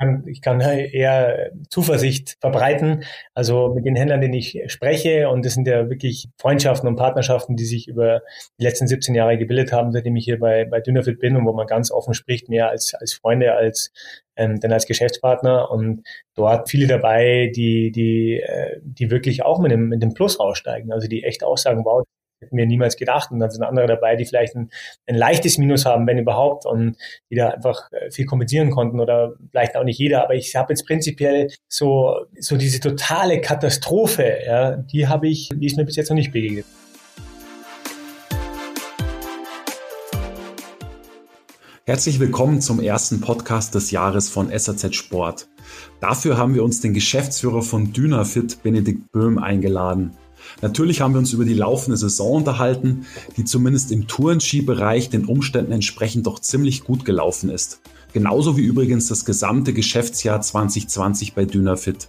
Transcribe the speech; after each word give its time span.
kann, 0.00 0.24
ich 0.26 0.40
kann 0.40 0.60
eher 0.60 1.50
Zuversicht 1.68 2.36
verbreiten. 2.40 3.04
Also 3.34 3.72
mit 3.74 3.84
den 3.84 3.96
Händlern, 3.96 4.20
denen 4.20 4.34
ich 4.34 4.62
spreche, 4.66 5.28
und 5.28 5.44
das 5.44 5.54
sind 5.54 5.68
ja 5.68 5.88
wirklich 5.88 6.28
Freundschaften 6.38 6.88
und 6.88 6.96
Partnerschaften, 6.96 7.56
die 7.56 7.66
sich 7.66 7.86
über 7.86 8.22
die 8.58 8.64
letzten 8.64 8.88
17 8.88 9.14
Jahre 9.14 9.38
gebildet 9.38 9.72
haben, 9.72 9.92
seitdem 9.92 10.16
ich 10.16 10.24
hier 10.24 10.40
bei, 10.40 10.64
bei 10.64 10.80
Dynafit 10.80 11.20
bin 11.20 11.36
und 11.36 11.46
wo 11.46 11.52
man 11.52 11.66
ganz 11.66 11.90
offen 11.90 12.14
spricht, 12.14 12.48
mehr 12.48 12.70
als, 12.70 12.94
als 12.94 13.12
Freunde, 13.12 13.54
als 13.54 13.92
ähm, 14.36 14.58
denn 14.58 14.72
als 14.72 14.86
Geschäftspartner. 14.86 15.70
Und 15.70 16.02
dort 16.34 16.70
viele 16.70 16.86
dabei, 16.86 17.52
die, 17.54 17.92
die, 17.92 18.40
äh, 18.40 18.80
die 18.82 19.10
wirklich 19.10 19.44
auch 19.44 19.60
mit 19.60 19.70
dem, 19.70 19.88
mit 19.88 20.02
dem 20.02 20.14
Plus 20.14 20.40
raussteigen. 20.40 20.92
Also 20.92 21.08
die 21.08 21.24
echt 21.24 21.44
auch 21.44 21.58
sagen, 21.58 21.84
wow, 21.84 22.04
hätten 22.40 22.56
wir 22.56 22.66
niemals 22.66 22.96
gedacht. 22.96 23.30
Und 23.30 23.38
dann 23.38 23.50
sind 23.50 23.62
andere 23.62 23.86
dabei, 23.86 24.16
die 24.16 24.24
vielleicht 24.24 24.56
ein, 24.56 24.70
ein 25.06 25.14
leichtes 25.14 25.58
Minus 25.58 25.84
haben, 25.84 26.06
wenn 26.06 26.18
überhaupt, 26.18 26.64
und 26.64 26.96
die 27.30 27.36
da 27.36 27.50
einfach 27.50 27.92
äh, 27.92 28.10
viel 28.10 28.24
kompensieren 28.24 28.70
konnten 28.70 28.98
oder 28.98 29.34
vielleicht 29.50 29.76
auch 29.76 29.84
nicht 29.84 29.98
jeder. 29.98 30.24
Aber 30.24 30.34
ich 30.34 30.56
habe 30.56 30.72
jetzt 30.72 30.86
prinzipiell 30.86 31.48
so, 31.68 32.26
so 32.38 32.56
diese 32.56 32.80
totale 32.80 33.40
Katastrophe, 33.40 34.38
ja, 34.46 34.76
die 34.76 35.06
habe 35.06 35.28
ich, 35.28 35.50
die 35.54 35.66
ist 35.66 35.76
mir 35.76 35.84
bis 35.84 35.96
jetzt 35.96 36.08
noch 36.08 36.16
nicht 36.16 36.32
begegnet. 36.32 36.64
Herzlich 41.84 42.20
willkommen 42.20 42.60
zum 42.60 42.80
ersten 42.80 43.20
Podcast 43.20 43.74
des 43.74 43.90
Jahres 43.90 44.30
von 44.30 44.56
SAZ 44.56 44.94
Sport. 44.94 45.48
Dafür 46.00 46.38
haben 46.38 46.54
wir 46.54 46.62
uns 46.62 46.80
den 46.80 46.94
Geschäftsführer 46.94 47.62
von 47.62 47.92
Dynafit, 47.92 48.62
Benedikt 48.62 49.10
Böhm, 49.12 49.38
eingeladen. 49.38 50.16
Natürlich 50.62 51.00
haben 51.00 51.14
wir 51.14 51.18
uns 51.18 51.32
über 51.32 51.44
die 51.44 51.54
laufende 51.54 51.96
Saison 51.96 52.36
unterhalten, 52.36 53.06
die 53.36 53.44
zumindest 53.44 53.92
im 53.92 54.06
Tourenski-Bereich 54.06 55.10
den 55.10 55.24
Umständen 55.24 55.72
entsprechend 55.72 56.26
doch 56.26 56.38
ziemlich 56.38 56.84
gut 56.84 57.04
gelaufen 57.04 57.50
ist. 57.50 57.80
Genauso 58.12 58.56
wie 58.56 58.62
übrigens 58.62 59.08
das 59.08 59.24
gesamte 59.24 59.72
Geschäftsjahr 59.72 60.40
2020 60.40 61.34
bei 61.34 61.44
Dynafit. 61.44 62.08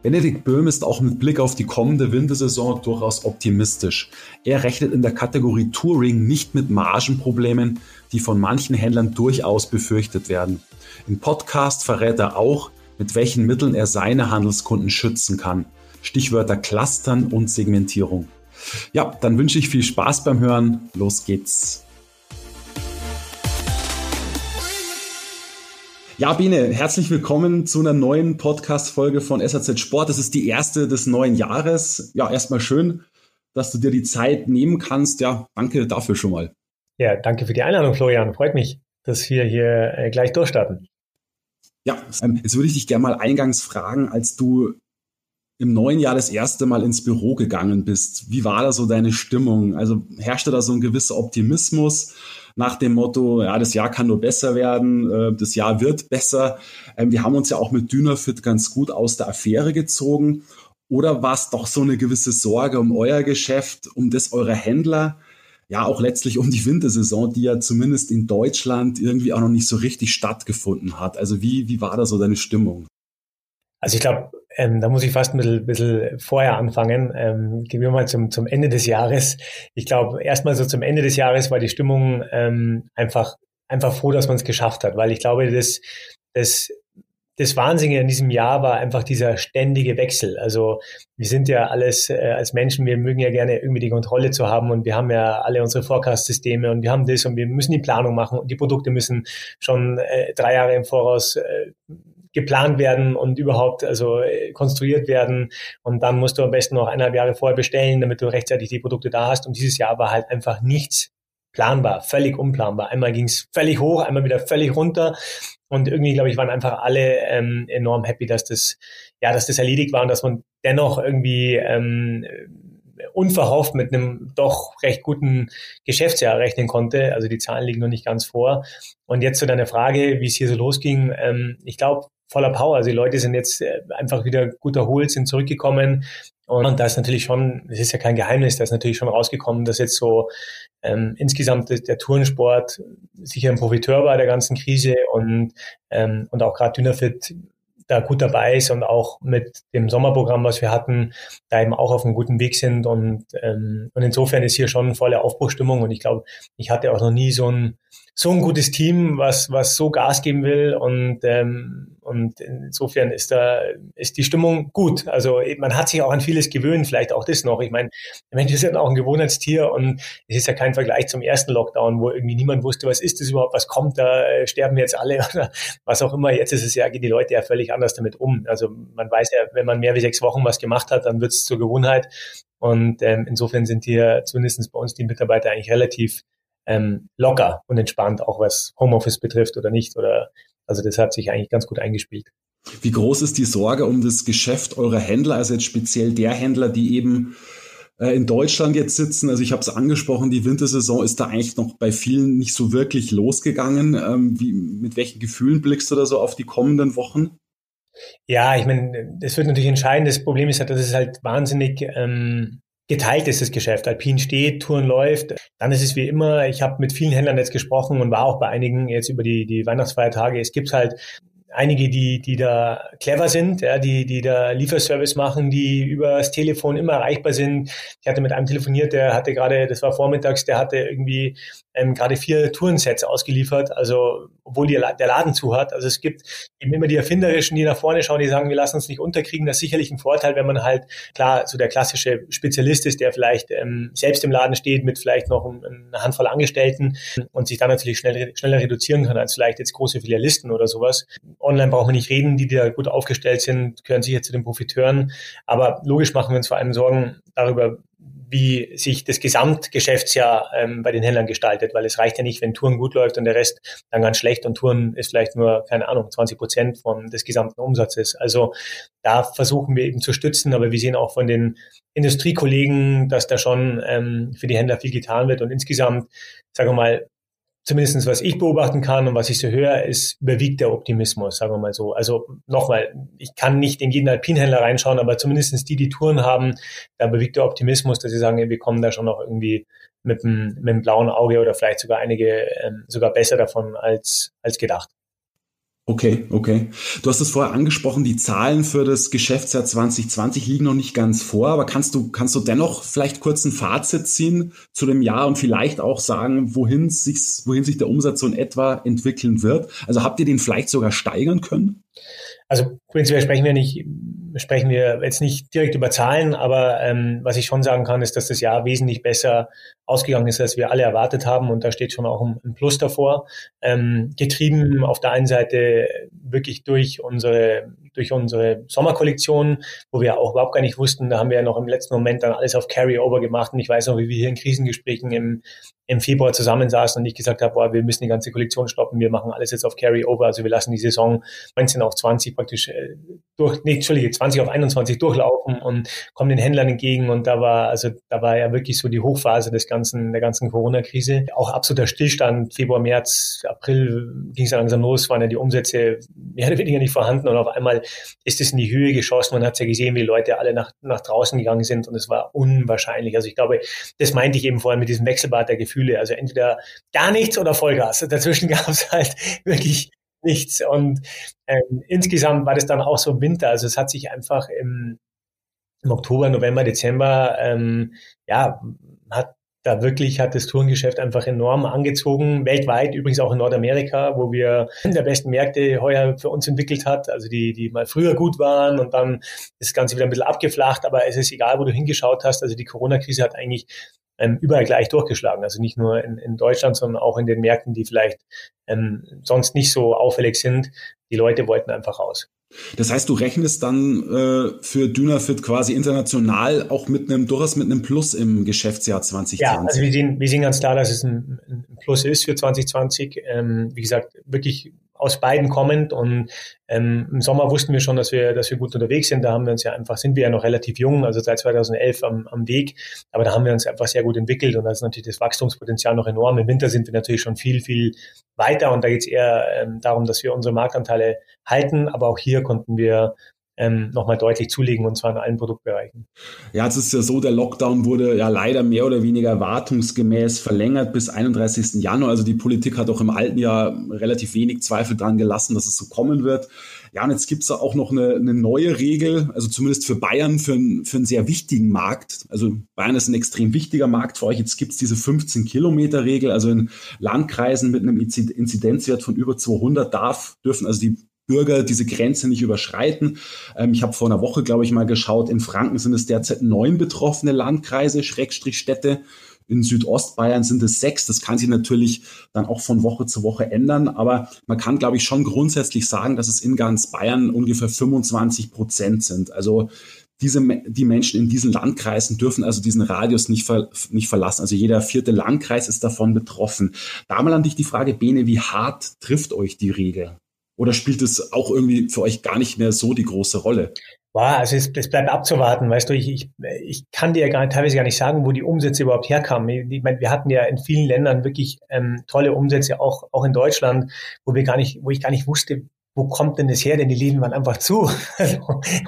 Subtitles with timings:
[0.00, 4.10] Benedikt Böhm ist auch mit Blick auf die kommende Wintersaison durchaus optimistisch.
[4.44, 7.80] Er rechnet in der Kategorie Touring nicht mit Margenproblemen,
[8.12, 10.60] die von manchen Händlern durchaus befürchtet werden.
[11.08, 15.66] Im Podcast verrät er auch, mit welchen Mitteln er seine Handelskunden schützen kann.
[16.02, 18.28] Stichwörter Clustern und Segmentierung.
[18.92, 20.90] Ja, dann wünsche ich viel Spaß beim Hören.
[20.94, 21.84] Los geht's.
[26.18, 30.08] Ja, Biene, herzlich willkommen zu einer neuen Podcast-Folge von SAZ Sport.
[30.08, 32.10] Das ist die erste des neuen Jahres.
[32.14, 33.04] Ja, erstmal schön,
[33.54, 35.20] dass du dir die Zeit nehmen kannst.
[35.20, 36.52] Ja, danke dafür schon mal.
[36.98, 38.34] Ja, danke für die Einladung, Florian.
[38.34, 40.88] Freut mich, dass wir hier äh, gleich durchstarten.
[41.84, 44.74] Ja, ähm, jetzt würde ich dich gerne mal eingangs fragen, als du
[45.58, 48.30] im neuen Jahr das erste Mal ins Büro gegangen bist.
[48.30, 49.74] Wie war da so deine Stimmung?
[49.74, 52.14] Also herrschte da so ein gewisser Optimismus
[52.58, 56.58] nach dem Motto, ja, das Jahr kann nur besser werden, äh, das Jahr wird besser.
[56.96, 60.42] Ähm, wir haben uns ja auch mit Dynafit ganz gut aus der Affäre gezogen.
[60.88, 65.18] Oder war es doch so eine gewisse Sorge um euer Geschäft, um das eurer Händler?
[65.68, 69.68] Ja, auch letztlich um die Wintersaison, die ja zumindest in Deutschland irgendwie auch noch nicht
[69.68, 71.16] so richtig stattgefunden hat.
[71.16, 72.88] Also wie, wie war da so deine Stimmung?
[73.80, 77.12] Also ich glaube, ähm, da muss ich fast ein bisschen, bisschen vorher anfangen.
[77.16, 79.36] Ähm, gehen wir mal zum, zum Ende des Jahres.
[79.74, 83.36] Ich glaube, erstmal so zum Ende des Jahres war die Stimmung ähm, einfach,
[83.68, 85.80] einfach froh, dass man es geschafft hat, weil ich glaube, das,
[86.32, 86.70] das,
[87.36, 90.36] das Wahnsinnige in diesem Jahr war einfach dieser ständige Wechsel.
[90.38, 90.80] Also
[91.16, 94.48] wir sind ja alles äh, als Menschen, wir mögen ja gerne irgendwie die Kontrolle zu
[94.48, 97.70] haben und wir haben ja alle unsere Forecast-Systeme und wir haben das und wir müssen
[97.70, 99.22] die Planung machen und die Produkte müssen
[99.60, 101.72] schon äh, drei Jahre im Voraus äh,
[102.32, 105.50] geplant werden und überhaupt also äh, konstruiert werden.
[105.82, 108.80] Und dann musst du am besten noch eineinhalb Jahre vorher bestellen, damit du rechtzeitig die
[108.80, 109.46] Produkte da hast.
[109.46, 111.10] Und dieses Jahr war halt einfach nichts
[111.52, 112.90] planbar, völlig unplanbar.
[112.90, 115.16] Einmal ging es völlig hoch, einmal wieder völlig runter.
[115.68, 118.78] Und irgendwie, glaube ich, waren einfach alle ähm, enorm happy, dass das,
[119.20, 122.24] ja, dass das erledigt war und dass man dennoch irgendwie ähm,
[123.12, 125.48] unverhofft mit einem doch recht guten
[125.84, 127.14] Geschäftsjahr rechnen konnte.
[127.14, 128.64] Also die Zahlen liegen noch nicht ganz vor.
[129.06, 131.12] Und jetzt zu deiner Frage, wie es hier so losging.
[131.16, 132.76] Ähm, ich glaube, voller Power.
[132.76, 136.04] Also die Leute sind jetzt äh, einfach wieder gut erholt, sind zurückgekommen.
[136.46, 139.66] Und da ist natürlich schon, es ist ja kein Geheimnis, da ist natürlich schon rausgekommen,
[139.66, 140.30] dass jetzt so
[140.82, 142.80] ähm, insgesamt der Tourensport
[143.22, 145.52] sicher ein Profiteur war der ganzen Krise und,
[145.90, 147.34] ähm, und auch gerade Dynafit
[147.88, 151.14] da gut dabei ist und auch mit dem Sommerprogramm, was wir hatten,
[151.48, 152.86] da eben auch auf einem guten Weg sind.
[152.86, 155.82] Und, ähm, und insofern ist hier schon volle Aufbruchstimmung.
[155.82, 156.24] Und ich glaube,
[156.56, 157.78] ich hatte auch noch nie so ein
[158.20, 163.30] so ein gutes Team, was, was so Gas geben will und, ähm, und insofern ist
[163.30, 163.60] da,
[163.94, 165.06] ist die Stimmung gut.
[165.06, 167.60] Also man hat sich auch an vieles gewöhnt, vielleicht auch das noch.
[167.60, 167.90] Ich meine,
[168.32, 171.52] der Mensch ist ja auch ein Gewohnheitstier und es ist ja kein Vergleich zum ersten
[171.52, 174.98] Lockdown, wo irgendwie niemand wusste, was ist das überhaupt, was kommt da, äh, sterben jetzt
[174.98, 175.52] alle oder
[175.84, 176.32] was auch immer.
[176.32, 178.44] Jetzt ist es ja, gehen die Leute ja völlig anders damit um.
[178.48, 181.30] Also man weiß ja, wenn man mehr wie sechs Wochen was gemacht hat, dann wird
[181.30, 182.08] es zur Gewohnheit.
[182.58, 186.24] Und ähm, insofern sind hier zumindest bei uns die Mitarbeiter eigentlich relativ
[186.68, 189.96] ähm, locker und entspannt, auch was Homeoffice betrifft oder nicht.
[189.96, 190.30] Oder
[190.66, 192.28] also das hat sich eigentlich ganz gut eingespielt.
[192.82, 196.68] Wie groß ist die Sorge um das Geschäft eurer Händler, also jetzt speziell der Händler,
[196.68, 197.36] die eben
[197.98, 199.30] äh, in Deutschland jetzt sitzen?
[199.30, 202.72] Also ich habe es angesprochen, die Wintersaison ist da eigentlich noch bei vielen nicht so
[202.72, 203.94] wirklich losgegangen.
[203.94, 207.38] Ähm, wie, mit welchen Gefühlen blickst du da so auf die kommenden Wochen?
[208.26, 210.04] Ja, ich meine, das wird natürlich entscheiden.
[210.04, 213.86] Das Problem ist halt, dass es halt wahnsinnig ähm, geteilt ist das Geschäft.
[213.86, 215.34] Alpin steht, Touren läuft.
[215.58, 218.40] Dann ist es wie immer, ich habe mit vielen Händlern jetzt gesprochen und war auch
[218.40, 220.40] bei einigen jetzt über die, die Weihnachtsfeiertage.
[220.40, 220.94] Es gibt halt
[221.50, 226.30] einige, die, die da clever sind, ja, die, die da Lieferservice machen, die über das
[226.30, 227.70] Telefon immer erreichbar sind.
[228.00, 231.36] Ich hatte mit einem telefoniert, der hatte gerade, das war vormittags, der hatte irgendwie
[231.78, 235.72] ähm, gerade vier Tourensets ausgeliefert, also obwohl die, der Laden zu hat.
[235.72, 236.22] Also es gibt
[236.60, 239.46] eben immer die Erfinderischen, die nach vorne schauen, die sagen, wir lassen uns nicht unterkriegen.
[239.46, 240.84] Das ist sicherlich ein Vorteil, wenn man halt
[241.14, 245.28] klar so der klassische Spezialist ist, der vielleicht ähm, selbst im Laden steht mit vielleicht
[245.28, 246.96] noch eine Handvoll Angestellten
[247.32, 251.06] und sich dann natürlich schnell, schneller reduzieren kann als vielleicht jetzt große Filialisten oder sowas.
[251.40, 254.44] Online brauchen wir nicht reden, die, die da gut aufgestellt sind, gehören sicher zu den
[254.44, 255.12] Profiteuren.
[255.46, 257.78] Aber logisch machen wir uns vor allem Sorgen darüber,
[258.30, 262.52] wie sich das Gesamtgeschäftsjahr ähm, bei den Händlern gestaltet, weil es reicht ja nicht, wenn
[262.52, 265.88] Touren gut läuft und der Rest dann ganz schlecht und Touren ist vielleicht nur, keine
[265.88, 268.14] Ahnung, 20 Prozent von des gesamten Umsatzes.
[268.16, 268.52] Also
[269.02, 271.56] da versuchen wir eben zu stützen, aber wir sehen auch von den
[271.94, 276.10] Industriekollegen, dass da schon ähm, für die Händler viel getan wird und insgesamt,
[276.52, 277.06] sagen wir mal,
[277.64, 281.52] zumindestens was ich beobachten kann und was ich so höre, ist überwiegt der Optimismus, sagen
[281.52, 281.92] wir mal so.
[281.92, 286.54] Also nochmal, ich kann nicht in jeden Alpinhändler reinschauen, aber zumindestens die, die Touren haben,
[286.96, 289.66] da überwiegt der Optimismus, dass sie sagen, wir kommen da schon noch irgendwie
[290.02, 294.32] mit einem, mit einem blauen Auge oder vielleicht sogar einige ähm, sogar besser davon als,
[294.42, 294.90] als gedacht.
[295.88, 296.68] Okay, okay.
[297.02, 301.22] Du hast es vorher angesprochen, die Zahlen für das Geschäftsjahr 2020 liegen noch nicht ganz
[301.22, 305.26] vor, aber kannst du, kannst du dennoch vielleicht kurz ein Fazit ziehen zu dem Jahr
[305.26, 309.70] und vielleicht auch sagen, wohin sich, wohin sich der Umsatz so in etwa entwickeln wird?
[309.86, 311.84] Also habt ihr den vielleicht sogar steigern können?
[312.48, 313.86] Also prinzipiell sprechen wir nicht,
[314.36, 318.16] sprechen wir jetzt nicht direkt über Zahlen, aber ähm, was ich schon sagen kann, ist,
[318.16, 319.48] dass das Jahr wesentlich besser
[319.86, 321.50] ausgegangen ist, als wir alle erwartet haben.
[321.50, 323.26] Und da steht schon auch ein, Plus davor.
[323.62, 329.62] Ähm, getrieben auf der einen Seite wirklich durch unsere, durch unsere Sommerkollektion,
[329.92, 332.22] wo wir auch überhaupt gar nicht wussten, da haben wir ja noch im letzten Moment
[332.22, 333.52] dann alles auf Carry-Over gemacht.
[333.52, 335.42] Und ich weiß noch, wie wir hier in Krisengesprächen im,
[335.88, 339.10] im Februar zusammensaßen und ich gesagt habe, boah, wir müssen die ganze Kollektion stoppen, wir
[339.10, 341.24] machen alles jetzt auf Carry-Over, also wir lassen die Saison
[341.56, 342.96] 19 auf 20 praktisch äh,
[343.38, 347.70] durch, nee, Entschuldige, 20 auf 21 durchlaufen und kommen den Händlern entgegen und da war,
[347.70, 351.24] also da war ja wirklich so die Hochphase des ganzen, der ganzen Corona-Krise.
[351.34, 356.00] Auch absoluter Stillstand, Februar, März, April ging es ja langsam los, waren ja die Umsätze
[356.14, 357.80] mehr oder weniger nicht vorhanden und auf einmal
[358.24, 359.34] ist es in die Höhe geschossen.
[359.34, 362.34] Man hat ja gesehen, wie Leute alle nach, nach draußen gegangen sind und es war
[362.34, 363.16] unwahrscheinlich.
[363.16, 363.60] Also ich glaube,
[363.98, 365.98] das meinte ich eben vorhin mit diesem Wechselbad der Gefühle Gefühle.
[365.98, 366.58] Also entweder
[366.92, 368.00] gar nichts oder Vollgas.
[368.08, 369.14] Dazwischen gab es halt
[369.44, 369.90] wirklich
[370.22, 370.62] nichts.
[370.66, 371.00] Und
[371.46, 373.50] ähm, insgesamt war das dann auch so im Winter.
[373.50, 374.98] Also es hat sich einfach im,
[375.82, 377.94] im Oktober, November, Dezember, ähm,
[378.26, 378.60] ja,
[379.10, 379.34] hat
[379.68, 384.68] da wirklich hat das Tourengeschäft einfach enorm angezogen, weltweit, übrigens auch in Nordamerika, wo wir
[384.84, 388.80] der besten Märkte heuer für uns entwickelt hat, also die, die mal früher gut waren
[388.80, 391.72] und dann ist das Ganze wieder ein bisschen abgeflacht, aber es ist egal, wo du
[391.72, 393.66] hingeschaut hast, also die Corona-Krise hat eigentlich
[394.18, 395.44] ähm, überall gleich durchgeschlagen.
[395.44, 398.18] Also nicht nur in, in Deutschland, sondern auch in den Märkten, die vielleicht
[398.66, 400.70] ähm, sonst nicht so auffällig sind.
[401.10, 402.28] Die Leute wollten einfach raus.
[402.76, 407.66] Das heißt, du rechnest dann äh, für Dynafit quasi international auch mit einem durchaus mit
[407.66, 409.40] einem Plus im Geschäftsjahr 2020.
[409.40, 412.34] Ja, also wir sehen, wir sehen ganz klar, dass es ein, ein Plus ist für
[412.34, 413.20] 2020.
[413.26, 415.92] Ähm, wie gesagt, wirklich aus beiden kommend.
[415.92, 416.30] Und
[416.68, 419.22] ähm, im Sommer wussten wir schon, dass wir, dass wir gut unterwegs sind.
[419.22, 422.02] Da haben wir uns ja einfach, sind wir ja noch relativ jung, also seit 2011
[422.04, 422.74] am, am Weg,
[423.12, 424.56] aber da haben wir uns einfach sehr gut entwickelt.
[424.56, 426.38] Und da ist natürlich das Wachstumspotenzial noch enorm.
[426.38, 427.94] Im Winter sind wir natürlich schon viel, viel
[428.36, 428.72] weiter.
[428.72, 432.42] Und da geht es eher ähm, darum, dass wir unsere Marktanteile halten, aber auch hier
[432.42, 433.14] konnten wir
[433.58, 436.06] ähm, nochmal deutlich zulegen und zwar in allen Produktbereichen.
[436.52, 440.92] Ja, es ist ja so, der Lockdown wurde ja leider mehr oder weniger erwartungsgemäß verlängert
[440.92, 441.82] bis 31.
[441.82, 442.10] Januar.
[442.10, 445.76] Also die Politik hat auch im alten Jahr relativ wenig Zweifel dran gelassen, dass es
[445.76, 446.48] so kommen wird.
[446.92, 449.96] Ja, und jetzt gibt es da auch noch eine, eine, neue Regel, also zumindest für
[449.96, 452.26] Bayern, für, ein, für einen sehr wichtigen Markt.
[452.30, 454.38] Also Bayern ist ein extrem wichtiger Markt für euch.
[454.38, 460.36] Jetzt gibt es diese 15-Kilometer-Regel, also in Landkreisen mit einem Inzidenzwert von über 200 darf,
[460.44, 460.96] dürfen also die
[461.28, 463.18] Bürger diese Grenze nicht überschreiten.
[463.56, 466.42] Ähm, ich habe vor einer Woche, glaube ich, mal geschaut, in Franken sind es derzeit
[466.42, 469.02] neun betroffene Landkreise, Schrägstrich Städte.
[469.46, 471.06] In Südostbayern sind es sechs.
[471.06, 473.88] Das kann sich natürlich dann auch von Woche zu Woche ändern.
[473.88, 478.50] Aber man kann, glaube ich, schon grundsätzlich sagen, dass es in ganz Bayern ungefähr 25
[478.50, 479.32] Prozent sind.
[479.32, 479.70] Also
[480.20, 484.42] diese, die Menschen in diesen Landkreisen dürfen also diesen Radius nicht, ver, nicht verlassen.
[484.42, 486.74] Also jeder vierte Landkreis ist davon betroffen.
[487.06, 490.16] Da mal an dich die Frage, Bene, wie hart trifft euch die Regel?
[490.58, 493.72] Oder spielt es auch irgendwie für euch gar nicht mehr so die große Rolle?
[494.12, 496.30] Wow, also es, es bleibt abzuwarten, weißt du, ich, ich,
[496.64, 499.70] ich kann dir gar, teilweise gar nicht sagen, wo die Umsätze überhaupt herkamen.
[499.70, 503.32] Ich meine, wir hatten ja in vielen Ländern wirklich ähm, tolle Umsätze, auch, auch in
[503.32, 503.92] Deutschland,
[504.24, 505.62] wo wir gar nicht, wo ich gar nicht wusste,
[505.98, 506.76] wo kommt denn das her?
[506.76, 507.90] Denn die Läden waren einfach zu.
[508.18, 508.38] Also,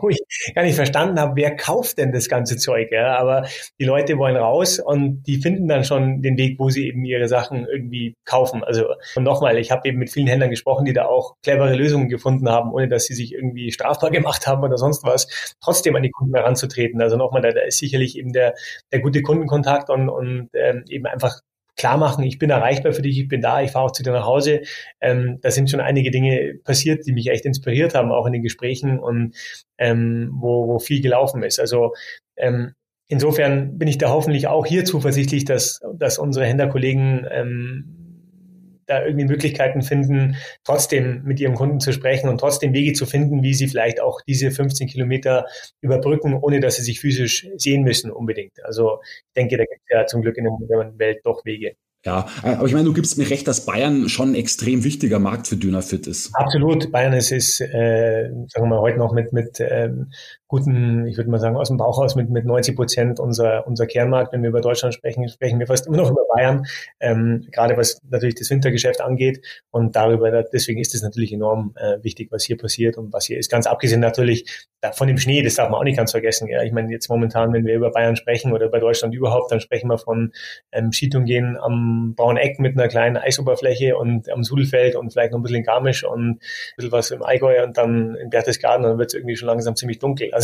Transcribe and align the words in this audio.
wo 0.00 0.08
ich 0.08 0.18
gar 0.54 0.62
nicht 0.62 0.74
verstanden 0.74 1.20
habe, 1.20 1.36
wer 1.36 1.54
kauft 1.54 1.98
denn 1.98 2.10
das 2.12 2.28
ganze 2.28 2.56
Zeug? 2.56 2.88
Ja? 2.90 3.16
Aber 3.16 3.46
die 3.78 3.84
Leute 3.84 4.18
wollen 4.18 4.36
raus 4.36 4.78
und 4.78 5.22
die 5.24 5.36
finden 5.36 5.68
dann 5.68 5.84
schon 5.84 6.22
den 6.22 6.36
Weg, 6.36 6.58
wo 6.58 6.68
sie 6.68 6.88
eben 6.88 7.04
ihre 7.04 7.28
Sachen 7.28 7.66
irgendwie 7.66 8.14
kaufen. 8.24 8.64
Also 8.64 8.86
und 9.14 9.22
nochmal, 9.22 9.58
ich 9.58 9.70
habe 9.70 9.88
eben 9.88 9.98
mit 9.98 10.10
vielen 10.10 10.26
Händlern 10.26 10.50
gesprochen, 10.50 10.84
die 10.84 10.92
da 10.92 11.04
auch 11.04 11.34
clevere 11.42 11.74
Lösungen 11.74 12.08
gefunden 12.08 12.48
haben, 12.48 12.72
ohne 12.72 12.88
dass 12.88 13.04
sie 13.04 13.14
sich 13.14 13.34
irgendwie 13.34 13.70
strafbar 13.72 14.10
gemacht 14.10 14.46
haben 14.46 14.62
oder 14.62 14.78
sonst 14.78 15.04
was, 15.04 15.56
trotzdem 15.60 15.96
an 15.96 16.02
die 16.02 16.10
Kunden 16.10 16.34
heranzutreten. 16.34 17.00
Also 17.00 17.16
nochmal, 17.16 17.42
da, 17.42 17.50
da 17.52 17.62
ist 17.62 17.78
sicherlich 17.78 18.16
eben 18.16 18.32
der, 18.32 18.54
der 18.92 19.00
gute 19.00 19.22
Kundenkontakt 19.22 19.90
und, 19.90 20.08
und 20.08 20.50
ähm, 20.54 20.84
eben 20.88 21.06
einfach 21.06 21.40
klar 21.76 21.96
machen, 21.96 22.24
ich 22.24 22.38
bin 22.38 22.50
erreichbar 22.50 22.92
für 22.92 23.02
dich, 23.02 23.18
ich 23.18 23.28
bin 23.28 23.40
da, 23.40 23.62
ich 23.62 23.70
fahre 23.70 23.86
auch 23.86 23.92
zu 23.92 24.02
dir 24.02 24.12
nach 24.12 24.26
Hause. 24.26 24.62
Ähm, 25.00 25.38
da 25.42 25.50
sind 25.50 25.70
schon 25.70 25.80
einige 25.80 26.10
Dinge 26.10 26.54
passiert, 26.64 27.06
die 27.06 27.12
mich 27.12 27.28
echt 27.28 27.44
inspiriert 27.44 27.94
haben, 27.94 28.12
auch 28.12 28.26
in 28.26 28.32
den 28.32 28.42
Gesprächen 28.42 28.98
und 28.98 29.34
ähm, 29.78 30.30
wo, 30.34 30.68
wo 30.68 30.78
viel 30.78 31.00
gelaufen 31.00 31.42
ist. 31.42 31.58
Also 31.58 31.94
ähm, 32.36 32.74
insofern 33.06 33.78
bin 33.78 33.88
ich 33.88 33.98
da 33.98 34.10
hoffentlich 34.10 34.46
auch 34.46 34.66
hier 34.66 34.84
zuversichtlich, 34.84 35.44
dass, 35.44 35.80
dass 35.94 36.18
unsere 36.18 36.46
Händlerkollegen 36.46 37.26
ähm, 37.30 37.99
da 38.90 39.04
irgendwie 39.04 39.26
Möglichkeiten 39.26 39.82
finden, 39.82 40.36
trotzdem 40.64 41.22
mit 41.24 41.40
ihrem 41.40 41.54
Kunden 41.54 41.80
zu 41.80 41.92
sprechen 41.92 42.28
und 42.28 42.38
trotzdem 42.38 42.74
Wege 42.74 42.92
zu 42.92 43.06
finden, 43.06 43.42
wie 43.42 43.54
sie 43.54 43.68
vielleicht 43.68 44.00
auch 44.00 44.20
diese 44.26 44.50
15 44.50 44.88
Kilometer 44.88 45.46
überbrücken, 45.80 46.34
ohne 46.34 46.60
dass 46.60 46.76
sie 46.76 46.82
sich 46.82 47.00
physisch 47.00 47.48
sehen 47.56 47.82
müssen 47.82 48.10
unbedingt. 48.10 48.62
Also 48.64 49.00
ich 49.02 49.32
denke, 49.36 49.56
da 49.56 49.64
gibt 49.64 49.82
es 49.86 49.96
ja 49.96 50.06
zum 50.06 50.22
Glück 50.22 50.36
in 50.36 50.44
der 50.44 50.52
modernen 50.52 50.98
Welt 50.98 51.20
doch 51.24 51.44
Wege. 51.44 51.74
Ja, 52.06 52.26
aber 52.42 52.66
ich 52.66 52.72
meine, 52.72 52.86
du 52.86 52.94
gibst 52.94 53.18
mir 53.18 53.28
recht, 53.28 53.46
dass 53.46 53.66
Bayern 53.66 54.08
schon 54.08 54.30
ein 54.30 54.34
extrem 54.34 54.84
wichtiger 54.84 55.18
Markt 55.18 55.46
für 55.46 55.56
Dynafit 55.56 56.06
ist. 56.06 56.30
Absolut. 56.34 56.90
Bayern 56.90 57.12
ist, 57.12 57.30
ist 57.30 57.60
äh, 57.60 58.30
sagen 58.48 58.64
wir 58.64 58.66
mal, 58.66 58.80
heute 58.80 58.98
noch 58.98 59.12
mit, 59.12 59.34
mit 59.34 59.60
ähm, 59.60 60.10
guten, 60.50 61.06
ich 61.06 61.16
würde 61.16 61.30
mal 61.30 61.38
sagen, 61.38 61.56
aus 61.56 61.68
dem 61.68 61.76
Bauch 61.76 61.98
aus 61.98 62.16
mit, 62.16 62.28
mit 62.28 62.44
90 62.44 62.74
Prozent 62.74 63.20
unser, 63.20 63.66
unser 63.68 63.86
Kernmarkt. 63.86 64.32
Wenn 64.32 64.42
wir 64.42 64.48
über 64.48 64.60
Deutschland 64.60 64.92
sprechen, 64.92 65.28
sprechen 65.28 65.60
wir 65.60 65.68
fast 65.68 65.86
immer 65.86 65.96
noch 65.96 66.10
über 66.10 66.22
Bayern, 66.34 66.66
ähm, 66.98 67.46
gerade 67.52 67.76
was 67.76 68.00
natürlich 68.10 68.34
das 68.34 68.50
Wintergeschäft 68.50 69.00
angeht. 69.00 69.46
Und 69.70 69.94
darüber, 69.94 70.42
deswegen 70.42 70.80
ist 70.80 70.92
es 70.94 71.02
natürlich 71.02 71.32
enorm 71.32 71.72
äh, 71.76 72.02
wichtig, 72.02 72.32
was 72.32 72.44
hier 72.44 72.56
passiert 72.56 72.98
und 72.98 73.12
was 73.12 73.26
hier 73.26 73.38
ist. 73.38 73.48
Ganz 73.48 73.66
abgesehen 73.66 74.00
natürlich 74.00 74.68
von 74.92 75.06
dem 75.06 75.18
Schnee, 75.18 75.42
das 75.42 75.54
darf 75.54 75.70
man 75.70 75.78
auch 75.78 75.84
nicht 75.84 75.96
ganz 75.96 76.10
vergessen. 76.10 76.48
Ja. 76.48 76.62
Ich 76.62 76.72
meine, 76.72 76.90
jetzt 76.90 77.08
momentan, 77.08 77.52
wenn 77.52 77.64
wir 77.64 77.74
über 77.74 77.90
Bayern 77.92 78.16
sprechen 78.16 78.52
oder 78.52 78.68
bei 78.68 78.80
Deutschland 78.80 79.14
überhaupt, 79.14 79.52
dann 79.52 79.60
sprechen 79.60 79.88
wir 79.88 79.98
von 79.98 80.32
ähm, 80.72 80.92
Skitouren 80.92 81.58
am 81.58 82.14
Braunen 82.16 82.38
Eck 82.38 82.58
mit 82.58 82.76
einer 82.76 82.88
kleinen 82.88 83.16
Eisoberfläche 83.16 83.96
und 83.96 84.28
am 84.30 84.42
Sudelfeld 84.42 84.96
und 84.96 85.12
vielleicht 85.12 85.32
noch 85.32 85.38
ein 85.38 85.42
bisschen 85.42 85.58
in 85.58 85.64
Garmisch 85.64 86.02
und 86.02 86.30
ein 86.30 86.40
bisschen 86.76 86.92
was 86.92 87.10
im 87.12 87.22
Allgäu 87.22 87.62
und 87.62 87.76
dann 87.76 88.16
in 88.16 88.30
Berchtesgaden, 88.30 88.82
dann 88.82 88.98
wird 88.98 89.10
es 89.10 89.14
irgendwie 89.14 89.36
schon 89.36 89.46
langsam 89.46 89.76
ziemlich 89.76 90.00
dunkel. 90.00 90.32
Also 90.32 90.39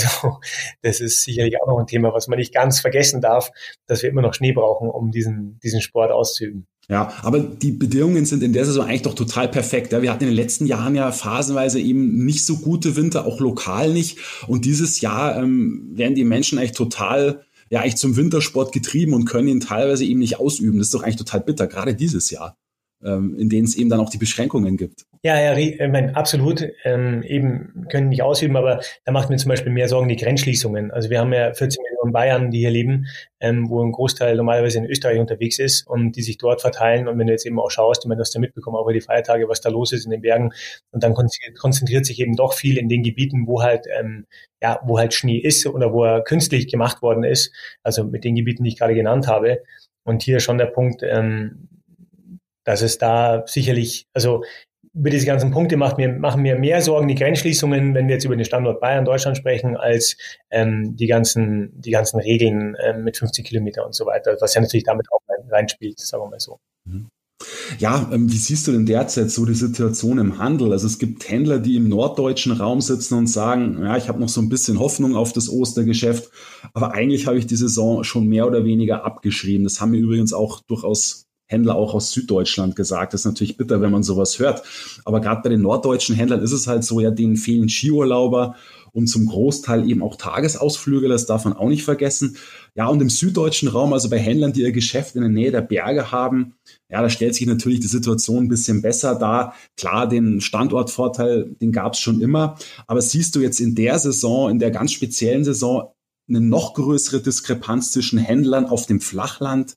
das 0.82 1.00
ist 1.00 1.22
sicherlich 1.22 1.54
auch 1.60 1.66
noch 1.66 1.78
ein 1.78 1.86
Thema, 1.86 2.12
was 2.12 2.28
man 2.28 2.38
nicht 2.38 2.54
ganz 2.54 2.80
vergessen 2.80 3.20
darf, 3.20 3.50
dass 3.86 4.02
wir 4.02 4.10
immer 4.10 4.22
noch 4.22 4.34
Schnee 4.34 4.52
brauchen, 4.52 4.88
um 4.88 5.10
diesen, 5.10 5.58
diesen 5.62 5.80
Sport 5.80 6.10
auszuüben. 6.10 6.66
Ja, 6.88 7.12
aber 7.22 7.40
die 7.40 7.72
Bedingungen 7.72 8.26
sind 8.26 8.44
in 8.44 8.52
der 8.52 8.64
Saison 8.64 8.86
eigentlich 8.86 9.02
doch 9.02 9.14
total 9.14 9.48
perfekt. 9.48 9.92
Ja, 9.92 10.02
wir 10.02 10.12
hatten 10.12 10.22
in 10.22 10.30
den 10.30 10.36
letzten 10.36 10.66
Jahren 10.66 10.94
ja 10.94 11.10
phasenweise 11.10 11.80
eben 11.80 12.24
nicht 12.24 12.44
so 12.44 12.58
gute 12.58 12.94
Winter, 12.94 13.26
auch 13.26 13.40
lokal 13.40 13.92
nicht. 13.92 14.18
Und 14.46 14.64
dieses 14.64 15.00
Jahr 15.00 15.36
ähm, 15.36 15.90
werden 15.94 16.14
die 16.14 16.22
Menschen 16.24 16.58
eigentlich 16.58 16.72
total, 16.72 17.44
ja, 17.70 17.80
eigentlich 17.80 17.96
zum 17.96 18.16
Wintersport 18.16 18.72
getrieben 18.72 19.14
und 19.14 19.24
können 19.24 19.48
ihn 19.48 19.60
teilweise 19.60 20.04
eben 20.04 20.20
nicht 20.20 20.38
ausüben. 20.38 20.78
Das 20.78 20.86
ist 20.88 20.94
doch 20.94 21.02
eigentlich 21.02 21.16
total 21.16 21.40
bitter, 21.40 21.66
gerade 21.66 21.96
dieses 21.96 22.30
Jahr 22.30 22.56
in 23.00 23.48
denen 23.48 23.66
es 23.66 23.76
eben 23.76 23.90
dann 23.90 24.00
auch 24.00 24.10
die 24.10 24.18
Beschränkungen 24.18 24.76
gibt. 24.76 25.04
Ja, 25.26 25.40
ja, 25.40 25.56
ich 25.56 25.78
meine, 25.80 26.14
absolut. 26.14 26.68
Ähm, 26.84 27.24
eben 27.24 27.86
können 27.90 28.10
nicht 28.10 28.22
ausüben, 28.22 28.56
aber 28.56 28.80
da 29.04 29.10
macht 29.10 29.28
mir 29.28 29.36
zum 29.38 29.48
Beispiel 29.48 29.72
mehr 29.72 29.88
Sorgen 29.88 30.08
die 30.08 30.14
Grenzschließungen. 30.14 30.92
Also 30.92 31.10
wir 31.10 31.18
haben 31.18 31.32
ja 31.32 31.52
14 31.52 31.82
Millionen 31.82 32.12
Bayern, 32.12 32.50
die 32.52 32.60
hier 32.60 32.70
leben, 32.70 33.06
ähm, 33.40 33.68
wo 33.68 33.82
ein 33.82 33.90
Großteil 33.90 34.36
normalerweise 34.36 34.78
in 34.78 34.86
Österreich 34.86 35.18
unterwegs 35.18 35.58
ist 35.58 35.84
und 35.84 36.12
die 36.12 36.22
sich 36.22 36.38
dort 36.38 36.60
verteilen. 36.60 37.08
Und 37.08 37.18
wenn 37.18 37.26
du 37.26 37.32
jetzt 37.32 37.44
eben 37.44 37.58
auch 37.58 37.72
schaust, 37.72 38.04
ich 38.04 38.08
meine, 38.08 38.20
das 38.20 38.30
da 38.30 38.38
mitbekommen, 38.38 38.76
auch 38.76 38.84
über 38.84 38.92
die 38.92 39.00
Feiertage, 39.00 39.48
was 39.48 39.60
da 39.60 39.68
los 39.68 39.92
ist 39.92 40.04
in 40.04 40.12
den 40.12 40.20
Bergen. 40.20 40.52
Und 40.92 41.02
dann 41.02 41.12
konzentriert 41.12 42.06
sich 42.06 42.20
eben 42.20 42.36
doch 42.36 42.52
viel 42.52 42.78
in 42.78 42.88
den 42.88 43.02
Gebieten, 43.02 43.48
wo 43.48 43.62
halt, 43.62 43.86
ähm, 43.98 44.26
ja, 44.62 44.78
wo 44.84 44.96
halt 44.96 45.12
Schnee 45.12 45.38
ist 45.38 45.66
oder 45.66 45.92
wo 45.92 46.04
er 46.04 46.22
künstlich 46.22 46.68
gemacht 46.68 47.02
worden 47.02 47.24
ist. 47.24 47.52
Also 47.82 48.04
mit 48.04 48.22
den 48.22 48.36
Gebieten, 48.36 48.62
die 48.62 48.70
ich 48.70 48.78
gerade 48.78 48.94
genannt 48.94 49.26
habe. 49.26 49.62
Und 50.04 50.22
hier 50.22 50.38
schon 50.38 50.58
der 50.58 50.66
Punkt, 50.66 51.02
ähm, 51.02 51.68
dass 52.66 52.82
es 52.82 52.98
da 52.98 53.44
sicherlich, 53.46 54.06
also 54.12 54.42
über 54.92 55.10
diese 55.10 55.26
ganzen 55.26 55.50
Punkte 55.50 55.76
macht 55.76 55.98
mir, 55.98 56.08
machen 56.08 56.42
mir 56.42 56.58
mehr 56.58 56.80
Sorgen 56.80 57.08
die 57.08 57.14
Grenzschließungen, 57.14 57.94
wenn 57.94 58.08
wir 58.08 58.14
jetzt 58.14 58.24
über 58.24 58.36
den 58.36 58.44
Standort 58.44 58.80
Bayern, 58.80 59.04
Deutschland 59.04 59.36
sprechen, 59.36 59.76
als 59.76 60.16
ähm, 60.50 60.96
die 60.96 61.06
ganzen, 61.06 61.72
die 61.80 61.90
ganzen 61.90 62.18
Regeln 62.18 62.76
ähm, 62.82 63.04
mit 63.04 63.16
50 63.16 63.46
Kilometer 63.46 63.84
und 63.84 63.94
so 63.94 64.06
weiter, 64.06 64.36
was 64.40 64.54
ja 64.54 64.60
natürlich 64.60 64.84
damit 64.84 65.06
auch 65.12 65.20
reinspielt, 65.50 66.00
sagen 66.00 66.24
wir 66.24 66.30
mal 66.30 66.40
so. 66.40 66.58
Mhm. 66.86 67.08
Ja, 67.78 68.08
ähm, 68.12 68.32
wie 68.32 68.36
siehst 68.36 68.66
du 68.66 68.72
denn 68.72 68.86
derzeit 68.86 69.30
so 69.30 69.44
die 69.44 69.54
Situation 69.54 70.18
im 70.18 70.38
Handel? 70.38 70.72
Also 70.72 70.86
es 70.86 70.98
gibt 70.98 71.28
Händler, 71.28 71.58
die 71.58 71.76
im 71.76 71.88
norddeutschen 71.88 72.52
Raum 72.52 72.80
sitzen 72.80 73.18
und 73.18 73.26
sagen, 73.26 73.82
ja, 73.82 73.98
ich 73.98 74.08
habe 74.08 74.20
noch 74.20 74.30
so 74.30 74.40
ein 74.40 74.48
bisschen 74.48 74.78
Hoffnung 74.78 75.14
auf 75.14 75.34
das 75.34 75.50
Ostergeschäft, 75.50 76.30
aber 76.72 76.92
eigentlich 76.92 77.26
habe 77.26 77.38
ich 77.38 77.46
die 77.46 77.56
Saison 77.56 78.04
schon 78.04 78.26
mehr 78.26 78.46
oder 78.46 78.64
weniger 78.64 79.04
abgeschrieben. 79.04 79.64
Das 79.64 79.80
haben 79.80 79.90
mir 79.90 79.98
übrigens 80.00 80.32
auch 80.32 80.62
durchaus 80.62 81.25
Händler 81.46 81.76
auch 81.76 81.94
aus 81.94 82.10
Süddeutschland 82.10 82.76
gesagt. 82.76 83.14
Das 83.14 83.22
ist 83.22 83.26
natürlich 83.26 83.56
bitter, 83.56 83.80
wenn 83.80 83.92
man 83.92 84.02
sowas 84.02 84.38
hört. 84.38 84.62
Aber 85.04 85.20
gerade 85.20 85.42
bei 85.42 85.48
den 85.48 85.62
norddeutschen 85.62 86.16
Händlern 86.16 86.42
ist 86.42 86.52
es 86.52 86.66
halt 86.66 86.84
so, 86.84 87.00
ja, 87.00 87.10
denen 87.10 87.36
fehlen 87.36 87.68
Skiurlauber 87.68 88.56
und 88.92 89.08
zum 89.08 89.26
Großteil 89.26 89.88
eben 89.88 90.02
auch 90.02 90.16
Tagesausflüge, 90.16 91.06
das 91.06 91.26
darf 91.26 91.44
man 91.44 91.52
auch 91.52 91.68
nicht 91.68 91.84
vergessen. 91.84 92.36
Ja, 92.74 92.86
und 92.86 93.00
im 93.02 93.10
süddeutschen 93.10 93.68
Raum, 93.68 93.92
also 93.92 94.08
bei 94.08 94.18
Händlern, 94.18 94.54
die 94.54 94.62
ihr 94.62 94.72
Geschäft 94.72 95.14
in 95.14 95.20
der 95.20 95.30
Nähe 95.30 95.52
der 95.52 95.60
Berge 95.60 96.10
haben, 96.10 96.54
ja, 96.88 97.02
da 97.02 97.10
stellt 97.10 97.34
sich 97.34 97.46
natürlich 97.46 97.80
die 97.80 97.88
Situation 97.88 98.44
ein 98.44 98.48
bisschen 98.48 98.80
besser 98.82 99.14
dar. 99.14 99.54
Klar, 99.76 100.08
den 100.08 100.40
Standortvorteil, 100.40 101.54
den 101.60 101.72
gab 101.72 101.92
es 101.92 102.00
schon 102.00 102.20
immer. 102.20 102.56
Aber 102.86 103.02
siehst 103.02 103.36
du 103.36 103.40
jetzt 103.40 103.60
in 103.60 103.74
der 103.74 103.98
Saison, 103.98 104.50
in 104.50 104.58
der 104.58 104.70
ganz 104.70 104.92
speziellen 104.92 105.44
Saison, 105.44 105.92
eine 106.28 106.40
noch 106.40 106.74
größere 106.74 107.20
Diskrepanz 107.20 107.92
zwischen 107.92 108.18
Händlern 108.18 108.64
auf 108.64 108.86
dem 108.86 109.00
Flachland 109.00 109.74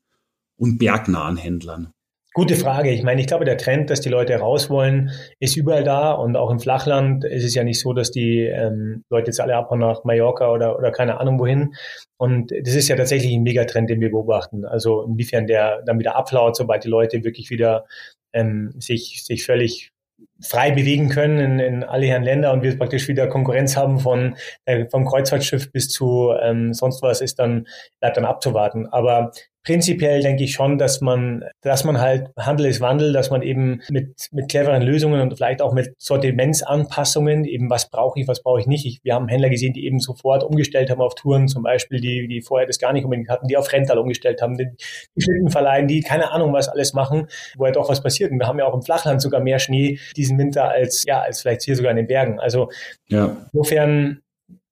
und 0.60 0.78
bergnahen 0.78 1.38
Händlern? 1.38 1.92
Gute 2.34 2.56
Frage. 2.56 2.92
Ich 2.92 3.02
meine, 3.02 3.20
ich 3.20 3.28
glaube, 3.28 3.44
der 3.44 3.58
Trend, 3.58 3.90
dass 3.90 4.02
die 4.02 4.10
Leute 4.10 4.36
raus 4.36 4.70
wollen, 4.70 5.10
ist 5.40 5.58
überall 5.58 5.84
da. 5.84 6.12
Und 6.12 6.36
auch 6.38 6.52
im 6.52 6.60
Flachland 6.60 7.26
ist 7.26 7.44
es 7.44 7.56
ja 7.56 7.64
nicht 7.64 7.80
so, 7.80 7.92
dass 7.92 8.12
die 8.12 8.42
ähm, 8.42 9.04
Leute 9.10 9.28
jetzt 9.28 9.42
alle 9.42 9.56
abhauen 9.56 9.80
nach 9.80 10.04
Mallorca 10.04 10.52
oder, 10.52 10.78
oder 10.78 10.92
keine 10.92 11.20
Ahnung 11.20 11.40
wohin. 11.40 11.74
Und 12.18 12.52
das 12.52 12.76
ist 12.76 12.88
ja 12.88 12.96
tatsächlich 12.96 13.34
ein 13.34 13.42
Megatrend, 13.42 13.90
den 13.90 14.00
wir 14.00 14.12
beobachten. 14.12 14.64
Also 14.64 15.02
inwiefern 15.02 15.48
der 15.48 15.82
dann 15.82 15.98
wieder 15.98 16.16
abflaut, 16.16 16.56
sobald 16.56 16.84
die 16.84 16.90
Leute 16.90 17.24
wirklich 17.24 17.50
wieder 17.50 17.88
ähm, 18.32 18.76
sich, 18.78 19.24
sich 19.26 19.44
völlig 19.44 19.92
frei 20.42 20.72
bewegen 20.72 21.10
können 21.10 21.40
in, 21.40 21.60
in 21.60 21.84
alle 21.84 22.08
Herren 22.08 22.24
Länder 22.24 22.54
und 22.54 22.64
wir 22.64 22.78
praktisch 22.78 23.08
wieder 23.08 23.28
Konkurrenz 23.28 23.76
haben 23.76 24.00
von 24.00 24.36
äh, 24.66 24.86
vom 24.90 25.06
Kreuzfahrtschiff 25.06 25.72
bis 25.72 25.90
zu 25.90 26.34
ähm, 26.42 26.74
sonst 26.74 27.02
was 27.02 27.22
ist 27.22 27.40
dann 27.40 27.68
bleibt 28.00 28.18
dann 28.18 28.26
abzuwarten. 28.26 28.88
Aber 28.88 29.32
prinzipiell 29.64 30.22
denke 30.22 30.44
ich 30.44 30.54
schon, 30.54 30.78
dass 30.78 31.02
man, 31.02 31.44
dass 31.62 31.84
man 31.84 32.00
halt 32.00 32.30
Handel 32.38 32.66
ist 32.66 32.82
Wandel, 32.82 33.14
dass 33.14 33.30
man 33.30 33.42
eben 33.42 33.82
mit, 33.90 34.30
mit 34.32 34.50
cleveren 34.50 34.82
Lösungen 34.82 35.22
und 35.22 35.36
vielleicht 35.36 35.62
auch 35.62 35.74
mit 35.74 35.94
Sortimentsanpassungen, 35.98 37.46
eben 37.46 37.70
was 37.70 37.90
brauche 37.90 38.20
ich, 38.20 38.28
was 38.28 38.42
brauche 38.42 38.62
ich 38.62 38.68
nicht. 38.68 38.86
Ich, 38.86 39.00
wir 39.04 39.14
haben 39.14 39.28
Händler 39.28 39.50
gesehen, 39.50 39.74
die 39.74 39.86
eben 39.86 40.00
sofort 40.00 40.44
umgestellt 40.44 40.90
haben 40.90 41.02
auf 41.02 41.16
Touren, 41.16 41.48
zum 41.48 41.64
Beispiel, 41.64 42.00
die, 42.00 42.28
die 42.28 42.42
vorher 42.42 42.68
das 42.68 42.80
gar 42.80 42.94
nicht 42.94 43.04
unbedingt 43.04 43.30
hatten, 43.30 43.48
die 43.48 43.58
auf 43.58 43.72
Rental 43.72 44.00
umgestellt 44.00 44.42
haben, 44.42 44.58
die, 44.58 44.70
die 45.16 45.22
Schlitten 45.22 45.50
verleihen, 45.50 45.88
die 45.88 46.02
keine 46.02 46.32
Ahnung 46.32 46.54
was 46.54 46.70
alles 46.70 46.94
machen, 46.94 47.28
wo 47.58 47.66
ja 47.66 47.72
doch 47.72 47.90
was 47.90 48.02
passiert. 48.02 48.32
Und 48.32 48.40
wir 48.40 48.48
haben 48.48 48.60
ja 48.60 48.66
auch 48.66 48.74
im 48.74 48.82
Flachland 48.82 49.22
sogar 49.22 49.42
mehr 49.42 49.60
Schnee 49.60 50.00
diesen 50.30 50.38
Winter 50.38 50.70
als, 50.70 51.04
ja, 51.06 51.22
als 51.22 51.42
vielleicht 51.42 51.64
hier 51.64 51.76
sogar 51.76 51.92
in 51.92 51.98
den 51.98 52.08
Bergen. 52.08 52.40
Also 52.40 52.70
ja. 53.08 53.36
insofern, 53.52 54.22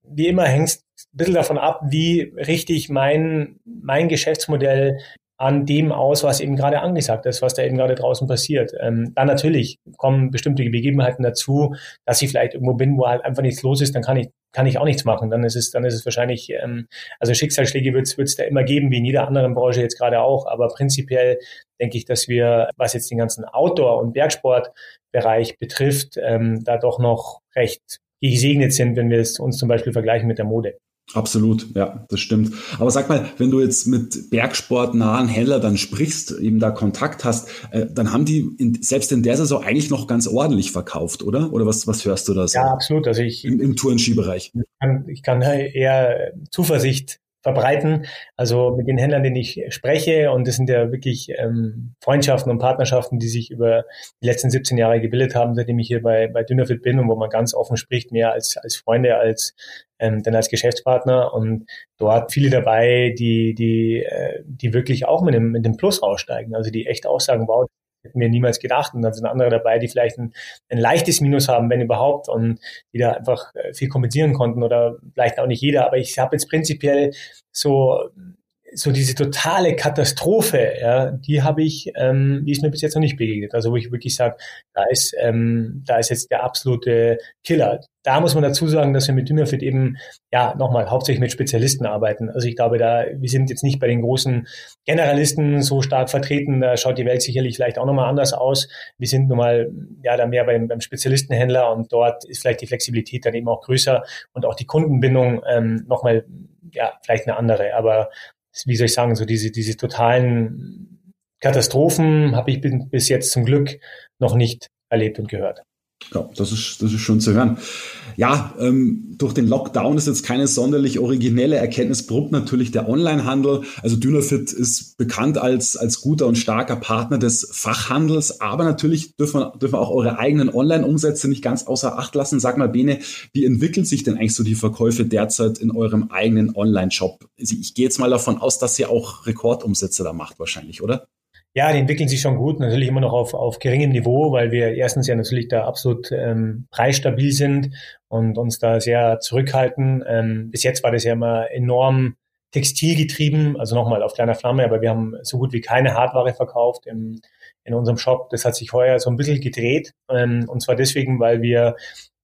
wie 0.04 0.28
immer 0.28 0.46
hängt 0.46 0.70
ein 0.70 1.18
bisschen 1.18 1.34
davon 1.34 1.58
ab, 1.58 1.82
wie 1.90 2.34
richtig 2.36 2.90
mein, 2.90 3.60
mein 3.66 4.08
Geschäftsmodell 4.08 5.00
an 5.40 5.66
dem 5.66 5.92
aus, 5.92 6.24
was 6.24 6.40
eben 6.40 6.56
gerade 6.56 6.82
angesagt 6.82 7.26
ist, 7.28 7.42
was 7.42 7.54
da 7.54 7.64
eben 7.64 7.78
gerade 7.78 7.94
draußen 7.94 8.28
passiert. 8.28 8.72
Ähm, 8.82 9.14
dann 9.14 9.28
natürlich 9.28 9.78
kommen 9.98 10.32
bestimmte 10.32 10.64
Begebenheiten 10.64 11.22
dazu, 11.24 11.76
dass 12.06 12.22
ich 12.22 12.30
vielleicht 12.30 12.56
irgendwo 12.56 12.74
bin, 12.74 12.98
wo 12.98 13.08
halt 13.08 13.24
einfach 13.24 13.44
nichts 13.44 13.62
los 13.62 13.82
ist, 13.82 13.94
dann 13.94 14.02
kann 14.02 14.18
ich 14.18 14.30
kann 14.52 14.66
ich 14.66 14.78
auch 14.78 14.86
nichts 14.86 15.06
machen. 15.06 15.30
Dann 15.30 15.44
ist 15.44 15.56
es, 15.56 15.72
dann 15.72 15.84
ist 15.84 15.94
es 15.94 16.06
wahrscheinlich, 16.06 16.50
ähm, 16.52 16.88
also 17.20 17.34
Schicksalsschläge 17.34 17.94
wird 17.94 18.18
es 18.18 18.36
da 18.36 18.44
immer 18.44 18.64
geben, 18.64 18.92
wie 18.92 18.98
in 18.98 19.06
jeder 19.06 19.28
anderen 19.28 19.54
Branche 19.54 19.82
jetzt 19.82 19.98
gerade 19.98 20.22
auch. 20.22 20.48
Aber 20.48 20.68
prinzipiell 20.70 21.40
denke 21.80 21.98
ich, 21.98 22.06
dass 22.06 22.28
wir, 22.28 22.70
was 22.78 22.94
jetzt 22.94 23.12
den 23.12 23.18
ganzen 23.18 23.46
Outdoor- 23.46 24.00
und 24.00 24.14
Bergsportbereich 24.14 25.58
betrifft, 25.58 26.18
ähm, 26.18 26.64
da 26.64 26.78
doch 26.78 27.00
noch 27.00 27.42
recht 27.56 28.00
gesegnet 28.22 28.74
sind, 28.74 28.96
wenn 28.96 29.10
wir 29.10 29.20
es 29.20 29.40
uns 29.40 29.58
zum 29.58 29.70
Beispiel 29.70 29.94
vergleichen 29.94 30.28
mit 30.28 30.38
der 30.38 30.46
Mode. 30.46 30.78
Absolut, 31.14 31.74
ja, 31.74 32.06
das 32.10 32.20
stimmt. 32.20 32.54
Aber 32.80 32.92
sag 32.92 33.08
mal, 33.08 33.30
wenn 33.38 33.50
du 33.50 33.62
jetzt 33.62 33.88
mit 33.88 34.30
bergsportnahen 34.30 35.30
Händlern 35.30 35.62
dann 35.62 35.78
sprichst, 35.78 36.32
eben 36.32 36.60
da 36.60 36.72
Kontakt 36.72 37.24
hast, 37.24 37.50
äh, 37.72 37.86
dann 37.90 38.12
haben 38.12 38.26
die 38.26 38.50
in, 38.58 38.82
selbst 38.82 39.12
in 39.14 39.24
der 39.24 39.38
Saison 39.38 39.64
eigentlich 39.64 39.90
noch 39.90 40.08
ganz 40.08 40.28
ordentlich 40.28 40.72
verkauft, 40.72 41.24
oder? 41.24 41.54
Oder 41.54 41.66
was, 41.66 41.88
was 41.88 42.04
hörst 42.04 42.28
du 42.28 42.34
da 42.34 42.48
so? 42.48 42.60
Ja, 42.60 42.72
absolut. 42.72 43.08
Also 43.08 43.22
ich 43.22 43.46
im, 43.46 43.62
im 43.62 43.76
Tourenskibereich. 43.78 44.52
Ich 44.54 44.64
kann, 44.80 45.06
ich 45.08 45.24
kann 45.24 45.42
eher 45.42 46.34
Zuversicht 46.52 47.20
verbreiten. 47.42 48.06
Also 48.36 48.76
mit 48.76 48.88
den 48.88 48.98
Händlern, 48.98 49.24
denen 49.24 49.36
ich 49.36 49.64
spreche, 49.70 50.32
und 50.32 50.48
das 50.48 50.56
sind 50.56 50.70
ja 50.70 50.92
wirklich 50.92 51.30
ähm, 51.38 51.94
Freundschaften 52.02 52.52
und 52.52 52.60
Partnerschaften, 52.60 53.20
die 53.20 53.28
sich 53.28 53.52
über 53.52 53.86
die 54.22 54.28
letzten 54.28 54.50
17 54.50 54.78
Jahre 54.78 55.00
gebildet 55.00 55.36
haben, 55.36 55.56
seitdem 55.56 55.80
ich 55.80 55.88
hier 55.88 56.02
bei, 56.02 56.28
bei 56.28 56.44
Dynafit 56.44 56.82
bin 56.82 57.00
und 57.00 57.08
wo 57.08 57.16
man 57.16 57.30
ganz 57.30 57.54
offen 57.54 57.78
spricht, 57.78 58.12
mehr 58.12 58.32
als, 58.32 58.58
als 58.58 58.76
Freunde, 58.76 59.18
als 59.18 59.56
ähm, 60.00 60.24
denn 60.24 60.36
als 60.36 60.50
Geschäftspartner. 60.50 61.34
Und 61.34 61.66
dort 61.98 62.32
viele 62.32 62.50
dabei, 62.50 63.14
die, 63.18 63.54
die, 63.54 64.04
äh, 64.04 64.44
die 64.46 64.74
wirklich 64.74 65.06
auch 65.06 65.22
mit 65.22 65.34
dem, 65.34 65.52
mit 65.52 65.66
dem 65.66 65.78
Plus 65.78 66.02
aussteigen, 66.02 66.56
also 66.56 66.72
die 66.72 66.88
echt 66.88 67.08
auch 67.08 67.20
sagen, 67.20 67.48
wow, 67.48 67.68
hätten 68.08 68.20
wir 68.20 68.30
niemals 68.30 68.60
gedacht. 68.60 68.94
Und 68.94 69.02
dann 69.02 69.14
sind 69.14 69.26
andere 69.26 69.50
dabei, 69.50 69.80
die 69.80 69.88
vielleicht 69.88 70.18
ein, 70.18 70.34
ein 70.70 70.78
leichtes 70.78 71.22
Minus 71.22 71.48
haben, 71.48 71.70
wenn 71.70 71.82
überhaupt, 71.82 72.30
und 72.30 72.60
die 72.94 73.00
da 73.00 73.12
einfach 73.12 73.54
äh, 73.56 73.74
viel 73.74 73.90
kompensieren 73.90 74.34
konnten 74.34 74.64
oder 74.64 74.98
vielleicht 75.14 75.40
auch 75.40 75.48
nicht 75.48 75.62
jeder. 75.62 75.86
Aber 75.86 75.98
ich 75.98 76.18
habe 76.20 76.36
jetzt 76.36 76.50
prinzipiell 76.50 77.12
so 77.52 78.10
so 78.74 78.92
diese 78.92 79.16
totale 79.16 79.76
Katastrophe, 79.76 80.74
ja, 80.82 81.12
die 81.12 81.42
habe 81.42 81.64
ich, 81.64 81.92
ähm, 81.96 82.44
die 82.46 82.52
ist 82.52 82.62
mir 82.62 82.70
bis 82.70 82.82
jetzt 82.82 82.96
noch 82.96 83.02
nicht 83.02 83.18
begegnet. 83.18 83.54
Also 83.54 83.72
wo 83.72 83.78
ich 83.78 83.92
wirklich 83.92 84.16
sage, 84.16 84.36
da 84.74 84.84
ist, 84.90 85.16
ähm, 85.20 85.84
da 85.86 85.98
ist 85.98 86.10
jetzt 86.10 86.32
der 86.32 86.44
absolute 86.44 87.18
Killer. 87.44 87.80
Da 88.04 88.20
muss 88.20 88.36
man 88.36 88.44
dazu 88.44 88.68
sagen, 88.68 88.94
dass 88.94 89.08
wir 89.08 89.16
mit 89.16 89.30
Dynafit 89.30 89.64
eben, 89.64 89.98
ja, 90.32 90.54
nochmal, 90.58 90.90
hauptsächlich 90.90 91.20
mit 91.20 91.32
Spezialisten 91.32 91.86
arbeiten. 91.86 92.30
Also 92.30 92.48
ich 92.48 92.56
glaube, 92.56 92.78
da, 92.78 93.06
wir 93.14 93.30
sind 93.30 93.50
jetzt 93.50 93.64
nicht 93.64 93.80
bei 93.80 93.88
den 93.88 94.02
großen 94.02 94.48
Generalisten 94.86 95.62
so 95.62 95.82
stark 95.82 96.10
vertreten. 96.10 96.62
Da 96.62 96.78
schaut 96.78 96.98
die 96.98 97.06
Welt 97.06 97.22
sicherlich 97.22 97.56
vielleicht 97.56 97.80
auch 97.80 97.86
nochmal 97.86 98.10
anders 98.10 98.34
aus. 98.34 98.68
Wir 98.98 99.08
sind 99.08 99.28
nun 99.28 99.38
mal, 99.38 99.72
ja, 100.04 100.18
da 100.18 100.26
mehr 100.26 100.46
beim, 100.46 100.68
beim 100.68 100.82
Spezialistenhändler 100.82 101.72
und 101.72 101.92
dort 101.92 102.26
ist 102.26 102.42
vielleicht 102.42 102.62
die 102.62 102.68
Flexibilität 102.68 103.26
dann 103.26 103.34
eben 103.34 103.48
auch 103.48 103.62
größer 103.62 104.04
und 104.34 104.46
auch 104.46 104.56
die 104.56 104.66
Kundenbindung 104.66 105.42
ähm, 105.50 105.86
nochmal, 105.88 106.26
ja, 106.72 106.94
vielleicht 107.04 107.28
eine 107.28 107.38
andere. 107.38 107.74
Aber 107.76 108.10
wie 108.66 108.76
soll 108.76 108.86
ich 108.86 108.94
sagen, 108.94 109.16
so 109.16 109.26
diese, 109.26 109.52
diese 109.52 109.78
totalen 109.78 111.14
Katastrophen 111.42 112.36
habe 112.36 112.52
ich 112.52 112.62
bis 112.62 113.10
jetzt 113.10 113.32
zum 113.32 113.46
Glück 113.46 113.80
noch 114.20 114.36
nicht 114.36 114.68
erlebt 114.90 115.20
und 115.20 115.30
gehört. 115.30 115.64
Ja, 116.14 116.30
das 116.36 116.52
ist, 116.52 116.82
das 116.82 116.94
ist 116.94 117.02
schön 117.02 117.20
zu 117.20 117.34
hören. 117.34 117.58
Ja, 118.16 118.54
ähm, 118.60 119.16
durch 119.18 119.34
den 119.34 119.48
Lockdown 119.48 119.98
ist 119.98 120.08
jetzt 120.08 120.24
keine 120.24 120.48
sonderlich 120.48 121.00
originelle 121.00 121.58
Erkenntnis, 121.58 122.08
brummt 122.08 122.32
natürlich 122.32 122.72
der 122.72 122.88
Onlinehandel. 122.88 123.64
Also 123.84 123.96
Dynafit 123.98 124.54
ist 124.54 124.98
bekannt 124.98 125.38
als, 125.38 125.76
als 125.76 126.02
guter 126.02 126.28
und 126.28 126.38
starker 126.38 126.78
Partner 126.78 127.18
des 127.18 127.50
Fachhandels, 127.52 128.42
aber 128.42 128.64
natürlich 128.64 129.16
dürfen, 129.18 129.46
dürfen 129.60 129.76
auch 129.76 129.92
eure 129.92 130.18
eigenen 130.18 130.50
Online-Umsätze 130.50 131.28
nicht 131.28 131.44
ganz 131.44 131.64
außer 131.64 131.98
Acht 131.98 132.16
lassen. 132.16 132.40
Sag 132.40 132.58
mal, 132.58 132.70
Bene, 132.70 133.00
wie 133.34 133.46
entwickeln 133.46 133.86
sich 133.86 134.04
denn 134.04 134.16
eigentlich 134.16 134.36
so 134.36 134.44
die 134.44 134.56
Verkäufe 134.56 135.06
derzeit 135.06 135.58
in 135.58 135.72
eurem 135.72 136.10
eigenen 136.10 136.56
Online-Shop? 136.56 137.28
Ich 137.36 137.74
gehe 137.74 137.86
jetzt 137.86 138.00
mal 138.00 138.10
davon 138.10 138.38
aus, 138.38 138.60
dass 138.60 138.80
ihr 138.80 138.90
auch 138.90 139.26
Rekordumsätze 139.26 140.04
da 140.04 140.14
macht 140.14 140.40
wahrscheinlich, 140.40 140.82
oder? 140.82 141.08
Ja, 141.58 141.74
die 141.74 141.80
entwickeln 141.80 142.08
sich 142.08 142.22
schon 142.22 142.38
gut, 142.38 142.60
natürlich 142.60 142.88
immer 142.88 143.02
noch 143.02 143.14
auf, 143.14 143.34
auf 143.34 143.58
geringem 143.58 143.90
Niveau, 143.90 144.32
weil 144.32 144.52
wir 144.52 144.76
erstens 144.76 145.08
ja 145.08 145.16
natürlich 145.16 145.48
da 145.48 145.66
absolut 145.66 146.12
ähm, 146.12 146.68
preisstabil 146.70 147.32
sind 147.32 147.74
und 148.10 148.38
uns 148.38 148.60
da 148.60 148.80
sehr 148.80 149.20
zurückhalten. 149.22 150.04
Ähm, 150.08 150.52
bis 150.52 150.62
jetzt 150.62 150.84
war 150.84 150.92
das 150.92 151.04
ja 151.04 151.14
immer 151.14 151.50
enorm 151.50 152.16
textilgetrieben, 152.52 153.60
also 153.60 153.74
nochmal 153.74 154.04
auf 154.04 154.14
kleiner 154.14 154.36
Flamme, 154.36 154.66
aber 154.66 154.82
wir 154.82 154.92
haben 154.92 155.16
so 155.24 155.40
gut 155.40 155.52
wie 155.52 155.62
keine 155.62 155.96
Hardware 155.96 156.32
verkauft 156.32 156.86
im, 156.86 157.22
in 157.64 157.74
unserem 157.74 157.98
Shop. 157.98 158.30
Das 158.30 158.46
hat 158.46 158.56
sich 158.56 158.72
heuer 158.72 159.00
so 159.00 159.10
ein 159.10 159.16
bisschen 159.16 159.42
gedreht 159.42 159.96
ähm, 160.12 160.46
und 160.48 160.62
zwar 160.62 160.76
deswegen, 160.76 161.20
weil 161.20 161.42
wir 161.42 161.76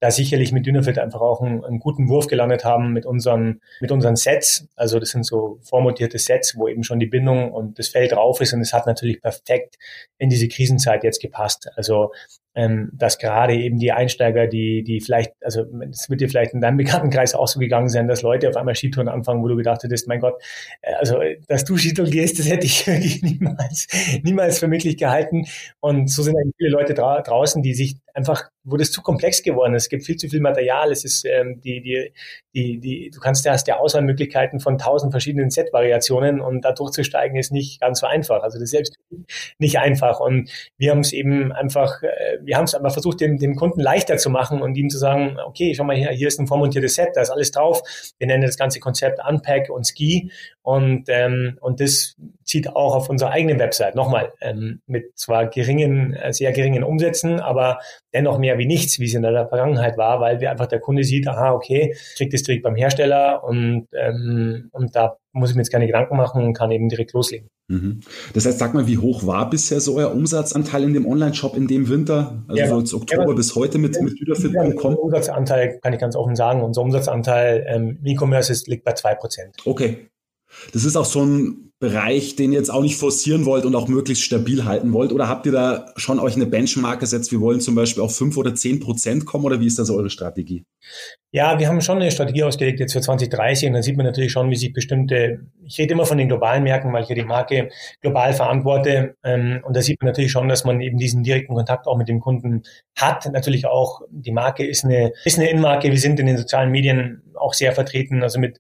da 0.03 0.12
sicherlich 0.12 0.51
mit 0.51 0.65
Dynafit 0.65 1.00
einfach 1.00 1.22
auch 1.22 1.39
einen, 1.39 1.63
einen, 1.63 1.79
guten 1.79 2.10
Wurf 2.10 2.27
gelandet 2.27 2.65
haben 2.65 2.91
mit 2.91 3.05
unseren, 3.05 3.62
mit 3.79 3.89
unseren 3.89 4.17
Sets. 4.17 4.67
Also 4.75 5.00
das 5.00 5.12
sind 5.12 5.25
so 5.25 5.60
vormontierte 5.62 6.19
Sets, 6.19 6.57
wo 6.57 6.67
eben 6.67 6.83
schon 6.83 7.00
die 7.00 7.05
Bindung 7.05 7.53
und 7.53 7.79
das 7.79 7.88
Fell 7.88 8.10
drauf 8.10 8.41
ist 8.41 8.51
und 8.51 8.60
es 8.60 8.74
hat 8.74 8.86
natürlich 8.86 9.22
perfekt 9.22 9.77
in 10.17 10.29
diese 10.29 10.50
Krisenzeit 10.50 11.05
jetzt 11.05 11.22
gepasst. 11.22 11.69
Also 11.77 12.12
ähm, 12.55 12.91
dass 12.93 13.17
gerade 13.17 13.55
eben 13.55 13.79
die 13.79 13.91
Einsteiger, 13.91 14.48
die, 14.48 14.83
die 14.83 15.01
vielleicht, 15.01 15.33
also 15.43 15.65
es 15.89 16.10
wird 16.10 16.22
dir 16.22 16.29
vielleicht 16.29 16.53
in 16.53 16.62
deinem 16.62 16.77
Bekanntenkreis 16.77 17.33
auch 17.33 17.48
so 17.48 17.60
gegangen 17.60 17.89
sein, 17.89 18.07
dass 18.07 18.22
Leute 18.22 18.50
auf 18.50 18.55
einmal 18.55 18.75
Skitouren 18.75 19.07
anfangen, 19.07 19.43
wo 19.43 19.48
du 19.48 19.55
gedacht 19.55 19.83
hättest, 19.83 20.07
mein 20.07 20.19
Gott, 20.19 20.41
äh, 20.81 20.93
also 20.93 21.19
dass 21.48 21.65
du 21.65 21.77
Skitouren 21.77 22.12
gehst, 22.12 22.38
das 22.39 22.50
hätte 22.50 22.65
ich 22.65 22.86
wirklich 22.88 23.24
niemals, 23.24 23.88
niemals 24.24 24.60
für 24.60 24.67
möglich 24.67 24.98
gehalten. 24.98 25.45
Und 25.79 26.10
so 26.10 26.22
sind 26.22 26.36
eigentlich 26.38 26.55
viele 26.57 26.72
Leute 26.72 26.93
dra 26.93 27.22
draußen, 27.22 27.62
die 27.62 27.74
sich 27.74 27.95
einfach, 28.13 28.50
wo 28.63 28.77
das 28.77 28.91
zu 28.91 29.01
komplex 29.01 29.41
geworden 29.41 29.74
ist. 29.74 29.83
Es 29.83 29.89
gibt 29.89 30.05
viel 30.05 30.15
zu 30.15 30.29
viel 30.29 30.39
Material. 30.39 30.91
Es 30.91 31.03
ist 31.03 31.25
ähm, 31.25 31.60
die, 31.62 31.81
die, 31.81 32.12
die, 32.53 32.79
die, 32.79 33.10
du 33.10 33.19
kannst, 33.19 33.48
hast 33.50 33.67
ja 33.67 33.77
Auswahlmöglichkeiten 33.77 34.60
von 34.60 34.77
tausend 34.77 35.11
verschiedenen 35.11 35.50
Set-Variationen 35.50 36.39
und 36.39 36.61
da 36.63 36.72
durchzusteigen 36.72 37.37
ist 37.37 37.51
nicht 37.51 37.81
ganz 37.81 38.00
so 38.00 38.05
einfach. 38.05 38.44
Also 38.44 38.57
das 38.57 38.66
ist 38.66 38.72
selbst 38.72 38.98
nicht 39.57 39.79
einfach. 39.79 40.20
Und 40.20 40.50
wir 40.77 40.92
haben 40.92 41.00
es 41.00 41.13
eben 41.13 41.51
einfach, 41.51 42.03
äh, 42.03 42.37
wir 42.46 42.58
haben 42.58 42.66
es 42.66 42.75
aber 42.75 42.90
versucht, 42.90 43.22
dem, 43.22 43.38
dem 43.38 43.56
Kunden 43.56 43.82
leichter 43.82 44.18
zu 44.18 44.29
machen 44.29 44.62
und 44.62 44.75
ihm 44.75 44.90
zu 44.90 44.98
sagen, 44.98 45.38
okay, 45.46 45.74
schau 45.75 45.84
mal 45.84 45.96
hier, 45.96 46.10
hier 46.12 46.27
ist 46.27 46.40
ein 46.40 46.48
vormontiertes 46.48 46.96
Set, 46.96 47.10
da 47.16 47.22
ist 47.22 47.29
alles 47.29 47.51
drauf. 47.51 47.82
Wir 48.18 48.27
nennen 48.27 48.44
das 48.44 48.58
ganze 48.58 48.79
Konzept 48.79 49.20
Unpack 49.27 49.70
und 49.70 49.86
Ski 49.86 50.32
und, 50.63 51.03
ähm, 51.09 51.57
und 51.59 51.81
das 51.81 52.15
zieht 52.45 52.69
auch 52.69 52.95
auf 52.95 53.09
unserer 53.09 53.31
eigenen 53.31 53.59
Website 53.59 53.95
nochmal 53.95 54.31
ähm, 54.39 54.79
mit 54.87 55.17
zwar 55.17 55.47
geringen, 55.47 56.13
äh, 56.13 56.31
sehr 56.31 56.53
geringen 56.53 56.85
Umsätzen, 56.85 57.41
aber 57.41 57.79
dennoch 58.13 58.37
mehr 58.37 58.57
wie 58.57 58.65
nichts, 58.65 58.97
wie 58.99 59.05
es 59.05 59.13
in 59.13 59.23
der 59.23 59.47
Vergangenheit 59.49 59.97
war, 59.97 60.21
weil 60.21 60.39
wir 60.39 60.51
einfach 60.51 60.67
der 60.67 60.79
Kunde 60.79 61.03
sieht, 61.03 61.27
aha, 61.27 61.51
okay, 61.51 61.95
kriegt 62.15 62.33
es 62.33 62.43
direkt 62.43 62.63
beim 62.63 62.75
Hersteller 62.75 63.43
und, 63.43 63.87
ähm, 63.93 64.69
und 64.71 64.95
da 64.95 65.17
muss 65.33 65.49
ich 65.49 65.55
mir 65.55 65.63
jetzt 65.63 65.71
keine 65.71 65.87
Gedanken 65.87 66.15
machen 66.15 66.43
und 66.43 66.53
kann 66.53 66.71
eben 66.71 66.87
direkt 66.87 67.11
loslegen. 67.11 67.49
Mhm. 67.67 68.01
Das 68.33 68.45
heißt, 68.45 68.59
sag 68.59 68.73
mal, 68.73 68.87
wie 68.87 68.99
hoch 68.99 69.25
war 69.25 69.49
bisher 69.49 69.81
so 69.81 69.95
euer 69.95 70.11
Umsatzanteil 70.11 70.83
in 70.83 70.93
dem 70.93 71.05
Online-Shop 71.05 71.57
in 71.57 71.67
dem 71.67 71.89
Winter? 71.89 72.43
Also 72.47 72.61
ja, 72.61 72.67
so 72.67 72.79
jetzt 72.79 72.93
Oktober 72.93 73.29
ja, 73.29 73.33
bis 73.33 73.55
heute 73.55 73.79
mit, 73.79 73.99
mit 74.01 74.17
Süderfit.com? 74.17 74.91
Ja, 74.93 74.97
Umsatzanteil 74.97 75.79
kann 75.81 75.91
ich 75.91 75.99
ganz 75.99 76.15
offen 76.15 76.35
sagen. 76.35 76.61
Unser 76.61 76.81
Umsatzanteil 76.81 77.65
ähm, 77.67 77.99
E-Commerce 78.05 78.53
liegt 78.67 78.83
bei 78.83 78.93
zwei 78.93 79.15
Prozent. 79.15 79.55
Okay. 79.65 80.07
Das 80.72 80.85
ist 80.85 80.96
auch 80.96 81.05
so 81.05 81.24
ein 81.24 81.72
Bereich, 81.79 82.37
den 82.37 82.53
ihr 82.53 82.59
jetzt 82.59 82.72
auch 82.72 82.81
nicht 82.81 82.98
forcieren 82.98 83.46
wollt 83.46 83.66
und 83.66 83.75
auch 83.75 83.89
möglichst 83.89 84.24
stabil 84.24 84.63
halten 84.63 84.94
wollt? 84.94 85.11
Oder 85.11 85.27
habt 85.27 85.46
ihr 85.46 85.51
da 85.51 85.92
schon 85.98 86.20
euch 86.20 86.35
eine 86.35 86.46
Benchmark 86.46 87.01
gesetzt? 87.01 87.31
Wir 87.31 87.42
wollen 87.42 87.59
zum 87.59 87.75
Beispiel 87.75 88.01
auf 88.01 88.16
fünf 88.16 88.37
oder 88.37 88.55
zehn 88.55 88.79
Prozent 88.79 89.25
kommen 89.25 89.44
oder 89.44 89.59
wie 89.59 89.68
ist 89.68 89.79
da 89.79 89.85
so 89.85 89.98
eure 89.98 90.09
Strategie? 90.09 90.63
Ja, 91.35 91.57
wir 91.57 91.67
haben 91.67 91.81
schon 91.81 92.00
eine 92.00 92.11
Strategie 92.11 92.43
ausgelegt 92.43 92.79
jetzt 92.79 92.93
für 92.93 93.01
2030 93.01 93.67
und 93.67 93.74
dann 93.74 93.81
sieht 93.81 93.98
man 93.98 94.05
natürlich 94.05 94.31
schon, 94.31 94.51
wie 94.51 94.55
sich 94.55 94.72
bestimmte, 94.72 95.39
ich 95.65 95.79
rede 95.79 95.93
immer 95.93 96.05
von 96.05 96.19
den 96.19 96.27
globalen 96.27 96.61
Märkten, 96.61 96.93
weil 96.93 97.01
ich 97.01 97.09
ja 97.09 97.15
die 97.15 97.24
Marke 97.24 97.69
global 98.01 98.33
verantworte 98.33 99.15
ähm, 99.24 99.59
und 99.65 99.75
da 99.75 99.81
sieht 99.81 100.00
man 100.00 100.09
natürlich 100.09 100.31
schon, 100.31 100.48
dass 100.48 100.63
man 100.63 100.79
eben 100.79 101.00
diesen 101.00 101.24
direkten 101.24 101.55
Kontakt 101.55 101.87
auch 101.87 101.98
mit 101.98 102.07
dem 102.07 102.19
Kunden 102.19 102.61
hat. 102.96 103.25
Natürlich 103.31 103.65
auch, 103.65 104.01
die 104.11 104.31
Marke 104.31 104.63
ist 104.63 104.85
eine, 104.85 105.11
ist 105.25 105.39
eine 105.39 105.50
Innenmarke, 105.50 105.89
wir 105.89 105.98
sind 105.98 106.19
in 106.19 106.27
den 106.27 106.37
sozialen 106.37 106.69
Medien 106.69 107.24
auch 107.35 107.55
sehr 107.55 107.72
vertreten, 107.72 108.22
also 108.22 108.39
mit 108.39 108.59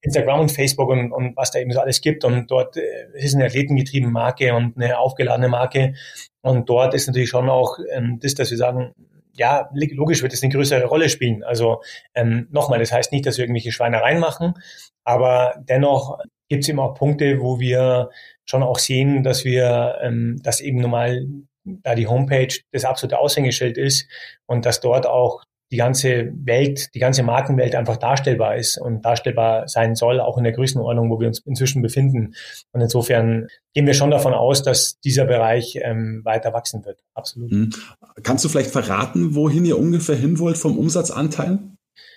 Instagram 0.00 0.40
und 0.40 0.50
Facebook 0.50 0.88
und, 0.88 1.12
und 1.12 1.36
was 1.36 1.50
da 1.50 1.58
eben 1.58 1.72
so 1.72 1.80
alles 1.80 2.00
gibt. 2.00 2.24
Und 2.24 2.50
dort 2.50 2.78
äh, 2.78 2.82
ist 3.14 3.34
eine 3.34 3.44
athletengetriebene 3.44 4.10
Marke 4.10 4.54
und 4.54 4.76
eine 4.76 4.98
aufgeladene 4.98 5.48
Marke. 5.48 5.92
Und 6.40 6.70
dort 6.70 6.94
ist 6.94 7.06
natürlich 7.06 7.28
schon 7.28 7.50
auch 7.50 7.78
ähm, 7.92 8.18
das, 8.22 8.34
dass 8.34 8.50
wir 8.50 8.56
sagen, 8.56 8.94
ja, 9.36 9.68
logisch 9.72 10.22
wird 10.22 10.32
es 10.32 10.42
eine 10.42 10.52
größere 10.52 10.84
Rolle 10.84 11.08
spielen. 11.08 11.42
Also 11.44 11.82
ähm, 12.14 12.48
nochmal, 12.50 12.78
das 12.78 12.92
heißt 12.92 13.12
nicht, 13.12 13.26
dass 13.26 13.36
wir 13.36 13.44
irgendwelche 13.44 13.72
Schweinereien 13.72 14.20
machen, 14.20 14.54
aber 15.04 15.54
dennoch 15.68 16.18
gibt 16.48 16.62
es 16.62 16.68
eben 16.68 16.80
auch 16.80 16.94
Punkte, 16.94 17.40
wo 17.40 17.58
wir 17.58 18.10
schon 18.44 18.62
auch 18.62 18.78
sehen, 18.78 19.22
dass 19.22 19.44
wir, 19.44 19.98
ähm, 20.02 20.40
dass 20.42 20.60
eben 20.60 20.80
normal 20.80 21.26
da 21.64 21.94
die 21.94 22.06
Homepage 22.06 22.54
das 22.72 22.84
absolute 22.84 23.18
Aushängeschild 23.18 23.78
ist 23.78 24.06
und 24.46 24.66
dass 24.66 24.80
dort 24.80 25.06
auch 25.06 25.42
die 25.72 25.76
ganze 25.76 26.32
Welt, 26.44 26.94
die 26.94 26.98
ganze 26.98 27.22
Markenwelt 27.22 27.74
einfach 27.74 27.96
darstellbar 27.96 28.56
ist 28.56 28.78
und 28.78 29.04
darstellbar 29.04 29.66
sein 29.66 29.94
soll, 29.94 30.20
auch 30.20 30.38
in 30.38 30.44
der 30.44 30.52
Größenordnung, 30.52 31.10
wo 31.10 31.18
wir 31.20 31.26
uns 31.26 31.40
inzwischen 31.40 31.82
befinden. 31.82 32.34
Und 32.72 32.80
insofern 32.80 33.48
gehen 33.72 33.86
wir 33.86 33.94
schon 33.94 34.10
davon 34.10 34.34
aus, 34.34 34.62
dass 34.62 35.00
dieser 35.00 35.24
Bereich 35.24 35.78
ähm, 35.82 36.20
weiter 36.24 36.52
wachsen 36.52 36.84
wird. 36.84 37.00
Absolut. 37.14 37.50
Mhm. 37.50 37.70
Kannst 38.22 38.44
du 38.44 38.48
vielleicht 38.48 38.70
verraten, 38.70 39.34
wohin 39.34 39.64
ihr 39.64 39.78
ungefähr 39.78 40.16
hin 40.16 40.38
wollt 40.38 40.58
vom 40.58 40.78
Umsatzanteil? 40.78 41.58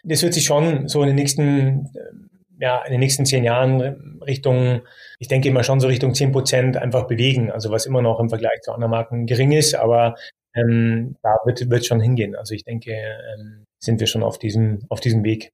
Das 0.03 0.21
wird 0.23 0.33
sich 0.33 0.45
schon 0.45 0.87
so 0.87 1.01
in 1.01 1.07
den 1.07 1.15
nächsten, 1.15 1.89
ja, 2.59 2.83
in 2.83 2.91
den 2.91 2.99
nächsten 2.99 3.25
zehn 3.25 3.43
Jahren 3.43 4.19
Richtung, 4.25 4.81
ich 5.19 5.27
denke 5.27 5.49
immer 5.49 5.63
schon 5.63 5.79
so 5.79 5.87
Richtung 5.87 6.13
zehn 6.13 6.31
Prozent 6.31 6.77
einfach 6.77 7.07
bewegen. 7.07 7.51
Also 7.51 7.71
was 7.71 7.85
immer 7.85 8.01
noch 8.01 8.19
im 8.19 8.29
Vergleich 8.29 8.61
zu 8.61 8.71
anderen 8.71 8.91
Marken 8.91 9.25
gering 9.25 9.51
ist, 9.51 9.73
aber 9.73 10.15
ähm, 10.57 11.15
da 11.21 11.37
wird, 11.45 11.69
wird 11.69 11.85
schon 11.85 11.99
hingehen. 11.99 12.35
Also 12.35 12.53
ich 12.53 12.63
denke, 12.63 12.91
ähm, 12.91 13.65
sind 13.79 13.99
wir 13.99 14.07
schon 14.07 14.23
auf 14.23 14.39
diesem, 14.39 14.79
auf 14.89 14.99
diesem 14.99 15.23
Weg. 15.23 15.53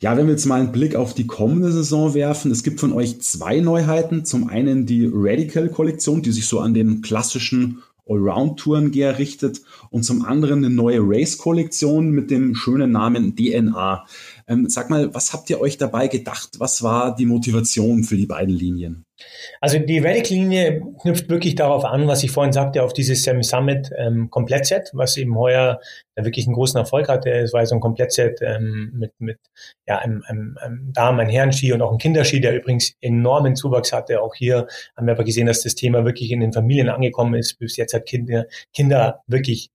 Ja, 0.00 0.16
wenn 0.16 0.26
wir 0.26 0.32
jetzt 0.32 0.46
mal 0.46 0.60
einen 0.60 0.72
Blick 0.72 0.96
auf 0.96 1.14
die 1.14 1.26
kommende 1.26 1.70
Saison 1.70 2.14
werfen, 2.14 2.50
es 2.50 2.62
gibt 2.62 2.80
von 2.80 2.92
euch 2.92 3.20
zwei 3.20 3.60
Neuheiten. 3.60 4.24
Zum 4.24 4.48
einen 4.48 4.86
die 4.86 5.08
Radical-Kollektion, 5.12 6.22
die 6.22 6.32
sich 6.32 6.46
so 6.46 6.60
an 6.60 6.74
den 6.74 7.02
klassischen 7.02 7.82
Allround-Touren 8.08 8.90
gerichtet 8.90 9.60
und 9.90 10.02
zum 10.02 10.24
anderen 10.24 10.64
eine 10.64 10.74
neue 10.74 11.00
Race-Kollektion 11.02 12.10
mit 12.10 12.30
dem 12.30 12.54
schönen 12.54 12.92
Namen 12.92 13.36
DNA. 13.36 14.06
Ähm, 14.48 14.68
sag 14.68 14.88
mal, 14.88 15.14
was 15.14 15.32
habt 15.34 15.50
ihr 15.50 15.60
euch 15.60 15.76
dabei 15.76 16.08
gedacht? 16.08 16.50
Was 16.58 16.82
war 16.82 17.14
die 17.14 17.26
Motivation 17.26 18.02
für 18.02 18.16
die 18.16 18.26
beiden 18.26 18.54
Linien? 18.54 19.04
Also 19.60 19.78
die 19.78 19.98
Radic-Linie 19.98 20.80
knüpft 21.02 21.28
wirklich 21.28 21.54
darauf 21.54 21.84
an, 21.84 22.06
was 22.06 22.22
ich 22.22 22.30
vorhin 22.30 22.52
sagte, 22.52 22.82
auf 22.82 22.92
dieses 22.92 23.22
Sam 23.22 23.42
Summit 23.42 23.90
ähm, 23.96 24.30
Komplettset, 24.30 24.90
was 24.94 25.16
eben 25.16 25.36
heuer 25.36 25.80
ja, 26.16 26.24
wirklich 26.24 26.46
einen 26.46 26.54
großen 26.54 26.78
Erfolg 26.78 27.08
hatte. 27.08 27.30
Es 27.30 27.52
war 27.52 27.66
so 27.66 27.74
ein 27.74 27.80
Komplettset 27.80 28.40
ähm, 28.40 28.92
mit, 28.94 29.12
mit 29.18 29.38
ja, 29.86 29.98
einem, 29.98 30.22
einem, 30.26 30.56
einem 30.60 30.92
Damen-, 30.92 31.20
einem 31.20 31.30
Herrenski 31.30 31.72
und 31.72 31.82
auch 31.82 31.90
einem 31.90 31.98
Kinderski, 31.98 32.40
der 32.40 32.56
übrigens 32.56 32.94
enormen 33.00 33.54
Zuwachs 33.54 33.92
hatte. 33.92 34.22
Auch 34.22 34.34
hier 34.34 34.66
haben 34.96 35.06
wir 35.06 35.14
aber 35.14 35.24
gesehen, 35.24 35.46
dass 35.46 35.62
das 35.62 35.74
Thema 35.74 36.04
wirklich 36.04 36.30
in 36.30 36.40
den 36.40 36.52
Familien 36.52 36.88
angekommen 36.88 37.34
ist. 37.34 37.58
Bis 37.58 37.76
jetzt 37.76 37.92
hat 37.92 38.06
Kinder, 38.06 38.46
Kinder 38.72 39.22
wirklich 39.26 39.70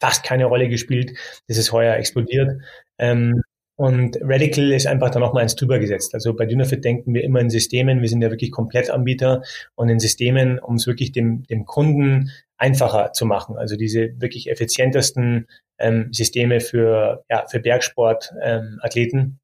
fast 0.00 0.24
keine 0.24 0.46
Rolle 0.46 0.68
gespielt. 0.68 1.12
Das 1.48 1.58
ist 1.58 1.72
heuer 1.72 1.96
explodiert. 1.96 2.60
Ähm, 2.98 3.42
und 3.76 4.18
Radical 4.22 4.72
ist 4.72 4.86
einfach 4.86 5.10
da 5.10 5.20
nochmal 5.20 5.42
eins 5.42 5.54
drüber 5.54 5.78
gesetzt. 5.78 6.14
Also 6.14 6.34
bei 6.34 6.46
Dynafit 6.46 6.84
denken 6.84 7.12
wir 7.12 7.22
immer 7.22 7.40
in 7.40 7.50
Systemen. 7.50 8.00
Wir 8.00 8.08
sind 8.08 8.22
ja 8.22 8.30
wirklich 8.30 8.50
Komplettanbieter 8.50 9.42
und 9.74 9.90
in 9.90 10.00
Systemen, 10.00 10.58
um 10.58 10.76
es 10.76 10.86
wirklich 10.86 11.12
dem, 11.12 11.42
dem 11.44 11.66
Kunden 11.66 12.30
einfacher 12.56 13.12
zu 13.12 13.26
machen. 13.26 13.58
Also 13.58 13.76
diese 13.76 14.18
wirklich 14.18 14.50
effizientesten 14.50 15.46
ähm, 15.78 16.08
Systeme 16.10 16.60
für, 16.60 17.24
ja, 17.28 17.46
für 17.48 17.60
Bergsportathleten. 17.60 19.20
Ähm, 19.20 19.38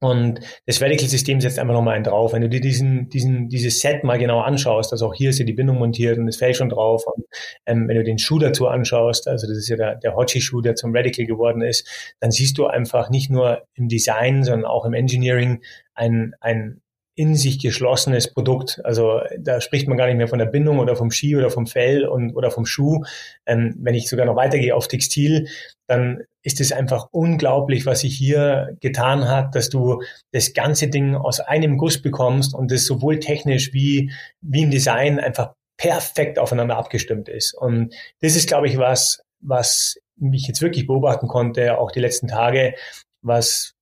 und 0.00 0.40
das 0.66 0.78
Vertical-System 0.78 1.40
setzt 1.40 1.58
einfach 1.58 1.74
nochmal 1.74 1.96
einen 1.96 2.04
drauf. 2.04 2.32
Wenn 2.32 2.42
du 2.42 2.48
dir 2.48 2.60
diesen, 2.60 3.08
diesen, 3.08 3.48
dieses 3.48 3.80
Set 3.80 4.04
mal 4.04 4.18
genau 4.18 4.40
anschaust, 4.40 4.92
also 4.92 5.08
auch 5.08 5.14
hier 5.14 5.30
ist 5.30 5.40
ja 5.40 5.44
die 5.44 5.52
Bindung 5.52 5.78
montiert 5.78 6.18
und 6.18 6.26
das 6.26 6.36
fällt 6.36 6.56
schon 6.56 6.68
drauf. 6.68 7.04
Und 7.06 7.24
ähm, 7.66 7.88
wenn 7.88 7.96
du 7.96 8.04
den 8.04 8.18
Schuh 8.18 8.38
dazu 8.38 8.68
anschaust, 8.68 9.26
also 9.26 9.48
das 9.48 9.56
ist 9.56 9.68
ja 9.68 9.76
der, 9.76 9.96
der 9.96 10.14
Hochi-Schuh, 10.14 10.60
der 10.60 10.76
zum 10.76 10.94
Radical 10.94 11.26
geworden 11.26 11.62
ist, 11.62 12.14
dann 12.20 12.30
siehst 12.30 12.58
du 12.58 12.66
einfach 12.66 13.10
nicht 13.10 13.28
nur 13.28 13.64
im 13.74 13.88
Design, 13.88 14.44
sondern 14.44 14.66
auch 14.66 14.84
im 14.84 14.94
Engineering 14.94 15.62
ein, 15.94 16.34
ein 16.40 16.80
in 17.18 17.34
sich 17.34 17.58
geschlossenes 17.58 18.32
Produkt. 18.32 18.80
Also 18.84 19.20
da 19.40 19.60
spricht 19.60 19.88
man 19.88 19.98
gar 19.98 20.06
nicht 20.06 20.18
mehr 20.18 20.28
von 20.28 20.38
der 20.38 20.46
Bindung 20.46 20.78
oder 20.78 20.94
vom 20.94 21.10
Ski 21.10 21.34
oder 21.34 21.50
vom 21.50 21.66
Fell 21.66 22.06
und, 22.06 22.32
oder 22.36 22.52
vom 22.52 22.64
Schuh. 22.64 23.02
Ähm, 23.44 23.74
wenn 23.80 23.96
ich 23.96 24.08
sogar 24.08 24.24
noch 24.24 24.36
weitergehe 24.36 24.72
auf 24.72 24.86
Textil, 24.86 25.48
dann 25.88 26.22
ist 26.44 26.60
es 26.60 26.70
einfach 26.70 27.08
unglaublich, 27.10 27.86
was 27.86 28.00
sich 28.00 28.14
hier 28.14 28.76
getan 28.80 29.28
hat, 29.28 29.56
dass 29.56 29.68
du 29.68 30.00
das 30.30 30.54
ganze 30.54 30.86
Ding 30.86 31.16
aus 31.16 31.40
einem 31.40 31.76
Guss 31.76 32.00
bekommst 32.00 32.54
und 32.54 32.70
das 32.70 32.84
sowohl 32.84 33.18
technisch 33.18 33.72
wie, 33.72 34.12
wie 34.40 34.62
im 34.62 34.70
Design 34.70 35.18
einfach 35.18 35.54
perfekt 35.76 36.38
aufeinander 36.38 36.76
abgestimmt 36.76 37.28
ist. 37.28 37.52
Und 37.52 37.96
das 38.20 38.36
ist, 38.36 38.46
glaube 38.46 38.68
ich, 38.68 38.78
was, 38.78 39.24
was 39.40 39.96
mich 40.14 40.46
jetzt 40.46 40.62
wirklich 40.62 40.86
beobachten 40.86 41.26
konnte, 41.26 41.78
auch 41.78 41.90
die 41.90 42.00
letzten 42.00 42.28
Tage, 42.28 42.74
was 43.22 43.74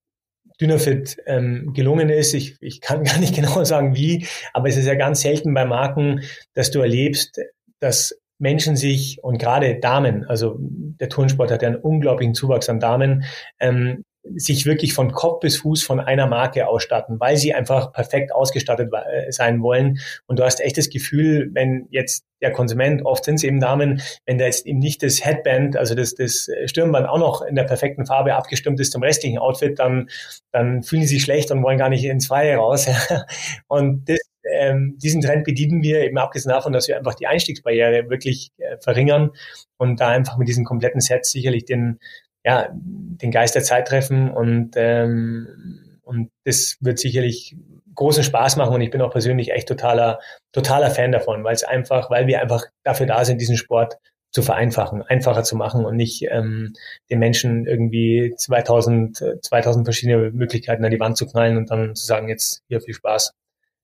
Dynafit 0.60 1.18
ähm, 1.26 1.72
gelungen 1.74 2.08
ist. 2.08 2.34
Ich, 2.34 2.56
ich 2.60 2.80
kann 2.80 3.04
gar 3.04 3.18
nicht 3.18 3.34
genau 3.34 3.64
sagen, 3.64 3.94
wie, 3.94 4.26
aber 4.52 4.68
es 4.68 4.76
ist 4.76 4.86
ja 4.86 4.94
ganz 4.94 5.20
selten 5.20 5.54
bei 5.54 5.64
Marken, 5.64 6.22
dass 6.54 6.70
du 6.70 6.80
erlebst, 6.80 7.40
dass 7.80 8.18
Menschen 8.38 8.76
sich 8.76 9.22
und 9.22 9.38
gerade 9.38 9.78
Damen, 9.80 10.24
also 10.24 10.56
der 10.58 11.08
Turnsport 11.08 11.50
hat 11.50 11.62
ja 11.62 11.68
einen 11.68 11.78
unglaublichen 11.78 12.34
Zuwachs 12.34 12.68
an 12.68 12.80
Damen, 12.80 13.24
ähm, 13.60 14.04
sich 14.34 14.66
wirklich 14.66 14.92
von 14.92 15.12
Kopf 15.12 15.40
bis 15.40 15.58
Fuß 15.58 15.82
von 15.82 16.00
einer 16.00 16.26
Marke 16.26 16.68
ausstatten, 16.68 17.20
weil 17.20 17.36
sie 17.36 17.54
einfach 17.54 17.92
perfekt 17.92 18.32
ausgestattet 18.32 18.92
äh, 18.92 19.30
sein 19.30 19.62
wollen. 19.62 19.98
Und 20.26 20.38
du 20.38 20.44
hast 20.44 20.60
echt 20.60 20.78
das 20.78 20.90
Gefühl, 20.90 21.50
wenn 21.52 21.86
jetzt 21.90 22.24
der 22.42 22.52
Konsument, 22.52 23.04
oft 23.04 23.24
sind 23.24 23.36
es 23.36 23.44
eben 23.44 23.60
Damen, 23.60 24.02
wenn 24.26 24.38
da 24.38 24.44
jetzt 24.44 24.66
eben 24.66 24.78
nicht 24.78 25.02
das 25.02 25.24
Headband, 25.24 25.76
also 25.76 25.94
das, 25.94 26.14
das 26.14 26.48
Stirnband 26.66 27.08
auch 27.08 27.18
noch 27.18 27.42
in 27.42 27.54
der 27.54 27.64
perfekten 27.64 28.06
Farbe 28.06 28.34
abgestimmt 28.34 28.78
ist 28.80 28.92
zum 28.92 29.02
restlichen 29.02 29.38
Outfit, 29.38 29.78
dann, 29.78 30.08
dann 30.52 30.82
fühlen 30.82 31.02
sie 31.02 31.14
sich 31.14 31.22
schlecht 31.22 31.50
und 31.50 31.62
wollen 31.62 31.78
gar 31.78 31.88
nicht 31.88 32.04
ins 32.04 32.26
Freie 32.26 32.56
raus. 32.56 32.86
und 33.68 34.08
das, 34.08 34.18
ähm, 34.52 34.96
diesen 35.02 35.22
Trend 35.22 35.44
bedienen 35.44 35.82
wir 35.82 36.02
eben 36.02 36.18
abgesehen 36.18 36.50
davon, 36.50 36.72
dass 36.72 36.88
wir 36.88 36.96
einfach 36.96 37.14
die 37.14 37.26
Einstiegsbarriere 37.26 38.08
wirklich 38.08 38.50
äh, 38.58 38.76
verringern 38.80 39.30
und 39.78 40.00
da 40.00 40.08
einfach 40.08 40.36
mit 40.36 40.48
diesen 40.48 40.64
kompletten 40.64 41.00
Sets 41.00 41.30
sicherlich 41.30 41.64
den, 41.64 41.98
ja, 42.46 42.68
den 42.72 43.32
Geist 43.32 43.56
der 43.56 43.64
Zeit 43.64 43.88
treffen 43.88 44.30
und, 44.30 44.74
ähm, 44.76 45.98
und 46.02 46.30
das 46.44 46.76
wird 46.80 47.00
sicherlich 47.00 47.56
großen 47.96 48.22
Spaß 48.22 48.56
machen 48.56 48.74
und 48.74 48.80
ich 48.82 48.90
bin 48.90 49.02
auch 49.02 49.10
persönlich 49.10 49.50
echt 49.50 49.66
totaler, 49.66 50.20
totaler 50.52 50.90
Fan 50.90 51.10
davon, 51.10 51.42
weil 51.42 51.54
es 51.54 51.64
einfach, 51.64 52.08
weil 52.08 52.28
wir 52.28 52.40
einfach 52.40 52.64
dafür 52.84 53.06
da 53.06 53.24
sind, 53.24 53.40
diesen 53.40 53.56
Sport 53.56 53.96
zu 54.30 54.42
vereinfachen, 54.42 55.02
einfacher 55.02 55.42
zu 55.42 55.56
machen 55.56 55.84
und 55.84 55.96
nicht 55.96 56.24
ähm, 56.30 56.74
den 57.10 57.18
Menschen 57.18 57.66
irgendwie 57.66 58.34
2000, 58.36 59.40
2000 59.42 59.84
verschiedene 59.84 60.30
Möglichkeiten 60.30 60.84
an 60.84 60.90
die 60.92 61.00
Wand 61.00 61.16
zu 61.16 61.26
knallen 61.26 61.56
und 61.56 61.70
dann 61.70 61.96
zu 61.96 62.06
sagen, 62.06 62.28
jetzt 62.28 62.62
hier 62.68 62.80
viel 62.80 62.94
Spaß, 62.94 63.32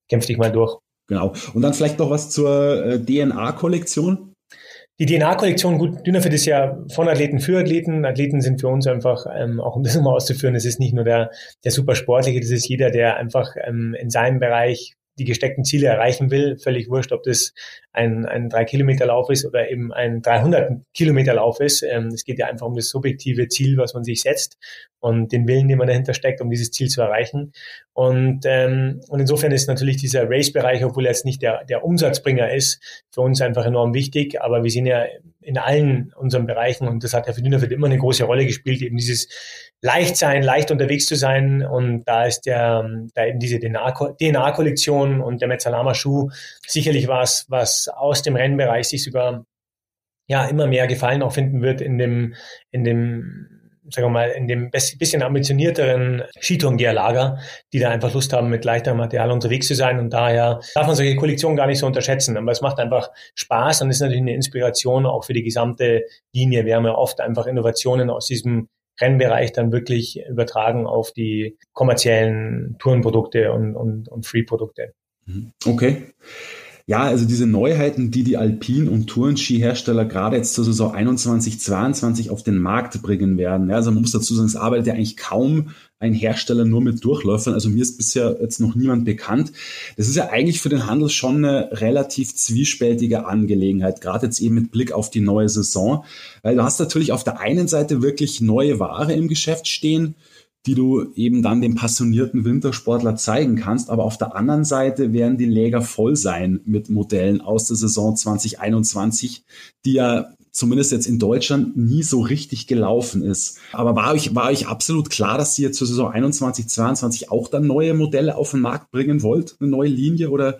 kämpf 0.08 0.26
dich 0.26 0.38
mal 0.38 0.52
durch. 0.52 0.78
Genau. 1.08 1.32
Und 1.52 1.62
dann 1.62 1.74
vielleicht 1.74 1.98
noch 1.98 2.10
was 2.10 2.30
zur 2.30 2.84
äh, 2.84 2.98
DNA-Kollektion. 2.98 4.31
Die 5.00 5.06
DNA-Kollektion, 5.06 5.78
gut, 5.78 6.06
Dynafit 6.06 6.34
ist 6.34 6.44
ja 6.44 6.78
von 6.92 7.08
Athleten 7.08 7.40
für 7.40 7.58
Athleten. 7.58 8.04
Athleten 8.04 8.40
sind 8.40 8.60
für 8.60 8.68
uns 8.68 8.86
einfach, 8.86 9.26
ähm, 9.34 9.60
auch 9.60 9.74
um 9.76 9.82
das 9.82 9.96
mal 10.00 10.14
auszuführen, 10.14 10.54
es 10.54 10.64
ist 10.64 10.78
nicht 10.78 10.94
nur 10.94 11.04
der, 11.04 11.30
der 11.64 11.72
Supersportliche, 11.72 12.40
das 12.40 12.50
ist 12.50 12.68
jeder, 12.68 12.90
der 12.90 13.16
einfach 13.16 13.54
ähm, 13.64 13.94
in 13.98 14.10
seinem 14.10 14.38
Bereich 14.38 14.94
die 15.22 15.28
gesteckten 15.28 15.64
Ziele 15.64 15.86
erreichen 15.86 16.30
will, 16.30 16.58
völlig 16.58 16.88
wurscht, 16.88 17.12
ob 17.12 17.22
das 17.22 17.54
ein, 17.92 18.26
ein 18.26 18.50
3-Kilometer-Lauf 18.50 19.30
ist 19.30 19.44
oder 19.44 19.70
eben 19.70 19.92
ein 19.92 20.20
300-Kilometer-Lauf 20.22 21.60
ist. 21.60 21.82
Ähm, 21.82 22.08
es 22.08 22.24
geht 22.24 22.38
ja 22.38 22.46
einfach 22.46 22.66
um 22.66 22.74
das 22.74 22.88
subjektive 22.88 23.48
Ziel, 23.48 23.76
was 23.76 23.94
man 23.94 24.02
sich 24.02 24.22
setzt 24.22 24.58
und 24.98 25.32
den 25.32 25.46
Willen, 25.46 25.68
den 25.68 25.78
man 25.78 25.86
dahinter 25.86 26.14
steckt, 26.14 26.40
um 26.40 26.50
dieses 26.50 26.70
Ziel 26.70 26.88
zu 26.88 27.02
erreichen. 27.02 27.52
Und, 27.92 28.40
ähm, 28.44 29.00
und 29.08 29.20
insofern 29.20 29.52
ist 29.52 29.68
natürlich 29.68 29.96
dieser 29.98 30.28
Race-Bereich, 30.28 30.84
obwohl 30.84 31.06
er 31.06 31.12
jetzt 31.12 31.24
nicht 31.24 31.42
der, 31.42 31.64
der 31.64 31.84
Umsatzbringer 31.84 32.52
ist, 32.52 33.04
für 33.10 33.20
uns 33.20 33.40
einfach 33.40 33.66
enorm 33.66 33.94
wichtig. 33.94 34.40
Aber 34.42 34.62
wir 34.62 34.70
sehen 34.70 34.86
ja 34.86 35.04
in 35.42 35.58
allen 35.58 36.12
unseren 36.16 36.46
Bereichen, 36.46 36.88
und 36.88 37.04
das 37.04 37.14
hat 37.14 37.26
ja 37.26 37.32
für 37.32 37.42
Dynafit 37.42 37.72
immer 37.72 37.86
eine 37.86 37.98
große 37.98 38.24
Rolle 38.24 38.46
gespielt, 38.46 38.82
eben 38.82 38.96
dieses 38.96 39.28
leicht 39.80 40.16
sein, 40.16 40.42
leicht 40.42 40.70
unterwegs 40.70 41.06
zu 41.06 41.16
sein. 41.16 41.64
Und 41.64 42.04
da 42.04 42.24
ist 42.24 42.42
der, 42.42 42.88
da 43.14 43.26
eben 43.26 43.38
diese 43.38 43.58
DNA-Kollektion 43.58 45.20
und 45.20 45.40
der 45.40 45.48
Mezzalama-Schuh 45.48 46.30
sicherlich 46.66 47.08
was, 47.08 47.46
was 47.48 47.88
aus 47.88 48.22
dem 48.22 48.36
Rennbereich 48.36 48.88
sich 48.88 49.02
sogar 49.04 49.44
ja 50.28 50.46
immer 50.46 50.66
mehr 50.66 50.86
Gefallen 50.86 51.22
auch 51.22 51.32
finden 51.32 51.62
wird 51.62 51.80
in 51.80 51.98
dem, 51.98 52.34
in 52.70 52.84
dem 52.84 53.61
sagen 53.90 54.06
wir 54.06 54.10
mal, 54.10 54.30
in 54.30 54.46
dem 54.46 54.70
bisschen 54.70 55.22
ambitionierteren 55.22 56.22
Skitourengeherlager, 56.40 57.38
die 57.72 57.78
da 57.78 57.90
einfach 57.90 58.14
Lust 58.14 58.32
haben, 58.32 58.48
mit 58.48 58.64
leichterem 58.64 58.98
Material 58.98 59.30
unterwegs 59.30 59.66
zu 59.66 59.74
sein. 59.74 59.98
Und 59.98 60.10
daher 60.10 60.60
darf 60.74 60.86
man 60.86 60.96
solche 60.96 61.16
Kollektionen 61.16 61.56
gar 61.56 61.66
nicht 61.66 61.78
so 61.78 61.86
unterschätzen. 61.86 62.36
Aber 62.36 62.52
es 62.52 62.60
macht 62.60 62.78
einfach 62.78 63.10
Spaß 63.34 63.82
und 63.82 63.90
ist 63.90 64.00
natürlich 64.00 64.22
eine 64.22 64.34
Inspiration 64.34 65.06
auch 65.06 65.24
für 65.24 65.32
die 65.32 65.42
gesamte 65.42 66.04
Linie. 66.32 66.64
Wir 66.64 66.76
haben 66.76 66.86
ja 66.86 66.94
oft 66.94 67.20
einfach 67.20 67.46
Innovationen 67.46 68.10
aus 68.10 68.26
diesem 68.26 68.68
Rennbereich 69.00 69.52
dann 69.52 69.72
wirklich 69.72 70.20
übertragen 70.28 70.86
auf 70.86 71.12
die 71.12 71.56
kommerziellen 71.72 72.76
Tourenprodukte 72.78 73.52
und, 73.52 73.74
und, 73.74 74.08
und 74.08 74.26
Free-Produkte. 74.26 74.94
Mhm. 75.26 75.52
Okay. 75.66 76.12
Ja, 76.86 77.02
also 77.02 77.24
diese 77.24 77.46
Neuheiten, 77.46 78.10
die 78.10 78.24
die 78.24 78.36
Alpin- 78.36 78.88
und 78.88 79.06
Tourenski-Hersteller 79.06 80.04
gerade 80.04 80.36
jetzt 80.36 80.54
zur 80.54 80.64
Saison 80.64 80.92
21, 80.92 81.60
22 81.60 82.30
auf 82.30 82.42
den 82.42 82.58
Markt 82.58 83.00
bringen 83.02 83.38
werden. 83.38 83.70
Ja, 83.70 83.76
also 83.76 83.92
man 83.92 84.02
muss 84.02 84.12
dazu 84.12 84.34
sagen, 84.34 84.48
es 84.48 84.56
arbeitet 84.56 84.88
ja 84.88 84.94
eigentlich 84.94 85.16
kaum 85.16 85.70
ein 86.00 86.12
Hersteller 86.12 86.64
nur 86.64 86.80
mit 86.80 87.04
Durchläufern. 87.04 87.54
Also 87.54 87.70
mir 87.70 87.82
ist 87.82 87.96
bisher 87.96 88.36
jetzt 88.40 88.58
noch 88.58 88.74
niemand 88.74 89.04
bekannt. 89.04 89.52
Das 89.96 90.08
ist 90.08 90.16
ja 90.16 90.30
eigentlich 90.30 90.60
für 90.60 90.68
den 90.68 90.86
Handel 90.86 91.08
schon 91.08 91.44
eine 91.44 91.68
relativ 91.80 92.34
zwiespältige 92.34 93.26
Angelegenheit, 93.26 94.00
gerade 94.00 94.26
jetzt 94.26 94.40
eben 94.40 94.56
mit 94.56 94.72
Blick 94.72 94.90
auf 94.90 95.10
die 95.10 95.20
neue 95.20 95.48
Saison. 95.48 96.04
Weil 96.42 96.56
du 96.56 96.64
hast 96.64 96.80
natürlich 96.80 97.12
auf 97.12 97.22
der 97.22 97.38
einen 97.38 97.68
Seite 97.68 98.02
wirklich 98.02 98.40
neue 98.40 98.80
Ware 98.80 99.12
im 99.12 99.28
Geschäft 99.28 99.68
stehen, 99.68 100.16
die 100.66 100.74
du 100.74 101.12
eben 101.14 101.42
dann 101.42 101.60
dem 101.60 101.74
passionierten 101.74 102.44
Wintersportler 102.44 103.16
zeigen 103.16 103.56
kannst. 103.56 103.90
Aber 103.90 104.04
auf 104.04 104.16
der 104.16 104.36
anderen 104.36 104.64
Seite 104.64 105.12
werden 105.12 105.36
die 105.36 105.46
Läger 105.46 105.82
voll 105.82 106.16
sein 106.16 106.60
mit 106.64 106.88
Modellen 106.88 107.40
aus 107.40 107.66
der 107.66 107.76
Saison 107.76 108.14
2021, 108.14 109.44
die 109.84 109.94
ja 109.94 110.32
zumindest 110.52 110.92
jetzt 110.92 111.06
in 111.06 111.18
Deutschland 111.18 111.76
nie 111.76 112.02
so 112.02 112.20
richtig 112.20 112.66
gelaufen 112.66 113.22
ist. 113.22 113.58
Aber 113.72 113.96
war 113.96 114.12
euch, 114.12 114.34
war 114.34 114.50
euch 114.50 114.68
absolut 114.68 115.10
klar, 115.10 115.38
dass 115.38 115.58
ihr 115.58 115.72
zur 115.72 115.86
Saison 115.86 116.10
21, 116.10 116.68
22 116.68 117.30
auch 117.30 117.48
dann 117.48 117.66
neue 117.66 117.94
Modelle 117.94 118.36
auf 118.36 118.52
den 118.52 118.60
Markt 118.60 118.90
bringen 118.92 119.22
wollt? 119.22 119.56
Eine 119.58 119.70
neue 119.70 119.88
Linie 119.88 120.30
oder, 120.30 120.58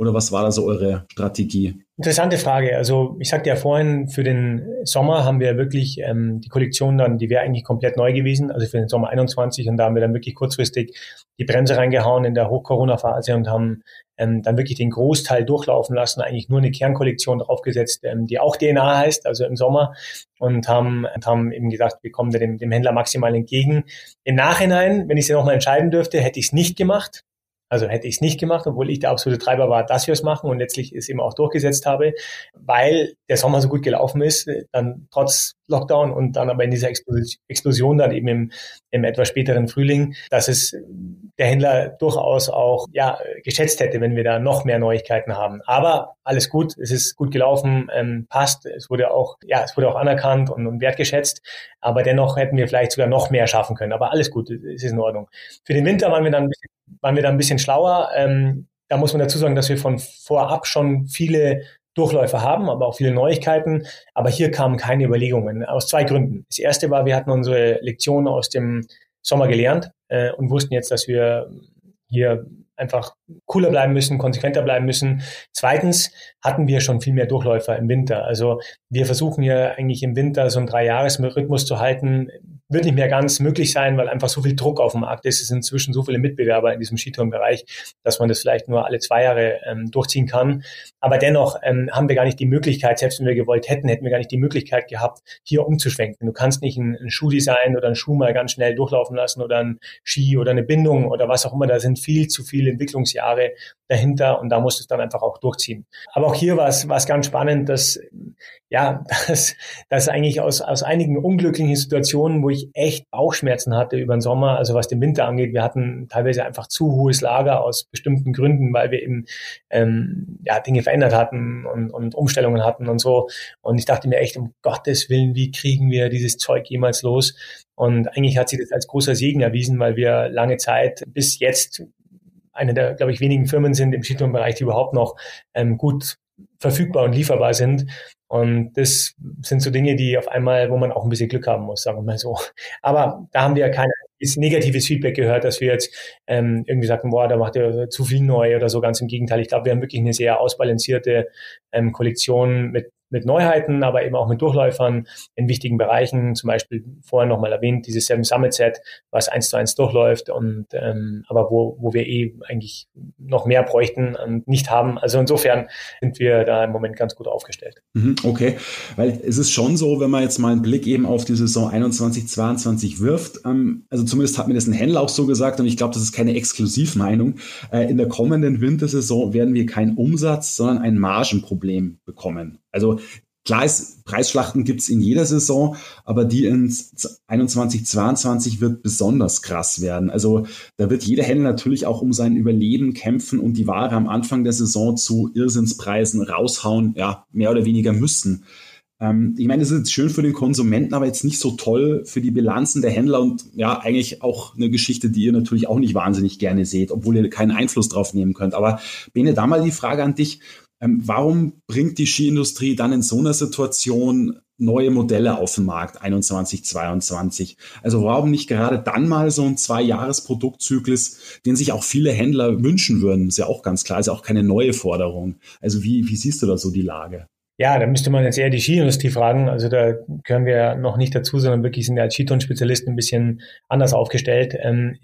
Oder 0.00 0.14
was 0.14 0.32
war 0.32 0.44
da 0.44 0.50
so 0.50 0.64
eure 0.64 1.04
Strategie? 1.12 1.82
Interessante 1.98 2.38
Frage. 2.38 2.74
Also 2.74 3.16
ich 3.20 3.28
sagte 3.28 3.50
ja 3.50 3.56
vorhin, 3.56 4.08
für 4.08 4.22
den 4.22 4.66
Sommer 4.82 5.24
haben 5.26 5.40
wir 5.40 5.58
wirklich 5.58 5.98
ähm, 6.02 6.40
die 6.40 6.48
Kollektion 6.48 6.96
dann, 6.96 7.18
die 7.18 7.28
wäre 7.28 7.42
eigentlich 7.42 7.64
komplett 7.64 7.98
neu 7.98 8.14
gewesen, 8.14 8.50
also 8.50 8.66
für 8.66 8.78
den 8.78 8.88
Sommer 8.88 9.10
21 9.10 9.68
und 9.68 9.76
da 9.76 9.84
haben 9.84 9.94
wir 9.94 10.00
dann 10.00 10.14
wirklich 10.14 10.34
kurzfristig 10.34 10.98
die 11.38 11.44
Bremse 11.44 11.76
reingehauen 11.76 12.24
in 12.24 12.32
der 12.32 12.48
Hoch-Corona-Phase 12.48 13.36
und 13.36 13.46
haben 13.46 13.82
ähm, 14.16 14.40
dann 14.40 14.56
wirklich 14.56 14.78
den 14.78 14.88
Großteil 14.88 15.44
durchlaufen 15.44 15.94
lassen, 15.94 16.22
eigentlich 16.22 16.48
nur 16.48 16.60
eine 16.60 16.70
Kernkollektion 16.70 17.40
draufgesetzt, 17.40 18.02
ähm, 18.04 18.26
die 18.26 18.40
auch 18.40 18.56
DNA 18.56 19.00
heißt, 19.00 19.26
also 19.26 19.44
im 19.44 19.56
Sommer 19.56 19.92
und 20.38 20.66
haben, 20.66 21.06
haben 21.26 21.52
eben 21.52 21.68
gesagt, 21.68 21.98
wir 22.00 22.10
kommen 22.10 22.30
dem, 22.30 22.56
dem 22.56 22.72
Händler 22.72 22.92
maximal 22.92 23.34
entgegen. 23.34 23.84
Im 24.24 24.36
Nachhinein, 24.36 25.10
wenn 25.10 25.18
ich 25.18 25.24
es 25.24 25.28
ja 25.28 25.36
nochmal 25.36 25.52
entscheiden 25.52 25.90
dürfte, 25.90 26.22
hätte 26.22 26.38
ich 26.38 26.46
es 26.46 26.52
nicht 26.54 26.78
gemacht, 26.78 27.24
also 27.70 27.86
hätte 27.86 28.08
ich 28.08 28.16
es 28.16 28.20
nicht 28.20 28.40
gemacht, 28.40 28.66
obwohl 28.66 28.90
ich 28.90 28.98
der 28.98 29.10
absolute 29.10 29.42
Treiber 29.42 29.70
war, 29.70 29.86
dass 29.86 30.06
wir 30.08 30.12
es 30.12 30.24
machen 30.24 30.50
und 30.50 30.58
letztlich 30.58 30.92
es 30.92 31.08
eben 31.08 31.20
auch 31.20 31.34
durchgesetzt 31.34 31.86
habe, 31.86 32.14
weil 32.52 33.14
der 33.28 33.36
Sommer 33.36 33.60
so 33.60 33.68
gut 33.68 33.82
gelaufen 33.82 34.20
ist, 34.22 34.50
dann 34.72 35.06
trotz 35.12 35.54
Lockdown 35.68 36.10
und 36.10 36.32
dann 36.32 36.50
aber 36.50 36.64
in 36.64 36.72
dieser 36.72 36.88
Explosion 36.88 37.96
dann 37.96 38.10
eben 38.10 38.28
im, 38.28 38.52
im 38.90 39.04
etwas 39.04 39.28
späteren 39.28 39.68
Frühling, 39.68 40.14
dass 40.30 40.48
es 40.48 40.76
der 41.38 41.46
Händler 41.46 41.88
durchaus 41.88 42.48
auch 42.48 42.86
ja 42.92 43.18
geschätzt 43.44 43.80
hätte, 43.80 44.00
wenn 44.00 44.16
wir 44.16 44.24
da 44.24 44.38
noch 44.38 44.64
mehr 44.64 44.78
Neuigkeiten 44.78 45.36
haben. 45.36 45.60
Aber 45.66 46.16
alles 46.24 46.50
gut, 46.50 46.76
es 46.78 46.90
ist 46.90 47.16
gut 47.16 47.32
gelaufen, 47.32 47.88
ähm, 47.94 48.26
passt, 48.28 48.66
es 48.66 48.90
wurde 48.90 49.10
auch 49.10 49.36
ja 49.44 49.62
es 49.64 49.76
wurde 49.76 49.88
auch 49.88 49.96
anerkannt 49.96 50.50
und, 50.50 50.66
und 50.66 50.80
wertgeschätzt, 50.80 51.42
aber 51.80 52.02
dennoch 52.02 52.36
hätten 52.36 52.56
wir 52.56 52.68
vielleicht 52.68 52.92
sogar 52.92 53.08
noch 53.08 53.30
mehr 53.30 53.46
schaffen 53.46 53.76
können. 53.76 53.92
Aber 53.92 54.12
alles 54.12 54.30
gut, 54.30 54.50
es 54.50 54.82
ist 54.82 54.92
in 54.92 54.98
Ordnung. 54.98 55.28
Für 55.64 55.74
den 55.74 55.84
Winter 55.84 56.10
waren 56.10 56.24
wir 56.24 56.30
dann 56.30 56.50
waren 57.00 57.16
wir 57.16 57.22
da 57.22 57.28
ein 57.28 57.38
bisschen 57.38 57.58
schlauer. 57.58 58.10
Ähm, 58.14 58.66
da 58.88 58.96
muss 58.96 59.12
man 59.12 59.20
dazu 59.20 59.38
sagen, 59.38 59.54
dass 59.54 59.68
wir 59.68 59.78
von 59.78 60.00
vorab 60.00 60.66
schon 60.66 61.06
viele 61.06 61.62
Durchläufer 62.00 62.40
haben, 62.40 62.70
aber 62.70 62.86
auch 62.86 62.96
viele 62.96 63.12
Neuigkeiten. 63.12 63.86
Aber 64.14 64.30
hier 64.30 64.50
kamen 64.50 64.76
keine 64.76 65.04
Überlegungen 65.04 65.64
aus 65.64 65.86
zwei 65.86 66.04
Gründen. 66.04 66.44
Das 66.48 66.58
erste 66.58 66.90
war, 66.90 67.04
wir 67.04 67.14
hatten 67.14 67.30
unsere 67.30 67.78
Lektion 67.82 68.26
aus 68.26 68.48
dem 68.48 68.86
Sommer 69.22 69.48
gelernt 69.48 69.90
äh, 70.08 70.32
und 70.32 70.50
wussten 70.50 70.72
jetzt, 70.72 70.90
dass 70.90 71.08
wir 71.08 71.50
hier 72.08 72.46
einfach 72.76 73.14
cooler 73.44 73.68
bleiben 73.68 73.92
müssen, 73.92 74.16
konsequenter 74.16 74.62
bleiben 74.62 74.86
müssen. 74.86 75.22
Zweitens 75.52 76.10
hatten 76.42 76.66
wir 76.66 76.80
schon 76.80 77.02
viel 77.02 77.12
mehr 77.12 77.26
Durchläufer 77.26 77.76
im 77.76 77.88
Winter. 77.88 78.24
Also 78.24 78.60
wir 78.88 79.04
versuchen 79.04 79.42
ja 79.44 79.72
eigentlich 79.72 80.02
im 80.02 80.16
Winter 80.16 80.48
so 80.48 80.58
einen 80.58 80.66
Drei-Jahres-Rhythmus 80.66 81.66
zu 81.66 81.78
halten, 81.78 82.30
wird 82.70 82.84
nicht 82.84 82.94
mehr 82.94 83.08
ganz 83.08 83.40
möglich 83.40 83.72
sein, 83.72 83.96
weil 83.96 84.08
einfach 84.08 84.28
so 84.28 84.42
viel 84.42 84.54
Druck 84.54 84.80
auf 84.80 84.92
dem 84.92 85.02
Markt 85.02 85.26
ist. 85.26 85.40
Es 85.40 85.48
sind 85.48 85.58
inzwischen 85.58 85.92
so 85.92 86.02
viele 86.02 86.18
Mitbewerber 86.18 86.72
in 86.72 86.78
diesem 86.78 86.96
Skitourenbereich, 86.96 87.64
dass 88.04 88.18
man 88.18 88.28
das 88.28 88.40
vielleicht 88.40 88.68
nur 88.68 88.86
alle 88.86 88.98
zwei 89.00 89.24
Jahre 89.24 89.60
ähm, 89.66 89.90
durchziehen 89.90 90.26
kann. 90.26 90.62
Aber 91.00 91.18
dennoch 91.18 91.56
ähm, 91.62 91.90
haben 91.92 92.08
wir 92.08 92.16
gar 92.16 92.24
nicht 92.24 92.38
die 92.38 92.46
Möglichkeit, 92.46 92.98
selbst 92.98 93.18
wenn 93.20 93.26
wir 93.26 93.34
gewollt 93.34 93.68
hätten, 93.68 93.88
hätten 93.88 94.04
wir 94.04 94.10
gar 94.10 94.18
nicht 94.18 94.30
die 94.30 94.38
Möglichkeit 94.38 94.88
gehabt, 94.88 95.20
hier 95.42 95.66
umzuschwenken. 95.66 96.26
Du 96.26 96.32
kannst 96.32 96.62
nicht 96.62 96.78
ein, 96.78 96.96
ein 97.00 97.10
Schuhdesign 97.10 97.76
oder 97.76 97.88
ein 97.88 97.96
Schuh 97.96 98.14
mal 98.14 98.32
ganz 98.32 98.52
schnell 98.52 98.74
durchlaufen 98.74 99.16
lassen 99.16 99.42
oder 99.42 99.58
ein 99.58 99.80
Ski 100.04 100.38
oder 100.38 100.52
eine 100.52 100.62
Bindung 100.62 101.08
oder 101.08 101.28
was 101.28 101.44
auch 101.46 101.52
immer. 101.52 101.66
Da 101.66 101.80
sind 101.80 101.98
viel 101.98 102.28
zu 102.28 102.44
viele 102.44 102.70
Entwicklungsjahre 102.70 103.50
dahinter 103.88 104.40
und 104.40 104.48
da 104.50 104.60
musst 104.60 104.78
du 104.78 104.82
es 104.82 104.86
dann 104.86 105.00
einfach 105.00 105.22
auch 105.22 105.38
durchziehen. 105.38 105.86
Aber 106.12 106.28
auch 106.28 106.34
hier 106.34 106.56
war 106.56 106.68
es, 106.68 106.86
ganz 107.06 107.26
spannend, 107.26 107.68
dass 107.68 107.98
ja, 108.70 109.04
dass, 109.28 109.54
dass 109.88 110.08
eigentlich 110.08 110.40
aus, 110.40 110.60
aus 110.60 110.82
einigen 110.82 111.18
unglücklichen 111.18 111.76
Situationen, 111.76 112.42
wo 112.42 112.50
ich 112.50 112.59
echt 112.74 113.10
Bauchschmerzen 113.10 113.74
hatte 113.74 113.96
über 113.96 114.16
den 114.16 114.20
Sommer, 114.20 114.58
also 114.58 114.74
was 114.74 114.88
den 114.88 115.00
Winter 115.00 115.26
angeht, 115.26 115.52
wir 115.52 115.62
hatten 115.62 116.08
teilweise 116.08 116.44
einfach 116.44 116.66
zu 116.66 116.92
hohes 116.92 117.20
Lager 117.20 117.62
aus 117.62 117.84
bestimmten 117.84 118.32
Gründen, 118.32 118.72
weil 118.72 118.90
wir 118.90 119.02
eben 119.02 119.24
ähm, 119.70 120.38
ja, 120.44 120.60
Dinge 120.60 120.82
verändert 120.82 121.14
hatten 121.14 121.66
und, 121.66 121.90
und 121.90 122.14
Umstellungen 122.14 122.64
hatten 122.64 122.88
und 122.88 122.98
so. 122.98 123.28
Und 123.60 123.78
ich 123.78 123.84
dachte 123.84 124.08
mir 124.08 124.18
echt, 124.18 124.36
um 124.36 124.54
Gottes 124.62 125.08
Willen, 125.08 125.34
wie 125.34 125.50
kriegen 125.50 125.90
wir 125.90 126.08
dieses 126.08 126.36
Zeug 126.36 126.68
jemals 126.68 127.02
los? 127.02 127.34
Und 127.74 128.08
eigentlich 128.08 128.36
hat 128.36 128.48
sich 128.48 128.60
das 128.60 128.72
als 128.72 128.86
großer 128.86 129.14
Segen 129.14 129.40
erwiesen, 129.40 129.78
weil 129.78 129.96
wir 129.96 130.28
lange 130.28 130.58
Zeit 130.58 131.04
bis 131.08 131.38
jetzt 131.38 131.82
eine 132.52 132.74
der, 132.74 132.94
glaube 132.94 133.12
ich, 133.12 133.20
wenigen 133.20 133.46
Firmen 133.46 133.74
sind 133.74 133.94
im 133.94 134.02
Skitourenbereich, 134.02 134.56
die 134.56 134.64
überhaupt 134.64 134.92
noch 134.92 135.16
ähm, 135.54 135.78
gut 135.78 136.18
verfügbar 136.58 137.04
und 137.04 137.14
lieferbar 137.14 137.54
sind. 137.54 137.86
Und 138.28 138.74
das 138.74 139.14
sind 139.42 139.60
so 139.60 139.70
Dinge, 139.70 139.96
die 139.96 140.16
auf 140.16 140.28
einmal, 140.28 140.70
wo 140.70 140.76
man 140.76 140.92
auch 140.92 141.02
ein 141.02 141.08
bisschen 141.10 141.28
Glück 141.28 141.46
haben 141.46 141.64
muss, 141.64 141.82
sagen 141.82 141.98
wir 141.98 142.02
mal 142.02 142.18
so. 142.18 142.36
Aber 142.82 143.26
da 143.32 143.42
haben 143.42 143.56
wir 143.56 143.66
ja 143.66 143.72
kein 143.72 143.88
negatives 144.36 144.86
Feedback 144.86 145.16
gehört, 145.16 145.44
dass 145.44 145.60
wir 145.60 145.68
jetzt 145.68 145.92
ähm, 146.26 146.64
irgendwie 146.66 146.86
sagten, 146.86 147.10
boah, 147.10 147.26
da 147.26 147.36
macht 147.36 147.56
ihr 147.56 147.88
zu 147.88 148.04
viel 148.04 148.22
neu 148.22 148.54
oder 148.54 148.68
so. 148.68 148.80
Ganz 148.80 149.00
im 149.00 149.08
Gegenteil. 149.08 149.40
Ich 149.40 149.48
glaube, 149.48 149.64
wir 149.64 149.72
haben 149.72 149.80
wirklich 149.80 150.00
eine 150.00 150.12
sehr 150.12 150.40
ausbalancierte 150.40 151.28
ähm, 151.72 151.92
Kollektion 151.92 152.70
mit 152.70 152.92
mit 153.10 153.26
Neuheiten, 153.26 153.82
aber 153.82 154.04
eben 154.04 154.16
auch 154.16 154.28
mit 154.28 154.40
Durchläufern 154.40 155.06
in 155.34 155.48
wichtigen 155.48 155.78
Bereichen. 155.78 156.34
Zum 156.34 156.48
Beispiel 156.48 156.84
vorher 157.02 157.28
nochmal 157.28 157.52
erwähnt, 157.52 157.86
dieses 157.86 158.06
Seven 158.06 158.24
Summit 158.24 158.54
Set, 158.54 158.80
was 159.10 159.28
eins 159.28 159.50
zu 159.50 159.56
eins 159.56 159.74
durchläuft 159.74 160.30
und 160.30 160.66
ähm, 160.72 161.24
aber 161.28 161.50
wo, 161.50 161.76
wo 161.80 161.92
wir 161.92 162.06
eh 162.06 162.34
eigentlich 162.48 162.88
noch 163.18 163.46
mehr 163.46 163.62
bräuchten 163.62 164.16
und 164.16 164.48
nicht 164.48 164.70
haben. 164.70 164.98
Also 164.98 165.18
insofern 165.18 165.68
sind 166.00 166.18
wir 166.18 166.44
da 166.44 166.64
im 166.64 166.72
Moment 166.72 166.96
ganz 166.96 167.14
gut 167.14 167.26
aufgestellt. 167.26 167.82
Mhm, 167.94 168.16
okay, 168.24 168.56
weil 168.96 169.20
es 169.24 169.38
ist 169.38 169.50
schon 169.50 169.76
so, 169.76 170.00
wenn 170.00 170.10
man 170.10 170.22
jetzt 170.22 170.38
mal 170.38 170.52
einen 170.52 170.62
Blick 170.62 170.86
eben 170.86 171.06
auf 171.06 171.24
die 171.24 171.34
Saison 171.34 171.70
21, 171.70 172.28
22 172.28 173.00
wirft, 173.00 173.40
ähm, 173.44 173.86
also 173.90 174.04
zumindest 174.04 174.38
hat 174.38 174.48
mir 174.48 174.54
das 174.54 174.66
ein 174.66 174.72
Händler 174.72 175.00
auch 175.00 175.08
so 175.08 175.26
gesagt 175.26 175.60
und 175.60 175.66
ich 175.66 175.76
glaube, 175.76 175.94
das 175.94 176.02
ist 176.02 176.12
keine 176.12 176.34
Exklusivmeinung. 176.34 177.36
Äh, 177.72 177.90
in 177.90 177.96
der 177.96 178.08
kommenden 178.08 178.60
Wintersaison 178.60 179.32
werden 179.32 179.54
wir 179.54 179.66
keinen 179.66 179.96
Umsatz, 179.96 180.56
sondern 180.56 180.78
ein 180.78 180.98
Margenproblem 180.98 181.98
bekommen. 182.04 182.58
Also 182.72 183.00
klar 183.44 183.64
ist, 183.64 184.04
Preisschlachten 184.04 184.64
gibt's 184.64 184.88
in 184.88 185.00
jeder 185.00 185.24
Saison, 185.24 185.76
aber 186.04 186.24
die 186.24 186.46
in 186.46 186.74
21, 187.26 187.86
22 187.86 188.60
wird 188.60 188.82
besonders 188.82 189.42
krass 189.42 189.80
werden. 189.80 190.10
Also 190.10 190.46
da 190.76 190.90
wird 190.90 191.04
jeder 191.04 191.22
Händler 191.22 191.50
natürlich 191.50 191.86
auch 191.86 192.02
um 192.02 192.12
sein 192.12 192.36
Überleben 192.36 192.92
kämpfen 192.92 193.38
und 193.38 193.54
die 193.54 193.66
Ware 193.66 193.94
am 193.94 194.08
Anfang 194.08 194.44
der 194.44 194.52
Saison 194.52 194.96
zu 194.96 195.30
Irrsinnspreisen 195.34 196.22
raushauen, 196.22 196.94
ja, 196.96 197.24
mehr 197.32 197.50
oder 197.50 197.64
weniger 197.64 197.92
müssen. 197.92 198.44
Ähm, 199.00 199.34
ich 199.38 199.46
meine, 199.46 199.62
das 199.62 199.70
ist 199.70 199.90
schön 199.90 200.10
für 200.10 200.22
den 200.22 200.34
Konsumenten, 200.34 200.94
aber 200.94 201.06
jetzt 201.06 201.24
nicht 201.24 201.38
so 201.38 201.52
toll 201.52 202.02
für 202.04 202.20
die 202.20 202.30
Bilanzen 202.30 202.82
der 202.82 202.90
Händler 202.90 203.20
und 203.20 203.46
ja, 203.54 203.80
eigentlich 203.80 204.22
auch 204.22 204.54
eine 204.54 204.70
Geschichte, 204.70 205.10
die 205.10 205.24
ihr 205.24 205.32
natürlich 205.32 205.66
auch 205.66 205.78
nicht 205.78 205.94
wahnsinnig 205.94 206.38
gerne 206.38 206.66
seht, 206.66 206.90
obwohl 206.90 207.16
ihr 207.16 207.30
keinen 207.30 207.52
Einfluss 207.52 207.88
drauf 207.88 208.12
nehmen 208.12 208.34
könnt. 208.34 208.54
Aber 208.54 208.80
Bene, 209.12 209.34
da 209.34 209.46
mal 209.46 209.62
die 209.62 209.70
Frage 209.70 210.04
an 210.04 210.14
dich. 210.14 210.40
Ähm, 210.80 211.02
warum 211.04 211.62
bringt 211.66 211.98
die 211.98 212.06
Skiindustrie 212.06 212.74
dann 212.74 212.92
in 212.92 213.02
so 213.02 213.18
einer 213.18 213.34
Situation 213.34 214.40
neue 214.56 214.90
Modelle 214.90 215.38
auf 215.38 215.54
den 215.54 215.64
Markt 215.64 216.02
21, 216.02 216.64
22? 216.64 217.56
Also 217.82 218.04
warum 218.04 218.30
nicht 218.30 218.48
gerade 218.48 218.78
dann 218.78 219.08
mal 219.08 219.30
so 219.30 219.44
ein 219.44 219.56
Zwei-Jahres-Produktzyklus, 219.56 221.40
den 221.46 221.56
sich 221.56 221.72
auch 221.72 221.82
viele 221.82 222.12
Händler 222.12 222.62
wünschen 222.62 223.02
würden? 223.02 223.28
Ist 223.28 223.38
ja 223.38 223.46
auch 223.46 223.62
ganz 223.62 223.84
klar, 223.84 224.00
ist 224.00 224.06
ja 224.06 224.12
auch 224.12 224.22
keine 224.22 224.42
neue 224.42 224.72
Forderung. 224.72 225.36
Also 225.60 225.82
wie, 225.82 226.08
wie 226.08 226.16
siehst 226.16 226.42
du 226.42 226.46
da 226.46 226.56
so 226.56 226.70
die 226.70 226.82
Lage? 226.82 227.26
Ja, 227.58 227.78
da 227.78 227.86
müsste 227.86 228.08
man 228.08 228.24
jetzt 228.24 228.38
eher 228.38 228.48
die 228.48 228.58
Skiindustrie 228.58 229.10
fragen. 229.10 229.50
Also 229.50 229.68
da 229.68 229.92
gehören 230.24 230.46
wir 230.46 230.76
noch 230.76 230.96
nicht 230.96 231.14
dazu, 231.14 231.38
sondern 231.38 231.62
wirklich 231.62 231.84
sind 231.84 231.96
wir 231.96 232.02
als 232.02 232.14
Skiton-Spezialisten 232.14 232.90
ein 232.90 232.96
bisschen 232.96 233.42
anders 233.68 233.92
aufgestellt. 233.92 234.56
Ähm, 234.58 234.96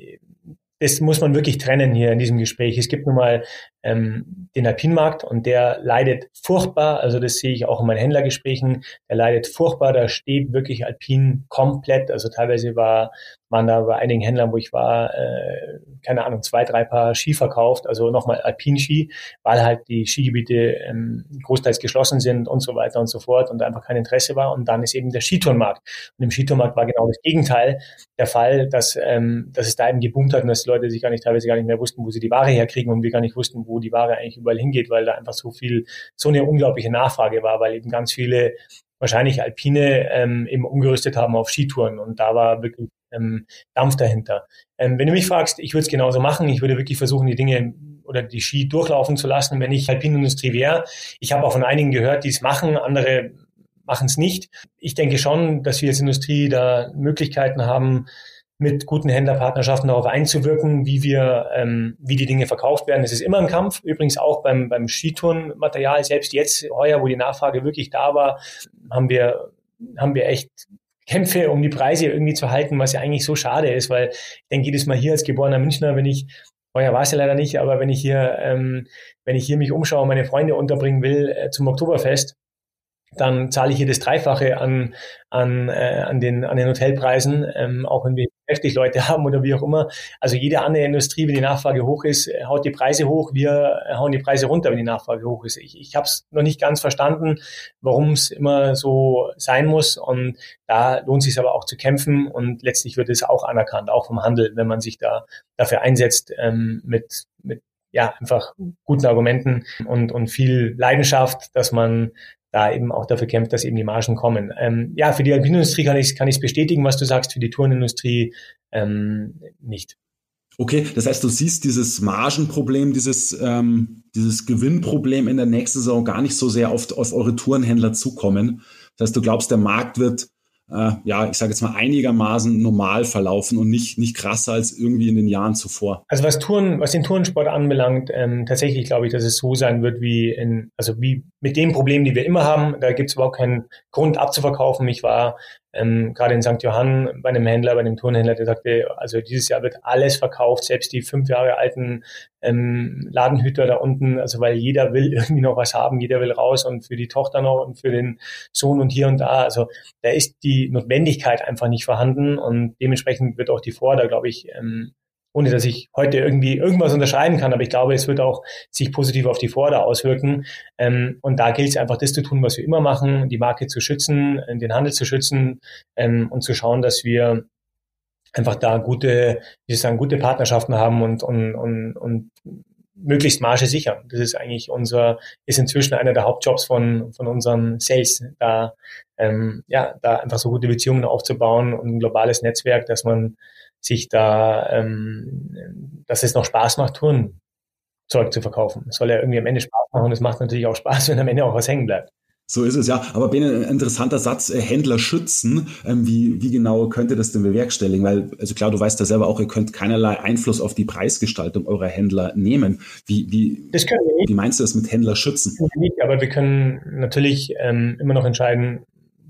das 0.79 1.01
muss 1.01 1.21
man 1.21 1.35
wirklich 1.35 1.59
trennen 1.59 1.95
hier 1.95 2.13
in 2.13 2.19
diesem 2.19 2.39
Gespräch. 2.39 2.77
Es 2.77 2.89
gibt 2.89 3.07
nun 3.07 3.17
mal 3.17 3.45
ähm, 3.83 4.49
den 4.55 4.67
Alpinmarkt 4.67 5.25
und 5.25 5.47
der 5.47 5.81
leidet 5.83 6.29
furchtbar. 6.43 7.01
Also 7.01 7.19
das 7.19 7.37
sehe 7.37 7.53
ich 7.53 7.67
auch 7.67 7.81
in 7.81 7.87
meinen 7.87 7.99
Händlergesprächen. 7.99 8.85
Der 9.09 9.17
leidet 9.17 9.47
furchtbar. 9.47 9.93
Da 9.93 10.09
steht 10.09 10.53
wirklich 10.53 10.85
Alpin 10.85 11.47
komplett. 11.49 12.11
Also 12.11 12.29
teilweise 12.29 12.77
war 12.77 13.11
man 13.49 13.67
da 13.67 13.81
bei 13.83 13.97
einigen 13.97 14.23
Händlern, 14.23 14.51
wo 14.51 14.57
ich 14.57 14.73
war, 14.73 15.15
äh, 15.15 15.79
keine 16.03 16.25
Ahnung, 16.25 16.43
zwei, 16.43 16.65
drei 16.65 16.85
Paar 16.85 17.15
Ski 17.15 17.33
verkauft, 17.33 17.87
also 17.87 18.11
nochmal 18.11 18.41
Alpinski, 18.41 19.13
weil 19.45 19.63
halt 19.63 19.87
die 19.89 20.07
Skigebiete 20.07 20.55
ähm, 20.89 21.25
großteils 21.45 21.79
geschlossen 21.79 22.19
sind 22.21 22.49
und 22.49 22.61
so 22.61 22.75
weiter 22.75 22.99
und 22.99 23.07
so 23.07 23.21
fort 23.21 23.51
und 23.51 23.63
einfach 23.63 23.85
kein 23.85 23.97
Interesse 23.97 24.35
war. 24.35 24.53
Und 24.53 24.67
dann 24.67 24.83
ist 24.83 24.95
eben 24.95 25.11
der 25.11 25.21
Skitourenmarkt. 25.21 25.83
Und 26.19 26.25
im 26.25 26.31
Skitourenmarkt 26.31 26.77
war 26.77 26.87
genau 26.87 27.07
das 27.07 27.21
Gegenteil 27.23 27.79
der 28.19 28.27
Fall, 28.27 28.69
dass, 28.69 28.99
ähm, 29.01 29.51
dass 29.53 29.69
es 29.69 29.77
da 29.77 29.89
eben 29.89 30.01
geboomt 30.01 30.35
hat 30.35 30.43
und 30.43 30.49
dass 30.49 30.65
die 30.65 30.71
Leute 30.71 30.91
sich 30.91 31.03
gar 31.03 31.11
nicht 31.11 31.23
teilweise 31.23 31.47
gar 31.47 31.57
nicht 31.57 31.67
mehr 31.67 31.79
wussten, 31.79 32.05
wo 32.05 32.11
sie 32.11 32.21
die 32.21 32.31
Ware 32.31 32.51
herkriegen 32.51 32.93
und 32.93 33.03
wir 33.03 33.11
gar 33.11 33.21
nicht 33.21 33.37
wussten, 33.37 33.65
wo 33.67 33.77
wo 33.77 33.81
die 33.81 33.93
Ware 33.93 34.17
eigentlich 34.17 34.39
überall 34.39 34.59
hingeht, 34.59 34.89
weil 34.91 35.05
da 35.05 35.13
einfach 35.13 35.35
so 35.35 35.51
viel, 35.51 35.85
so 36.17 36.31
eine 36.31 36.45
unglaubliche 36.45 36.91
Nachfrage 36.91 37.43
war, 37.43 37.61
weil 37.61 37.75
eben 37.75 37.91
ganz 37.91 38.13
viele 38.13 38.55
wahrscheinlich 38.99 39.43
Alpine 39.43 40.11
ähm, 40.11 40.47
eben 40.47 40.65
umgerüstet 40.65 41.17
haben 41.17 41.37
auf 41.37 41.51
Skitouren 41.51 41.99
und 41.99 42.19
da 42.19 42.35
war 42.35 42.63
wirklich 42.63 42.89
ähm, 43.17 43.47
Dampf 43.75 43.97
dahinter. 43.97 44.47
Ähm, 44.79 44.99
wenn 44.99 45.07
du 45.07 45.13
mich 45.13 45.27
fragst, 45.27 45.59
ich 45.59 45.75
würde 45.75 45.83
es 45.83 45.89
genauso 45.89 46.21
machen. 46.21 46.49
Ich 46.49 46.61
würde 46.61 46.77
wirklich 46.77 46.99
versuchen, 46.99 47.27
die 47.27 47.35
Dinge 47.35 47.75
oder 48.05 48.23
die 48.23 48.41
Ski 48.41 48.69
durchlaufen 48.69 49.17
zu 49.17 49.27
lassen, 49.27 49.59
wenn 49.61 49.73
ich 49.73 49.89
Alpinindustrie 49.89 50.53
wäre. 50.53 50.85
Ich 51.21 51.33
habe 51.33 51.45
auch 51.45 51.53
von 51.53 51.65
einigen 51.65 51.91
gehört, 51.91 52.25
die 52.25 52.29
es 52.29 52.41
machen, 52.41 52.77
andere 52.77 53.33
machen 53.85 54.07
es 54.07 54.17
nicht. 54.17 54.49
Ich 54.79 54.95
denke 54.95 55.19
schon, 55.19 55.63
dass 55.63 55.81
wir 55.81 55.89
als 55.89 56.01
Industrie 56.01 56.49
da 56.49 56.91
Möglichkeiten 56.95 57.65
haben, 57.65 58.07
mit 58.59 58.87
guten 58.87 59.11
Händlerpartnerschaften 59.11 59.89
darauf 59.89 60.07
einzuwirken, 60.07 60.87
wie 60.87 61.03
wir, 61.03 61.51
ähm, 61.55 61.97
wie 62.01 62.17
die 62.17 62.27
Dinge 62.27 62.47
verkauft 62.47 62.87
werden. 62.87 63.05
Es 63.05 63.13
ist 63.13 63.21
immer 63.21 63.39
ein 63.39 63.49
Kampf. 63.49 63.83
Übrigens 63.85 64.17
auch 64.17 64.43
beim, 64.43 64.69
beim 64.69 64.89
Skitourenmaterial. 64.89 66.03
Selbst 66.05 66.33
jetzt, 66.33 66.67
heuer, 66.71 67.03
wo 67.03 67.07
die 67.07 67.17
Nachfrage 67.17 67.65
wirklich 67.65 67.91
da 67.91 68.15
war, 68.15 68.41
haben 68.91 69.11
wir, 69.11 69.51
haben 69.99 70.15
wir 70.15 70.27
echt 70.27 70.51
Kämpfe, 71.07 71.51
um 71.51 71.63
die 71.63 71.69
Preise 71.69 72.07
irgendwie 72.07 72.35
zu 72.35 72.51
halten, 72.51 72.79
was 72.79 72.93
ja 72.93 73.01
eigentlich 73.01 73.25
so 73.25 73.37
schade 73.37 73.73
ist, 73.73 73.91
weil 73.91 74.11
ich 74.11 74.45
denke 74.51 74.67
jedes 74.67 74.87
Mal 74.87 74.97
hier 74.97 75.13
als 75.13 75.25
geborener 75.25 75.59
Münchner, 75.59 75.97
wenn 75.97 76.07
ich 76.07 76.27
Heuer 76.77 76.93
war 76.93 77.03
es 77.03 77.11
ja 77.11 77.17
leider 77.17 77.35
nicht, 77.35 77.59
aber 77.59 77.81
wenn 77.81 77.89
ich 77.89 78.03
hier, 78.03 78.39
ähm, 78.39 78.87
wenn 79.25 79.35
ich 79.35 79.47
hier 79.47 79.57
mich 79.57 79.73
umschaue 79.73 80.03
und 80.03 80.09
meine 80.09 80.27
Freunde 80.27 80.55
unterbringen 80.55 81.03
will 81.03 81.31
äh, 81.31 81.49
zum 81.49 81.69
Oktoberfest, 81.69 82.37
dann 83.13 83.51
zahle 83.51 83.73
ich 83.73 83.79
hier 83.79 83.87
das 83.87 83.99
Dreifache 83.99 84.59
an, 84.59 84.95
an, 85.31 85.71
äh, 85.71 86.05
an, 86.07 86.21
den, 86.21 86.45
an 86.45 86.59
den 86.59 86.69
Hotelpreisen, 86.69 87.47
ähm, 87.55 87.87
auch 87.87 88.05
wenn 88.05 88.17
wir 88.17 88.27
heftig 88.47 88.75
Leute 88.75 89.09
haben 89.09 89.25
oder 89.27 89.43
wie 89.43 89.55
auch 89.55 89.63
immer. 89.63 89.89
Also 90.21 90.37
jede 90.37 90.63
andere 90.63 90.85
Industrie, 90.85 91.27
wenn 91.27 91.35
die 91.35 91.41
Nachfrage 91.41 91.85
hoch 91.85 92.05
ist, 92.05 92.29
äh, 92.29 92.45
haut 92.45 92.65
die 92.65 92.71
Preise 92.71 93.09
hoch, 93.09 93.33
wir 93.35 93.83
äh, 93.89 93.95
hauen 93.95 94.13
die 94.13 94.19
Preise 94.19 94.47
runter, 94.47 94.71
wenn 94.71 94.79
die 94.79 94.85
Nachfrage 94.85 95.29
hoch 95.29 95.45
ist. 95.45 95.57
Ich, 95.57 95.79
ich 95.79 95.97
habe 95.97 96.05
es 96.05 96.27
noch 96.31 96.43
nicht 96.43 96.61
ganz 96.61 96.81
verstanden, 96.81 97.41
warum 97.81 98.13
es 98.13 98.31
immer 98.31 98.77
so 98.77 99.31
sein 99.37 99.67
muss 99.67 99.97
und 99.97 100.39
da 100.67 100.99
lohnt 101.01 101.23
sich 101.23 101.39
aber 101.39 101.55
auch 101.55 101.65
zu 101.65 101.77
kämpfen 101.77 102.29
und 102.29 102.63
letztlich 102.63 102.97
wird 102.97 103.09
es 103.09 103.23
auch 103.23 103.45
anerkannt, 103.45 103.91
auch 103.91 104.07
vom 104.07 104.23
Handel, 104.23 104.53
wenn 104.55 104.67
man 104.67 104.81
sich 104.81 104.99
da 104.99 105.27
dafür 105.57 105.83
einsetzt 105.83 106.33
ähm, 106.39 106.83
mit, 106.85 107.25
mit 107.43 107.63
ja, 107.93 108.15
einfach 108.21 108.53
guten 108.85 109.07
Argumenten 109.07 109.65
und, 109.87 110.13
und 110.13 110.29
viel 110.29 110.75
Leidenschaft, 110.77 111.55
dass 111.55 111.73
man 111.73 112.13
da 112.57 112.73
eben 112.73 112.91
auch 112.91 113.05
dafür 113.05 113.27
kämpft, 113.27 113.53
dass 113.53 113.65
eben 113.65 113.77
die 113.77 113.85
Margen 113.85 114.17
kommen. 114.17 114.51
Ähm, 114.59 114.95
ja, 114.97 115.13
für 115.13 115.23
die 115.23 115.33
Alpinindustrie 115.35 115.85
kann 115.85 115.99
ich 115.99 116.07
es 116.07 116.15
kann 116.15 116.29
bestätigen, 116.41 116.85
was 116.85 116.97
du 116.97 117.05
sagst, 117.05 117.35
für 117.35 117.39
die 117.39 117.51
Tourenindustrie 117.51 118.35
ähm, 118.73 119.43
nicht. 119.61 119.99
Okay, 120.57 120.87
das 120.95 121.05
heißt, 121.07 121.23
du 121.23 121.29
siehst 121.29 121.65
dieses 121.65 122.01
Margenproblem, 122.01 122.95
dieses, 122.95 123.39
ähm, 123.39 124.05
dieses 124.15 124.47
Gewinnproblem 124.47 125.29
in 125.29 125.37
der 125.37 125.45
nächsten 125.45 125.81
Saison 125.81 126.03
gar 126.03 126.23
nicht 126.23 126.35
so 126.35 126.49
sehr 126.49 126.71
auf, 126.71 126.91
auf 126.97 127.13
eure 127.13 127.37
Tourenhändler 127.37 127.93
zukommen. 127.93 128.63
Das 128.97 129.09
heißt, 129.09 129.17
du 129.17 129.21
glaubst, 129.21 129.51
der 129.51 129.59
Markt 129.59 129.99
wird 129.99 130.29
äh, 130.71 130.93
ja, 131.05 131.29
ich 131.31 131.37
sage 131.39 131.51
jetzt 131.51 131.63
mal 131.63 131.75
einigermaßen 131.77 132.61
normal 132.61 133.05
verlaufen 133.05 133.59
und 133.59 133.71
nicht, 133.71 133.99
nicht 133.99 134.17
krasser 134.17 134.55
als 134.55 134.77
irgendwie 134.77 135.09
in 135.09 135.17
den 135.17 135.29
Jahren 135.29 135.55
zuvor. 135.55 136.05
Also 136.09 136.25
was 136.25 136.39
Touren, 136.39 136.81
was 136.81 136.93
den 136.93 137.05
Tourensport 137.05 137.47
anbelangt, 137.47 138.11
ähm, 138.13 138.47
tatsächlich 138.47 138.87
glaube 138.87 139.07
ich, 139.07 139.13
dass 139.13 139.25
es 139.25 139.37
so 139.37 139.55
sein 139.55 139.83
wird 139.83 140.01
wie 140.01 140.31
in, 140.31 140.71
also 140.77 141.01
wie 141.01 141.25
mit 141.41 141.57
dem 141.57 141.73
Problem, 141.73 142.05
die 142.05 142.15
wir 142.15 142.27
immer 142.27 142.45
haben. 142.45 142.77
Da 142.81 142.93
gibt 142.93 143.11
es 143.11 143.15
überhaupt 143.15 143.37
keinen 143.37 143.67
Grund 143.93 144.19
abzuverkaufen. 144.19 144.89
Ich 144.89 145.03
war 145.03 145.37
ähm, 145.77 146.15
gerade 146.15 146.35
in 146.35 146.43
St. 146.43 146.63
Johann 146.63 147.21
bei 147.23 147.29
einem 147.29 147.47
Händler, 147.47 147.75
bei 147.75 147.81
einem 147.81 147.97
Turnhändler, 147.97 148.35
der 148.35 148.47
sagte, 148.47 148.89
also 148.97 149.21
dieses 149.21 149.49
Jahr 149.49 149.63
wird 149.63 149.77
alles 149.83 150.17
verkauft, 150.17 150.65
selbst 150.65 150.93
die 150.93 151.03
fünf 151.03 151.29
Jahre 151.29 151.59
alten 151.59 152.05
ähm, 152.43 153.09
Ladenhüter 153.11 153.67
da 153.67 153.77
unten, 153.77 154.19
also 154.19 154.41
weil 154.41 154.57
jeder 154.57 154.93
will 154.93 155.13
irgendwie 155.13 155.43
noch 155.43 155.57
was 155.57 155.75
haben, 155.75 156.01
jeder 156.01 156.21
will 156.21 156.33
raus 156.33 156.65
und 156.65 156.87
für 156.87 156.97
die 156.97 157.09
Tochter 157.09 157.43
noch 157.43 157.65
und 157.65 157.79
für 157.81 157.91
den 157.91 158.21
Sohn 158.53 158.81
und 158.81 158.91
hier 158.91 159.09
und 159.09 159.19
da. 159.19 159.43
Also 159.45 159.69
da 160.03 160.11
ist 160.11 160.37
die 160.43 160.69
Notwendigkeit 160.71 161.43
einfach 161.47 161.69
nicht 161.69 161.85
vorhanden 161.85 162.39
und 162.39 162.77
dementsprechend 162.81 163.39
wird 163.39 163.51
auch 163.51 163.61
die 163.61 163.73
Vorder, 163.73 164.09
glaube 164.09 164.29
ich, 164.29 164.49
ähm, 164.57 164.93
ohne 165.37 165.51
dass 165.51 165.67
ich 165.67 165.91
heute 165.95 166.17
irgendwie 166.17 166.57
irgendwas 166.57 166.95
unterschreiben 166.95 167.37
kann, 167.37 167.53
aber 167.53 167.61
ich 167.61 167.69
glaube, 167.69 167.93
es 167.93 168.09
wird 168.09 168.21
auch 168.21 168.43
sich 168.71 168.91
positiv 168.91 169.27
auf 169.27 169.37
die 169.37 169.49
Vorder 169.49 169.85
auswirken. 169.85 170.47
Ähm, 170.79 171.19
und 171.21 171.39
da 171.39 171.51
gilt 171.51 171.69
es 171.69 171.77
einfach, 171.77 171.99
das 171.99 172.15
zu 172.15 172.23
tun, 172.23 172.43
was 172.43 172.57
wir 172.57 172.65
immer 172.65 172.81
machen, 172.81 173.29
die 173.29 173.37
Marke 173.37 173.67
zu 173.67 173.81
schützen, 173.81 174.41
den 174.55 174.73
Handel 174.73 174.95
zu 174.95 175.05
schützen 175.05 175.61
ähm, 175.95 176.29
und 176.33 176.41
zu 176.41 176.55
schauen, 176.55 176.81
dass 176.81 177.05
wir 177.05 177.45
einfach 178.33 178.55
da 178.55 178.79
gute, 178.79 179.41
wie 179.67 179.75
ich 179.75 179.81
sagen, 179.81 179.99
gute 179.99 180.17
Partnerschaften 180.17 180.75
haben 180.75 181.03
und, 181.03 181.23
und, 181.23 181.55
und, 181.55 181.99
und 181.99 182.31
möglichst 182.95 183.43
Marge 183.43 183.67
sichern. 183.67 184.05
Das 184.09 184.21
ist 184.21 184.37
eigentlich 184.37 184.71
unser, 184.71 185.19
ist 185.45 185.59
inzwischen 185.59 185.93
einer 185.93 186.15
der 186.15 186.25
Hauptjobs 186.25 186.65
von, 186.65 187.13
von 187.13 187.27
unseren 187.27 187.79
Sales, 187.79 188.25
da, 188.39 188.73
ähm, 189.19 189.65
ja, 189.67 189.97
da 190.01 190.17
einfach 190.17 190.39
so 190.39 190.49
gute 190.49 190.67
Beziehungen 190.67 191.05
aufzubauen 191.05 191.75
und 191.75 191.89
ein 191.89 191.99
globales 191.99 192.41
Netzwerk, 192.41 192.87
dass 192.87 193.05
man 193.05 193.37
sich 193.87 194.09
da, 194.09 194.69
ähm, 194.71 196.05
dass 196.07 196.23
es 196.23 196.35
noch 196.35 196.45
Spaß 196.45 196.79
macht, 196.79 196.97
Tourenzeug 196.97 198.33
zu 198.33 198.41
verkaufen. 198.41 198.85
Es 198.89 198.97
soll 198.97 199.11
ja 199.11 199.19
irgendwie 199.19 199.39
am 199.39 199.47
Ende 199.47 199.61
Spaß 199.61 199.89
machen 199.93 200.07
und 200.07 200.13
es 200.13 200.21
macht 200.21 200.41
natürlich 200.41 200.67
auch 200.67 200.77
Spaß, 200.77 201.09
wenn 201.11 201.19
am 201.19 201.29
Ende 201.29 201.45
auch 201.45 201.55
was 201.55 201.69
hängen 201.69 201.87
bleibt. 201.87 202.11
So 202.49 202.63
ist 202.63 202.77
es 202.77 202.87
ja. 202.87 203.05
Aber 203.13 203.29
Ben, 203.29 203.43
ein 203.43 203.63
interessanter 203.65 204.21
Satz, 204.21 204.51
äh, 204.51 204.61
Händler 204.61 205.01
schützen. 205.01 205.67
Ähm, 205.85 206.07
wie, 206.07 206.41
wie 206.41 206.53
genau 206.53 206.89
könnt 206.89 207.11
ihr 207.11 207.17
das 207.17 207.33
denn 207.33 207.43
bewerkstelligen? 207.43 208.05
Weil, 208.05 208.31
also 208.39 208.55
klar, 208.55 208.71
du 208.71 208.79
weißt 208.79 209.01
ja 209.01 209.05
selber 209.05 209.27
auch, 209.27 209.41
ihr 209.41 209.49
könnt 209.49 209.73
keinerlei 209.73 210.21
Einfluss 210.21 210.61
auf 210.61 210.73
die 210.73 210.85
Preisgestaltung 210.85 211.67
eurer 211.67 211.89
Händler 211.89 212.33
nehmen. 212.37 212.83
Wie, 213.07 213.27
wie, 213.33 213.69
das 213.73 213.85
können 213.85 214.01
wir 214.07 214.15
nicht. 214.15 214.29
wie 214.29 214.35
meinst 214.35 214.61
du 214.61 214.65
das 214.65 214.77
mit 214.77 214.91
Händler 214.93 215.17
schützen? 215.17 215.57
Nicht, 215.75 216.01
aber 216.01 216.21
wir 216.21 216.29
können 216.29 216.83
natürlich 217.01 217.53
ähm, 217.59 217.99
immer 218.01 218.15
noch 218.15 218.25
entscheiden, 218.25 218.85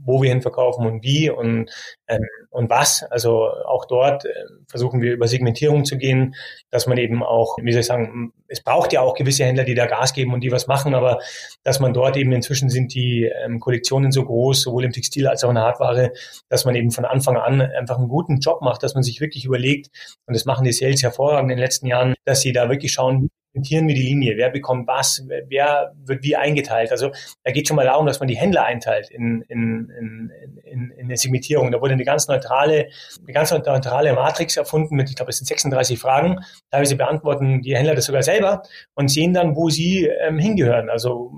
wo 0.06 0.22
wir 0.22 0.30
hin 0.30 0.42
verkaufen 0.42 0.86
und 0.86 1.02
wie 1.02 1.28
und, 1.28 1.70
ähm, 2.08 2.26
und 2.50 2.70
was. 2.70 3.02
Also 3.02 3.48
auch 3.48 3.84
dort 3.84 4.24
äh, 4.24 4.28
versuchen 4.68 5.02
wir 5.02 5.12
über 5.12 5.28
Segmentierung 5.28 5.84
zu 5.84 5.98
gehen, 5.98 6.34
dass 6.70 6.86
man 6.86 6.96
eben 6.98 7.22
auch, 7.22 7.56
wie 7.60 7.72
soll 7.72 7.80
ich 7.80 7.86
sagen, 7.86 8.32
es 8.48 8.62
braucht 8.62 8.92
ja 8.92 9.00
auch 9.00 9.14
gewisse 9.14 9.44
Händler, 9.44 9.64
die 9.64 9.74
da 9.74 9.86
Gas 9.86 10.12
geben 10.12 10.32
und 10.32 10.40
die 10.40 10.52
was 10.52 10.66
machen, 10.66 10.94
aber 10.94 11.18
dass 11.64 11.80
man 11.80 11.92
dort 11.92 12.16
eben 12.16 12.32
inzwischen 12.32 12.70
sind 12.70 12.94
die 12.94 13.30
ähm, 13.44 13.60
Kollektionen 13.60 14.12
so 14.12 14.24
groß, 14.24 14.62
sowohl 14.62 14.84
im 14.84 14.92
Textil 14.92 15.26
als 15.26 15.44
auch 15.44 15.48
in 15.48 15.56
der 15.56 15.64
Hardware, 15.64 16.12
dass 16.48 16.64
man 16.64 16.74
eben 16.76 16.90
von 16.90 17.04
Anfang 17.04 17.36
an 17.36 17.60
einfach 17.60 17.98
einen 17.98 18.08
guten 18.08 18.38
Job 18.38 18.62
macht, 18.62 18.82
dass 18.82 18.94
man 18.94 19.02
sich 19.02 19.20
wirklich 19.20 19.44
überlegt, 19.44 19.88
und 20.26 20.34
das 20.34 20.44
machen 20.44 20.64
die 20.64 20.72
Sales 20.72 21.02
hervorragend 21.02 21.50
in 21.50 21.56
den 21.56 21.64
letzten 21.64 21.86
Jahren, 21.86 22.14
dass 22.24 22.40
sie 22.40 22.52
da 22.52 22.70
wirklich 22.70 22.92
schauen, 22.92 23.30
segmentieren 23.56 23.88
wir 23.88 23.94
die 23.94 24.02
Linie, 24.02 24.36
wer 24.36 24.50
bekommt 24.50 24.86
was, 24.86 25.22
wer 25.48 25.94
wird 26.04 26.22
wie 26.22 26.36
eingeteilt. 26.36 26.90
Also 26.90 27.10
da 27.42 27.52
geht 27.52 27.68
schon 27.68 27.76
mal 27.76 27.86
darum, 27.86 28.06
dass 28.06 28.20
man 28.20 28.28
die 28.28 28.36
Händler 28.36 28.64
einteilt 28.64 29.10
in, 29.10 29.42
in, 29.48 29.90
in, 29.98 30.32
in, 30.64 30.90
in 30.90 31.08
der 31.08 31.16
Segmentierung. 31.16 31.72
Da 31.72 31.80
wurde 31.80 31.94
eine 31.94 32.04
ganz 32.04 32.28
neutrale, 32.28 32.88
eine 33.22 33.32
ganz 33.32 33.50
neutrale 33.50 34.12
Matrix 34.12 34.56
erfunden 34.56 34.96
mit, 34.96 35.08
ich 35.08 35.16
glaube, 35.16 35.30
es 35.30 35.38
sind 35.38 35.46
36 35.46 35.98
Fragen. 35.98 36.40
Teilweise 36.70 36.96
beantworten 36.96 37.62
die 37.62 37.76
Händler 37.76 37.94
das 37.94 38.04
sogar 38.04 38.22
selber 38.22 38.62
und 38.94 39.08
sehen 39.08 39.32
dann, 39.32 39.56
wo 39.56 39.70
sie 39.70 40.06
ähm, 40.06 40.38
hingehören. 40.38 40.90
Also 40.90 41.32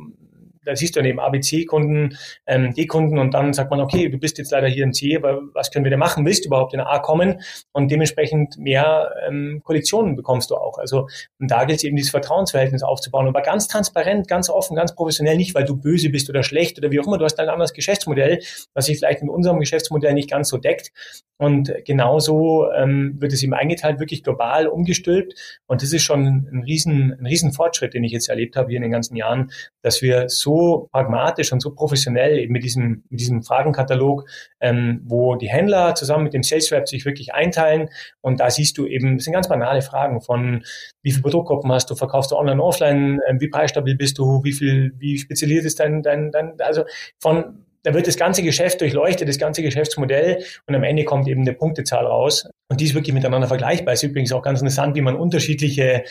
da 0.69 0.77
siehst 0.77 0.97
du 0.97 1.03
neben 1.03 1.19
ABC-Kunden, 1.19 2.19
ähm, 2.47 2.75
D-Kunden 2.75 3.19
und 3.19 3.33
dann 3.33 3.55
sagt 3.55 3.71
man, 3.71 3.81
okay, 3.81 4.11
du 4.11 4.19
bist 4.19 4.37
jetzt 4.37 4.53
leider 4.53 4.69
hier 4.69 4.85
in 4.85 4.93
C, 4.93 5.17
aber 5.17 5.41
was 5.55 5.71
können 5.71 5.85
wir 5.85 5.91
denn 5.91 5.99
machen? 5.99 6.27
Willst 6.27 6.45
du 6.45 6.49
überhaupt 6.49 6.75
in 6.75 6.81
A 6.81 6.99
kommen? 6.99 7.41
Und 7.73 7.91
dementsprechend 7.91 8.59
mehr 8.59 9.11
ähm, 9.27 9.63
Kollektionen 9.65 10.15
bekommst 10.15 10.51
du 10.51 10.57
auch. 10.57 10.77
Also 10.77 11.09
und 11.39 11.51
da 11.51 11.65
gilt 11.65 11.79
es 11.79 11.85
eben, 11.85 11.97
dieses 11.97 12.11
Vertrauensverhältnis 12.11 12.83
aufzubauen. 12.83 13.27
Aber 13.27 13.41
ganz 13.41 13.67
transparent, 13.67 14.29
ganz 14.29 14.51
offen, 14.51 14.77
ganz 14.77 14.95
professionell, 14.95 15.39
nicht 15.39 15.55
weil 15.55 15.65
du 15.65 15.75
böse 15.75 16.11
bist 16.11 16.29
oder 16.29 16.43
schlecht 16.43 16.79
oder 16.79 16.91
wie 16.91 17.01
auch 17.01 17.07
immer. 17.07 17.17
Du 17.17 17.25
hast 17.25 17.41
ein 17.41 17.49
anderes 17.49 17.73
Geschäftsmodell, 17.73 18.41
was 18.75 18.87
sich 18.87 18.99
vielleicht 18.99 19.23
mit 19.23 19.31
unserem 19.31 19.61
Geschäftsmodell 19.61 20.13
nicht 20.13 20.31
ganz 20.31 20.51
so 20.51 20.59
deckt. 20.59 20.93
Und 21.41 21.73
genauso 21.85 22.71
ähm, 22.73 23.17
wird 23.21 23.33
es 23.33 23.43
eben 23.43 23.55
eingeteilt, 23.55 24.01
wirklich 24.01 24.25
global 24.25 24.67
umgestülpt. 24.67 25.61
Und 25.67 25.83
das 25.83 25.93
ist 25.93 26.03
schon 26.03 26.27
ein 26.27 26.63
riesen, 26.65 27.17
ein 27.19 27.27
riesen 27.27 27.53
Fortschritt, 27.53 27.95
den 27.95 28.03
ich 28.03 28.13
jetzt 28.13 28.29
erlebt 28.29 28.57
habe 28.57 28.69
hier 28.69 28.77
in 28.77 28.83
den 28.83 28.91
ganzen 28.91 29.15
Jahren, 29.15 29.53
dass 29.83 30.03
wir 30.03 30.29
so 30.29 30.58
pragmatisch 30.93 31.53
und 31.53 31.61
so 31.61 31.75
professionell 31.75 32.39
eben 32.39 32.53
mit 32.53 32.65
diesem, 32.65 33.05
mit 33.09 33.21
diesem 33.21 33.43
Fragenkatalog, 33.43 34.29
ähm, 34.61 35.03
wo 35.05 35.37
die 35.37 35.49
Händler 35.49 35.95
zusammen 35.95 36.25
mit 36.25 36.35
dem 36.35 36.43
Sales 36.43 36.71
Rep 36.73 36.89
sich 36.89 37.05
wirklich 37.05 37.35
einteilen. 37.35 37.91
Und 38.21 38.41
da 38.41 38.51
siehst 38.51 38.79
du 38.79 38.87
eben, 38.87 39.17
das 39.17 39.25
sind 39.25 39.33
ganz 39.33 39.49
banale 39.49 39.83
Fragen 39.83 40.21
von, 40.21 40.65
wie 41.03 41.11
viele 41.11 41.23
Produktgruppen 41.23 41.71
hast 41.73 41.91
du, 41.91 41.95
verkaufst 41.95 42.31
du 42.31 42.37
online, 42.37 42.63
offline, 42.63 43.21
äh, 43.27 43.35
wie 43.39 43.49
preisstabil 43.49 43.97
bist 43.97 44.19
du, 44.19 44.43
wie 44.45 44.53
viel, 44.53 44.93
wie 44.99 45.19
spezialisiert 45.19 45.65
ist 45.65 45.81
dein, 45.81 46.03
dein, 46.03 46.31
dein, 46.31 46.61
also 46.61 46.85
von 47.19 47.65
da 47.89 47.95
wird 47.95 48.07
das 48.07 48.19
ganze 48.19 48.43
Geschäft 48.43 48.83
durchleuchtet, 48.83 49.27
das 49.27 49.39
ganze 49.39 49.63
Geschäftsmodell 49.63 50.45
und 50.67 50.75
am 50.75 50.83
Ende 50.83 51.05
kommt 51.05 51.27
eben 51.27 51.41
eine 51.41 51.55
Punktezahl 51.55 52.05
raus. 52.05 52.47
Und 52.71 52.83
die 52.83 52.85
ist 52.85 52.95
wirklich 52.95 53.15
miteinander 53.15 53.49
vergleichbar. 53.49 53.95
Ist 53.95 54.03
übrigens 54.03 54.31
auch 54.31 54.43
ganz 54.43 54.61
interessant, 54.61 54.95
wie 54.95 55.01
man 55.01 55.17
unterschiedliche, 55.17 56.05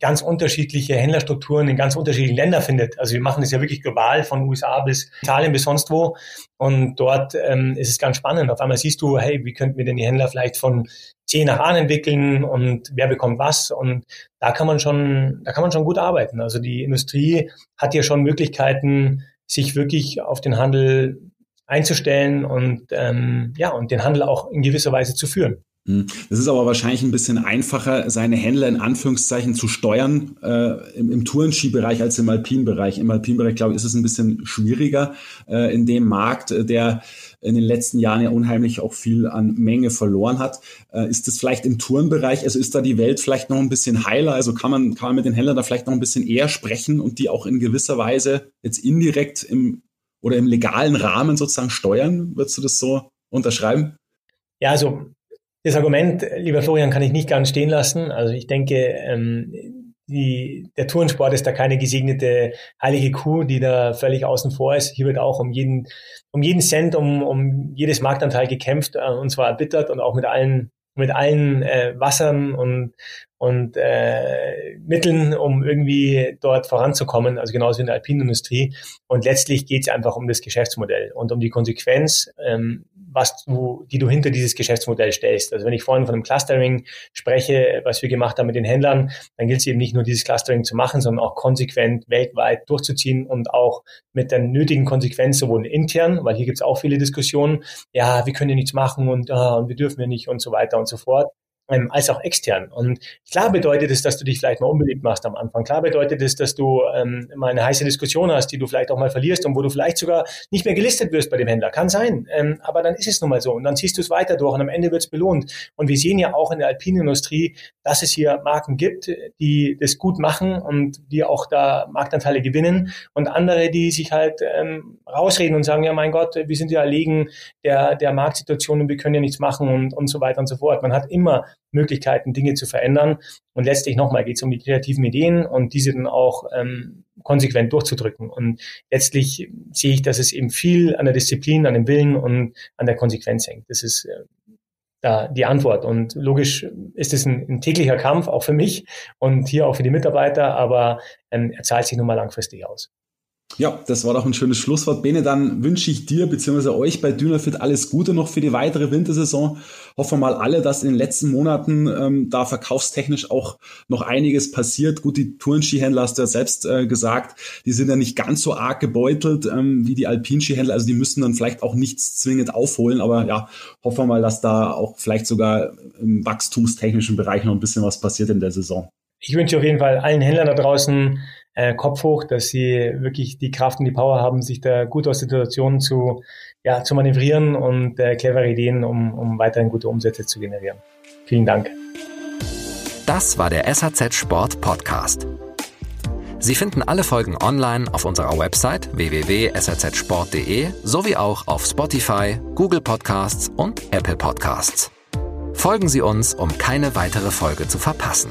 ganz 0.00 0.22
unterschiedliche 0.22 0.96
Händlerstrukturen 0.96 1.68
in 1.68 1.76
ganz 1.76 1.94
unterschiedlichen 1.94 2.34
Ländern 2.34 2.62
findet. 2.62 2.98
Also 2.98 3.12
wir 3.12 3.20
machen 3.20 3.42
das 3.42 3.52
ja 3.52 3.60
wirklich 3.60 3.80
global 3.80 4.24
von 4.24 4.42
USA 4.48 4.80
bis 4.80 5.08
Italien 5.22 5.52
bis 5.52 5.62
sonst 5.62 5.88
wo. 5.88 6.16
Und 6.58 6.96
dort 6.96 7.36
ähm, 7.36 7.76
ist 7.76 7.90
es 7.90 7.98
ganz 7.98 8.16
spannend. 8.16 8.50
Auf 8.50 8.60
einmal 8.60 8.76
siehst 8.76 9.00
du, 9.00 9.16
hey, 9.16 9.44
wie 9.44 9.52
könnten 9.52 9.78
wir 9.78 9.84
denn 9.84 9.98
die 9.98 10.06
Händler 10.06 10.26
vielleicht 10.26 10.56
von 10.56 10.88
C 11.28 11.44
nach 11.44 11.60
A 11.60 11.78
entwickeln 11.78 12.42
und 12.42 12.90
wer 12.92 13.06
bekommt 13.06 13.38
was? 13.38 13.70
Und 13.70 14.04
da 14.40 14.50
kann 14.50 14.66
man 14.66 14.80
schon, 14.80 15.42
da 15.44 15.52
kann 15.52 15.62
man 15.62 15.70
schon 15.70 15.84
gut 15.84 15.98
arbeiten. 15.98 16.40
Also 16.40 16.58
die 16.58 16.82
Industrie 16.82 17.52
hat 17.78 17.94
ja 17.94 18.02
schon 18.02 18.22
Möglichkeiten, 18.22 19.22
sich 19.50 19.74
wirklich 19.74 20.22
auf 20.22 20.40
den 20.40 20.56
Handel 20.56 21.20
einzustellen 21.66 22.44
und 22.44 22.86
ähm, 22.92 23.52
ja 23.56 23.70
und 23.70 23.90
den 23.90 24.04
Handel 24.04 24.22
auch 24.22 24.50
in 24.50 24.62
gewisser 24.62 24.92
Weise 24.92 25.14
zu 25.14 25.26
führen. 25.26 25.64
Hm. 25.90 26.06
Es 26.28 26.38
ist 26.38 26.46
aber 26.46 26.66
wahrscheinlich 26.66 27.02
ein 27.02 27.10
bisschen 27.10 27.38
einfacher, 27.38 28.08
seine 28.10 28.36
Händler 28.36 28.68
in 28.68 28.76
Anführungszeichen 28.76 29.54
zu 29.54 29.66
steuern 29.66 30.36
äh, 30.40 30.96
im, 30.96 31.10
im 31.10 31.24
Tourenski-Bereich 31.24 32.00
als 32.00 32.18
im 32.18 32.28
Alpin-Bereich. 32.28 32.98
Im 32.98 33.10
Alpin-Bereich, 33.10 33.56
glaube 33.56 33.72
ich, 33.72 33.76
ist 33.76 33.84
es 33.84 33.94
ein 33.94 34.02
bisschen 34.02 34.46
schwieriger 34.46 35.14
äh, 35.48 35.74
in 35.74 35.86
dem 35.86 36.06
Markt, 36.06 36.52
äh, 36.52 36.64
der 36.64 37.02
in 37.40 37.56
den 37.56 37.64
letzten 37.64 37.98
Jahren 37.98 38.22
ja 38.22 38.30
unheimlich 38.30 38.78
auch 38.78 38.92
viel 38.92 39.26
an 39.26 39.54
Menge 39.54 39.90
verloren 39.90 40.38
hat. 40.38 40.60
Äh, 40.92 41.08
ist 41.08 41.26
das 41.26 41.38
vielleicht 41.38 41.66
im 41.66 41.78
Tourenbereich, 41.78 42.44
also 42.44 42.58
ist 42.58 42.74
da 42.74 42.82
die 42.82 42.98
Welt 42.98 43.18
vielleicht 43.18 43.50
noch 43.50 43.58
ein 43.58 43.68
bisschen 43.68 44.06
heiler? 44.06 44.34
Also 44.34 44.54
kann 44.54 44.70
man, 44.70 44.94
kann 44.94 45.08
man 45.08 45.16
mit 45.16 45.24
den 45.24 45.32
Händlern 45.32 45.56
da 45.56 45.64
vielleicht 45.64 45.86
noch 45.86 45.94
ein 45.94 46.00
bisschen 46.00 46.26
eher 46.26 46.48
sprechen 46.48 47.00
und 47.00 47.18
die 47.18 47.28
auch 47.28 47.46
in 47.46 47.58
gewisser 47.58 47.98
Weise 47.98 48.52
jetzt 48.62 48.78
indirekt 48.78 49.42
im 49.42 49.82
oder 50.22 50.36
im 50.36 50.46
legalen 50.46 50.96
Rahmen 50.96 51.36
sozusagen 51.36 51.70
steuern? 51.70 52.36
Würdest 52.36 52.58
du 52.58 52.62
das 52.62 52.78
so 52.78 53.08
unterschreiben? 53.30 53.96
Ja, 54.60 54.70
also 54.70 55.10
das 55.62 55.76
Argument, 55.76 56.26
lieber 56.36 56.62
Florian, 56.62 56.90
kann 56.90 57.02
ich 57.02 57.12
nicht 57.12 57.28
ganz 57.28 57.50
stehen 57.50 57.68
lassen. 57.68 58.10
Also 58.10 58.32
ich 58.32 58.46
denke, 58.46 58.76
ähm, 58.76 59.90
die, 60.06 60.70
der 60.76 60.88
Tourensport 60.88 61.32
ist 61.34 61.46
da 61.46 61.52
keine 61.52 61.78
gesegnete 61.78 62.52
heilige 62.82 63.12
Kuh, 63.12 63.44
die 63.44 63.60
da 63.60 63.92
völlig 63.92 64.24
außen 64.24 64.50
vor 64.50 64.74
ist. 64.74 64.94
Hier 64.94 65.06
wird 65.06 65.18
auch 65.18 65.38
um 65.38 65.52
jeden, 65.52 65.86
um 66.32 66.42
jeden 66.42 66.60
Cent, 66.60 66.96
um, 66.96 67.22
um 67.22 67.72
jedes 67.74 68.00
Marktanteil 68.00 68.48
gekämpft 68.48 68.96
äh, 68.96 69.10
und 69.10 69.30
zwar 69.30 69.48
erbittert 69.48 69.90
und 69.90 70.00
auch 70.00 70.14
mit 70.14 70.24
allen 70.24 70.72
mit 70.96 71.10
allen 71.10 71.62
äh, 71.62 71.94
Wassern 71.98 72.52
und, 72.52 72.94
und 73.40 73.74
äh, 73.78 74.76
Mitteln, 74.86 75.32
um 75.32 75.64
irgendwie 75.64 76.36
dort 76.42 76.66
voranzukommen, 76.66 77.38
also 77.38 77.54
genauso 77.54 77.78
wie 77.78 77.82
in 77.82 77.86
der 77.86 77.94
Alpinindustrie. 77.94 78.74
Und 79.06 79.24
letztlich 79.24 79.64
geht 79.64 79.86
es 79.86 79.88
einfach 79.88 80.16
um 80.16 80.28
das 80.28 80.42
Geschäftsmodell 80.42 81.10
und 81.14 81.32
um 81.32 81.40
die 81.40 81.48
Konsequenz, 81.48 82.30
ähm, 82.44 82.84
was 83.10 83.42
du, 83.46 83.86
die 83.90 83.98
du 83.98 84.10
hinter 84.10 84.28
dieses 84.28 84.54
Geschäftsmodell 84.54 85.10
stellst. 85.12 85.54
Also 85.54 85.64
wenn 85.64 85.72
ich 85.72 85.82
vorhin 85.82 86.04
von 86.04 86.16
einem 86.16 86.22
Clustering 86.22 86.84
spreche, 87.14 87.80
was 87.82 88.02
wir 88.02 88.10
gemacht 88.10 88.38
haben 88.38 88.46
mit 88.46 88.56
den 88.56 88.66
Händlern, 88.66 89.10
dann 89.38 89.48
gilt 89.48 89.60
es 89.60 89.66
eben 89.66 89.78
nicht 89.78 89.94
nur 89.94 90.02
dieses 90.02 90.24
Clustering 90.24 90.62
zu 90.62 90.76
machen, 90.76 91.00
sondern 91.00 91.24
auch 91.24 91.34
konsequent 91.34 92.04
weltweit 92.08 92.68
durchzuziehen 92.68 93.26
und 93.26 93.54
auch 93.54 93.84
mit 94.12 94.32
der 94.32 94.40
nötigen 94.40 94.84
Konsequenz 94.84 95.38
sowohl 95.38 95.66
intern, 95.66 96.20
weil 96.24 96.36
hier 96.36 96.44
gibt 96.44 96.58
es 96.58 96.62
auch 96.62 96.78
viele 96.78 96.98
Diskussionen, 96.98 97.64
ja, 97.94 98.26
wir 98.26 98.34
können 98.34 98.50
ja 98.50 98.56
nichts 98.56 98.74
machen 98.74 99.08
und, 99.08 99.30
ah, 99.30 99.54
und 99.54 99.68
wir 99.68 99.76
dürfen 99.76 100.02
ja 100.02 100.06
nicht 100.06 100.28
und 100.28 100.42
so 100.42 100.52
weiter 100.52 100.76
und 100.76 100.86
so 100.86 100.98
fort 100.98 101.32
ähm, 101.70 101.90
als 101.90 102.10
auch 102.10 102.20
extern. 102.20 102.68
Und 102.70 103.00
klar 103.30 103.50
bedeutet 103.50 103.90
es, 103.90 104.02
dass 104.02 104.18
du 104.18 104.24
dich 104.24 104.38
vielleicht 104.38 104.60
mal 104.60 104.66
unbeliebt 104.66 105.02
machst 105.02 105.24
am 105.24 105.36
Anfang. 105.36 105.64
Klar 105.64 105.82
bedeutet 105.82 106.20
es, 106.22 106.34
dass 106.34 106.54
du 106.54 106.82
ähm, 106.94 107.30
mal 107.36 107.50
eine 107.50 107.64
heiße 107.64 107.84
Diskussion 107.84 108.30
hast, 108.30 108.48
die 108.48 108.58
du 108.58 108.66
vielleicht 108.66 108.90
auch 108.90 108.98
mal 108.98 109.10
verlierst 109.10 109.46
und 109.46 109.54
wo 109.54 109.62
du 109.62 109.70
vielleicht 109.70 109.98
sogar 109.98 110.24
nicht 110.50 110.64
mehr 110.64 110.74
gelistet 110.74 111.12
wirst 111.12 111.30
bei 111.30 111.36
dem 111.36 111.48
Händler. 111.48 111.70
Kann 111.70 111.88
sein. 111.88 112.26
Ähm, 112.32 112.58
aber 112.62 112.82
dann 112.82 112.94
ist 112.94 113.06
es 113.06 113.20
nun 113.20 113.30
mal 113.30 113.40
so. 113.40 113.52
Und 113.52 113.64
dann 113.64 113.76
ziehst 113.76 113.96
du 113.96 114.02
es 114.02 114.10
weiter 114.10 114.36
durch 114.36 114.54
und 114.54 114.60
am 114.60 114.68
Ende 114.68 114.90
wird 114.90 115.02
es 115.02 115.08
belohnt. 115.08 115.70
Und 115.76 115.88
wir 115.88 115.96
sehen 115.96 116.18
ja 116.18 116.34
auch 116.34 116.50
in 116.50 116.58
der 116.58 116.68
Alpinindustrie, 116.68 117.56
dass 117.82 118.02
es 118.02 118.10
hier 118.10 118.40
Marken 118.44 118.76
gibt, 118.76 119.10
die 119.40 119.76
das 119.80 119.98
gut 119.98 120.18
machen 120.18 120.60
und 120.60 121.00
die 121.10 121.24
auch 121.24 121.46
da 121.46 121.88
Marktanteile 121.92 122.42
gewinnen 122.42 122.92
und 123.14 123.28
andere, 123.28 123.70
die 123.70 123.90
sich 123.90 124.12
halt 124.12 124.40
ähm, 124.42 124.98
rausreden 125.06 125.56
und 125.56 125.62
sagen, 125.62 125.84
ja 125.84 125.92
mein 125.92 126.12
Gott, 126.12 126.34
wir 126.36 126.56
sind 126.56 126.70
ja 126.70 126.80
erlegen 126.80 127.28
der, 127.64 127.96
der 127.96 128.12
Marktsituation 128.12 128.80
und 128.82 128.88
wir 128.88 128.96
können 128.96 129.14
ja 129.14 129.20
nichts 129.20 129.38
machen 129.38 129.68
und, 129.68 129.94
und 129.94 130.08
so 130.08 130.20
weiter 130.20 130.40
und 130.40 130.46
so 130.46 130.56
fort. 130.56 130.82
Man 130.82 130.92
hat 130.92 131.10
immer 131.10 131.44
Möglichkeiten, 131.72 132.32
Dinge 132.32 132.54
zu 132.54 132.66
verändern. 132.66 133.18
Und 133.54 133.64
letztlich 133.64 133.96
nochmal 133.96 134.24
geht 134.24 134.36
es 134.36 134.42
um 134.42 134.50
die 134.50 134.58
kreativen 134.58 135.04
Ideen 135.04 135.46
und 135.46 135.72
diese 135.72 135.92
dann 135.92 136.06
auch 136.06 136.44
ähm, 136.54 137.04
konsequent 137.22 137.72
durchzudrücken. 137.72 138.28
Und 138.28 138.60
letztlich 138.90 139.50
sehe 139.72 139.94
ich, 139.94 140.02
dass 140.02 140.18
es 140.18 140.32
eben 140.32 140.50
viel 140.50 140.96
an 140.96 141.04
der 141.04 141.14
Disziplin, 141.14 141.66
an 141.66 141.74
dem 141.74 141.86
Willen 141.86 142.16
und 142.16 142.56
an 142.76 142.86
der 142.86 142.96
Konsequenz 142.96 143.46
hängt. 143.46 143.68
Das 143.68 143.82
ist 143.82 144.04
äh, 144.04 144.24
da 145.00 145.28
die 145.28 145.46
Antwort. 145.46 145.84
Und 145.84 146.14
logisch 146.14 146.66
ist 146.94 147.14
es 147.14 147.26
ein, 147.26 147.46
ein, 147.48 147.60
täglicher 147.60 147.96
Kampf, 147.96 148.28
auch 148.28 148.42
für 148.42 148.52
mich 148.52 148.86
und 149.18 149.48
hier 149.48 149.66
auch 149.66 149.76
für 149.76 149.82
die 149.82 149.90
Mitarbeiter, 149.90 150.54
aber 150.54 151.00
ähm, 151.30 151.52
er 151.52 151.62
zahlt 151.62 151.86
sich 151.86 151.96
nun 151.96 152.06
mal 152.06 152.14
langfristig 152.14 152.66
aus. 152.66 152.90
Ja, 153.58 153.78
das 153.86 154.04
war 154.04 154.14
doch 154.14 154.24
ein 154.24 154.32
schönes 154.32 154.58
Schlusswort. 154.58 155.02
Bene, 155.02 155.22
dann 155.22 155.62
wünsche 155.62 155.90
ich 155.90 156.06
dir 156.06 156.26
bzw. 156.26 156.68
euch 156.68 157.00
bei 157.00 157.12
Dynafit 157.12 157.60
alles 157.60 157.90
Gute 157.90 158.14
noch 158.14 158.28
für 158.28 158.40
die 158.40 158.52
weitere 158.52 158.90
Wintersaison. 158.90 159.58
Hoffen 159.96 160.12
wir 160.12 160.28
mal 160.28 160.34
alle, 160.34 160.62
dass 160.62 160.82
in 160.82 160.90
den 160.90 160.96
letzten 160.96 161.30
Monaten 161.30 161.86
ähm, 161.86 162.30
da 162.30 162.44
verkaufstechnisch 162.44 163.30
auch 163.30 163.58
noch 163.88 164.02
einiges 164.02 164.50
passiert. 164.50 165.02
Gut, 165.02 165.16
die 165.16 165.36
Tourenskihändler 165.36 166.02
hast 166.02 166.16
du 166.16 166.22
ja 166.22 166.26
selbst 166.26 166.64
äh, 166.64 166.86
gesagt, 166.86 167.38
die 167.66 167.72
sind 167.72 167.88
ja 167.88 167.96
nicht 167.96 168.16
ganz 168.16 168.40
so 168.40 168.54
arg 168.54 168.80
gebeutelt 168.80 169.46
ähm, 169.46 169.86
wie 169.86 169.94
die 169.94 170.06
Alpinskihändler. 170.06 170.74
Also 170.74 170.86
die 170.86 170.94
müssen 170.94 171.20
dann 171.20 171.34
vielleicht 171.34 171.62
auch 171.62 171.74
nichts 171.74 172.18
zwingend 172.18 172.54
aufholen. 172.54 173.00
Aber 173.00 173.26
ja, 173.26 173.48
hoffen 173.84 173.98
wir 173.98 174.06
mal, 174.06 174.22
dass 174.22 174.40
da 174.40 174.70
auch 174.72 174.96
vielleicht 174.96 175.26
sogar 175.26 175.72
im 176.00 176.24
wachstumstechnischen 176.24 177.16
Bereich 177.16 177.44
noch 177.44 177.52
ein 177.52 177.60
bisschen 177.60 177.82
was 177.82 178.00
passiert 178.00 178.30
in 178.30 178.40
der 178.40 178.52
Saison. 178.52 178.88
Ich 179.22 179.34
wünsche 179.34 179.58
auf 179.58 179.64
jeden 179.64 179.78
Fall 179.78 179.98
allen 179.98 180.22
Händlern 180.22 180.46
da 180.46 180.54
draußen 180.54 181.18
äh, 181.54 181.74
Kopf 181.74 182.02
hoch, 182.02 182.24
dass 182.24 182.48
sie 182.48 182.92
wirklich 182.98 183.38
die 183.38 183.50
Kraft 183.50 183.78
und 183.78 183.84
die 183.84 183.92
Power 183.92 184.20
haben, 184.20 184.42
sich 184.42 184.60
da 184.60 184.84
gut 184.84 185.06
aus 185.08 185.18
der 185.18 185.28
Situation 185.28 185.80
zu, 185.80 186.22
ja, 186.64 186.84
zu 186.84 186.94
manövrieren 186.94 187.56
und 187.56 187.98
äh, 187.98 188.16
clevere 188.16 188.48
Ideen, 188.48 188.84
um, 188.84 189.18
um 189.18 189.38
weiterhin 189.38 189.68
gute 189.68 189.88
Umsätze 189.88 190.26
zu 190.26 190.40
generieren. 190.40 190.78
Vielen 191.26 191.46
Dank. 191.46 191.70
Das 193.06 193.38
war 193.38 193.50
der 193.50 193.72
SAZ 193.74 194.14
Sport 194.14 194.60
Podcast. 194.60 195.26
Sie 196.38 196.54
finden 196.54 196.82
alle 196.82 197.04
Folgen 197.04 197.36
online 197.42 197.92
auf 197.92 198.06
unserer 198.06 198.38
Website 198.38 198.88
www.sazsport.de 198.96 200.68
sowie 200.82 201.16
auch 201.16 201.46
auf 201.46 201.66
Spotify, 201.66 202.38
Google 202.54 202.80
Podcasts 202.80 203.50
und 203.56 203.92
Apple 203.92 204.16
Podcasts. 204.16 204.90
Folgen 205.52 205.88
Sie 205.88 206.00
uns, 206.00 206.32
um 206.32 206.56
keine 206.56 206.94
weitere 206.94 207.30
Folge 207.30 207.68
zu 207.68 207.78
verpassen. 207.78 208.30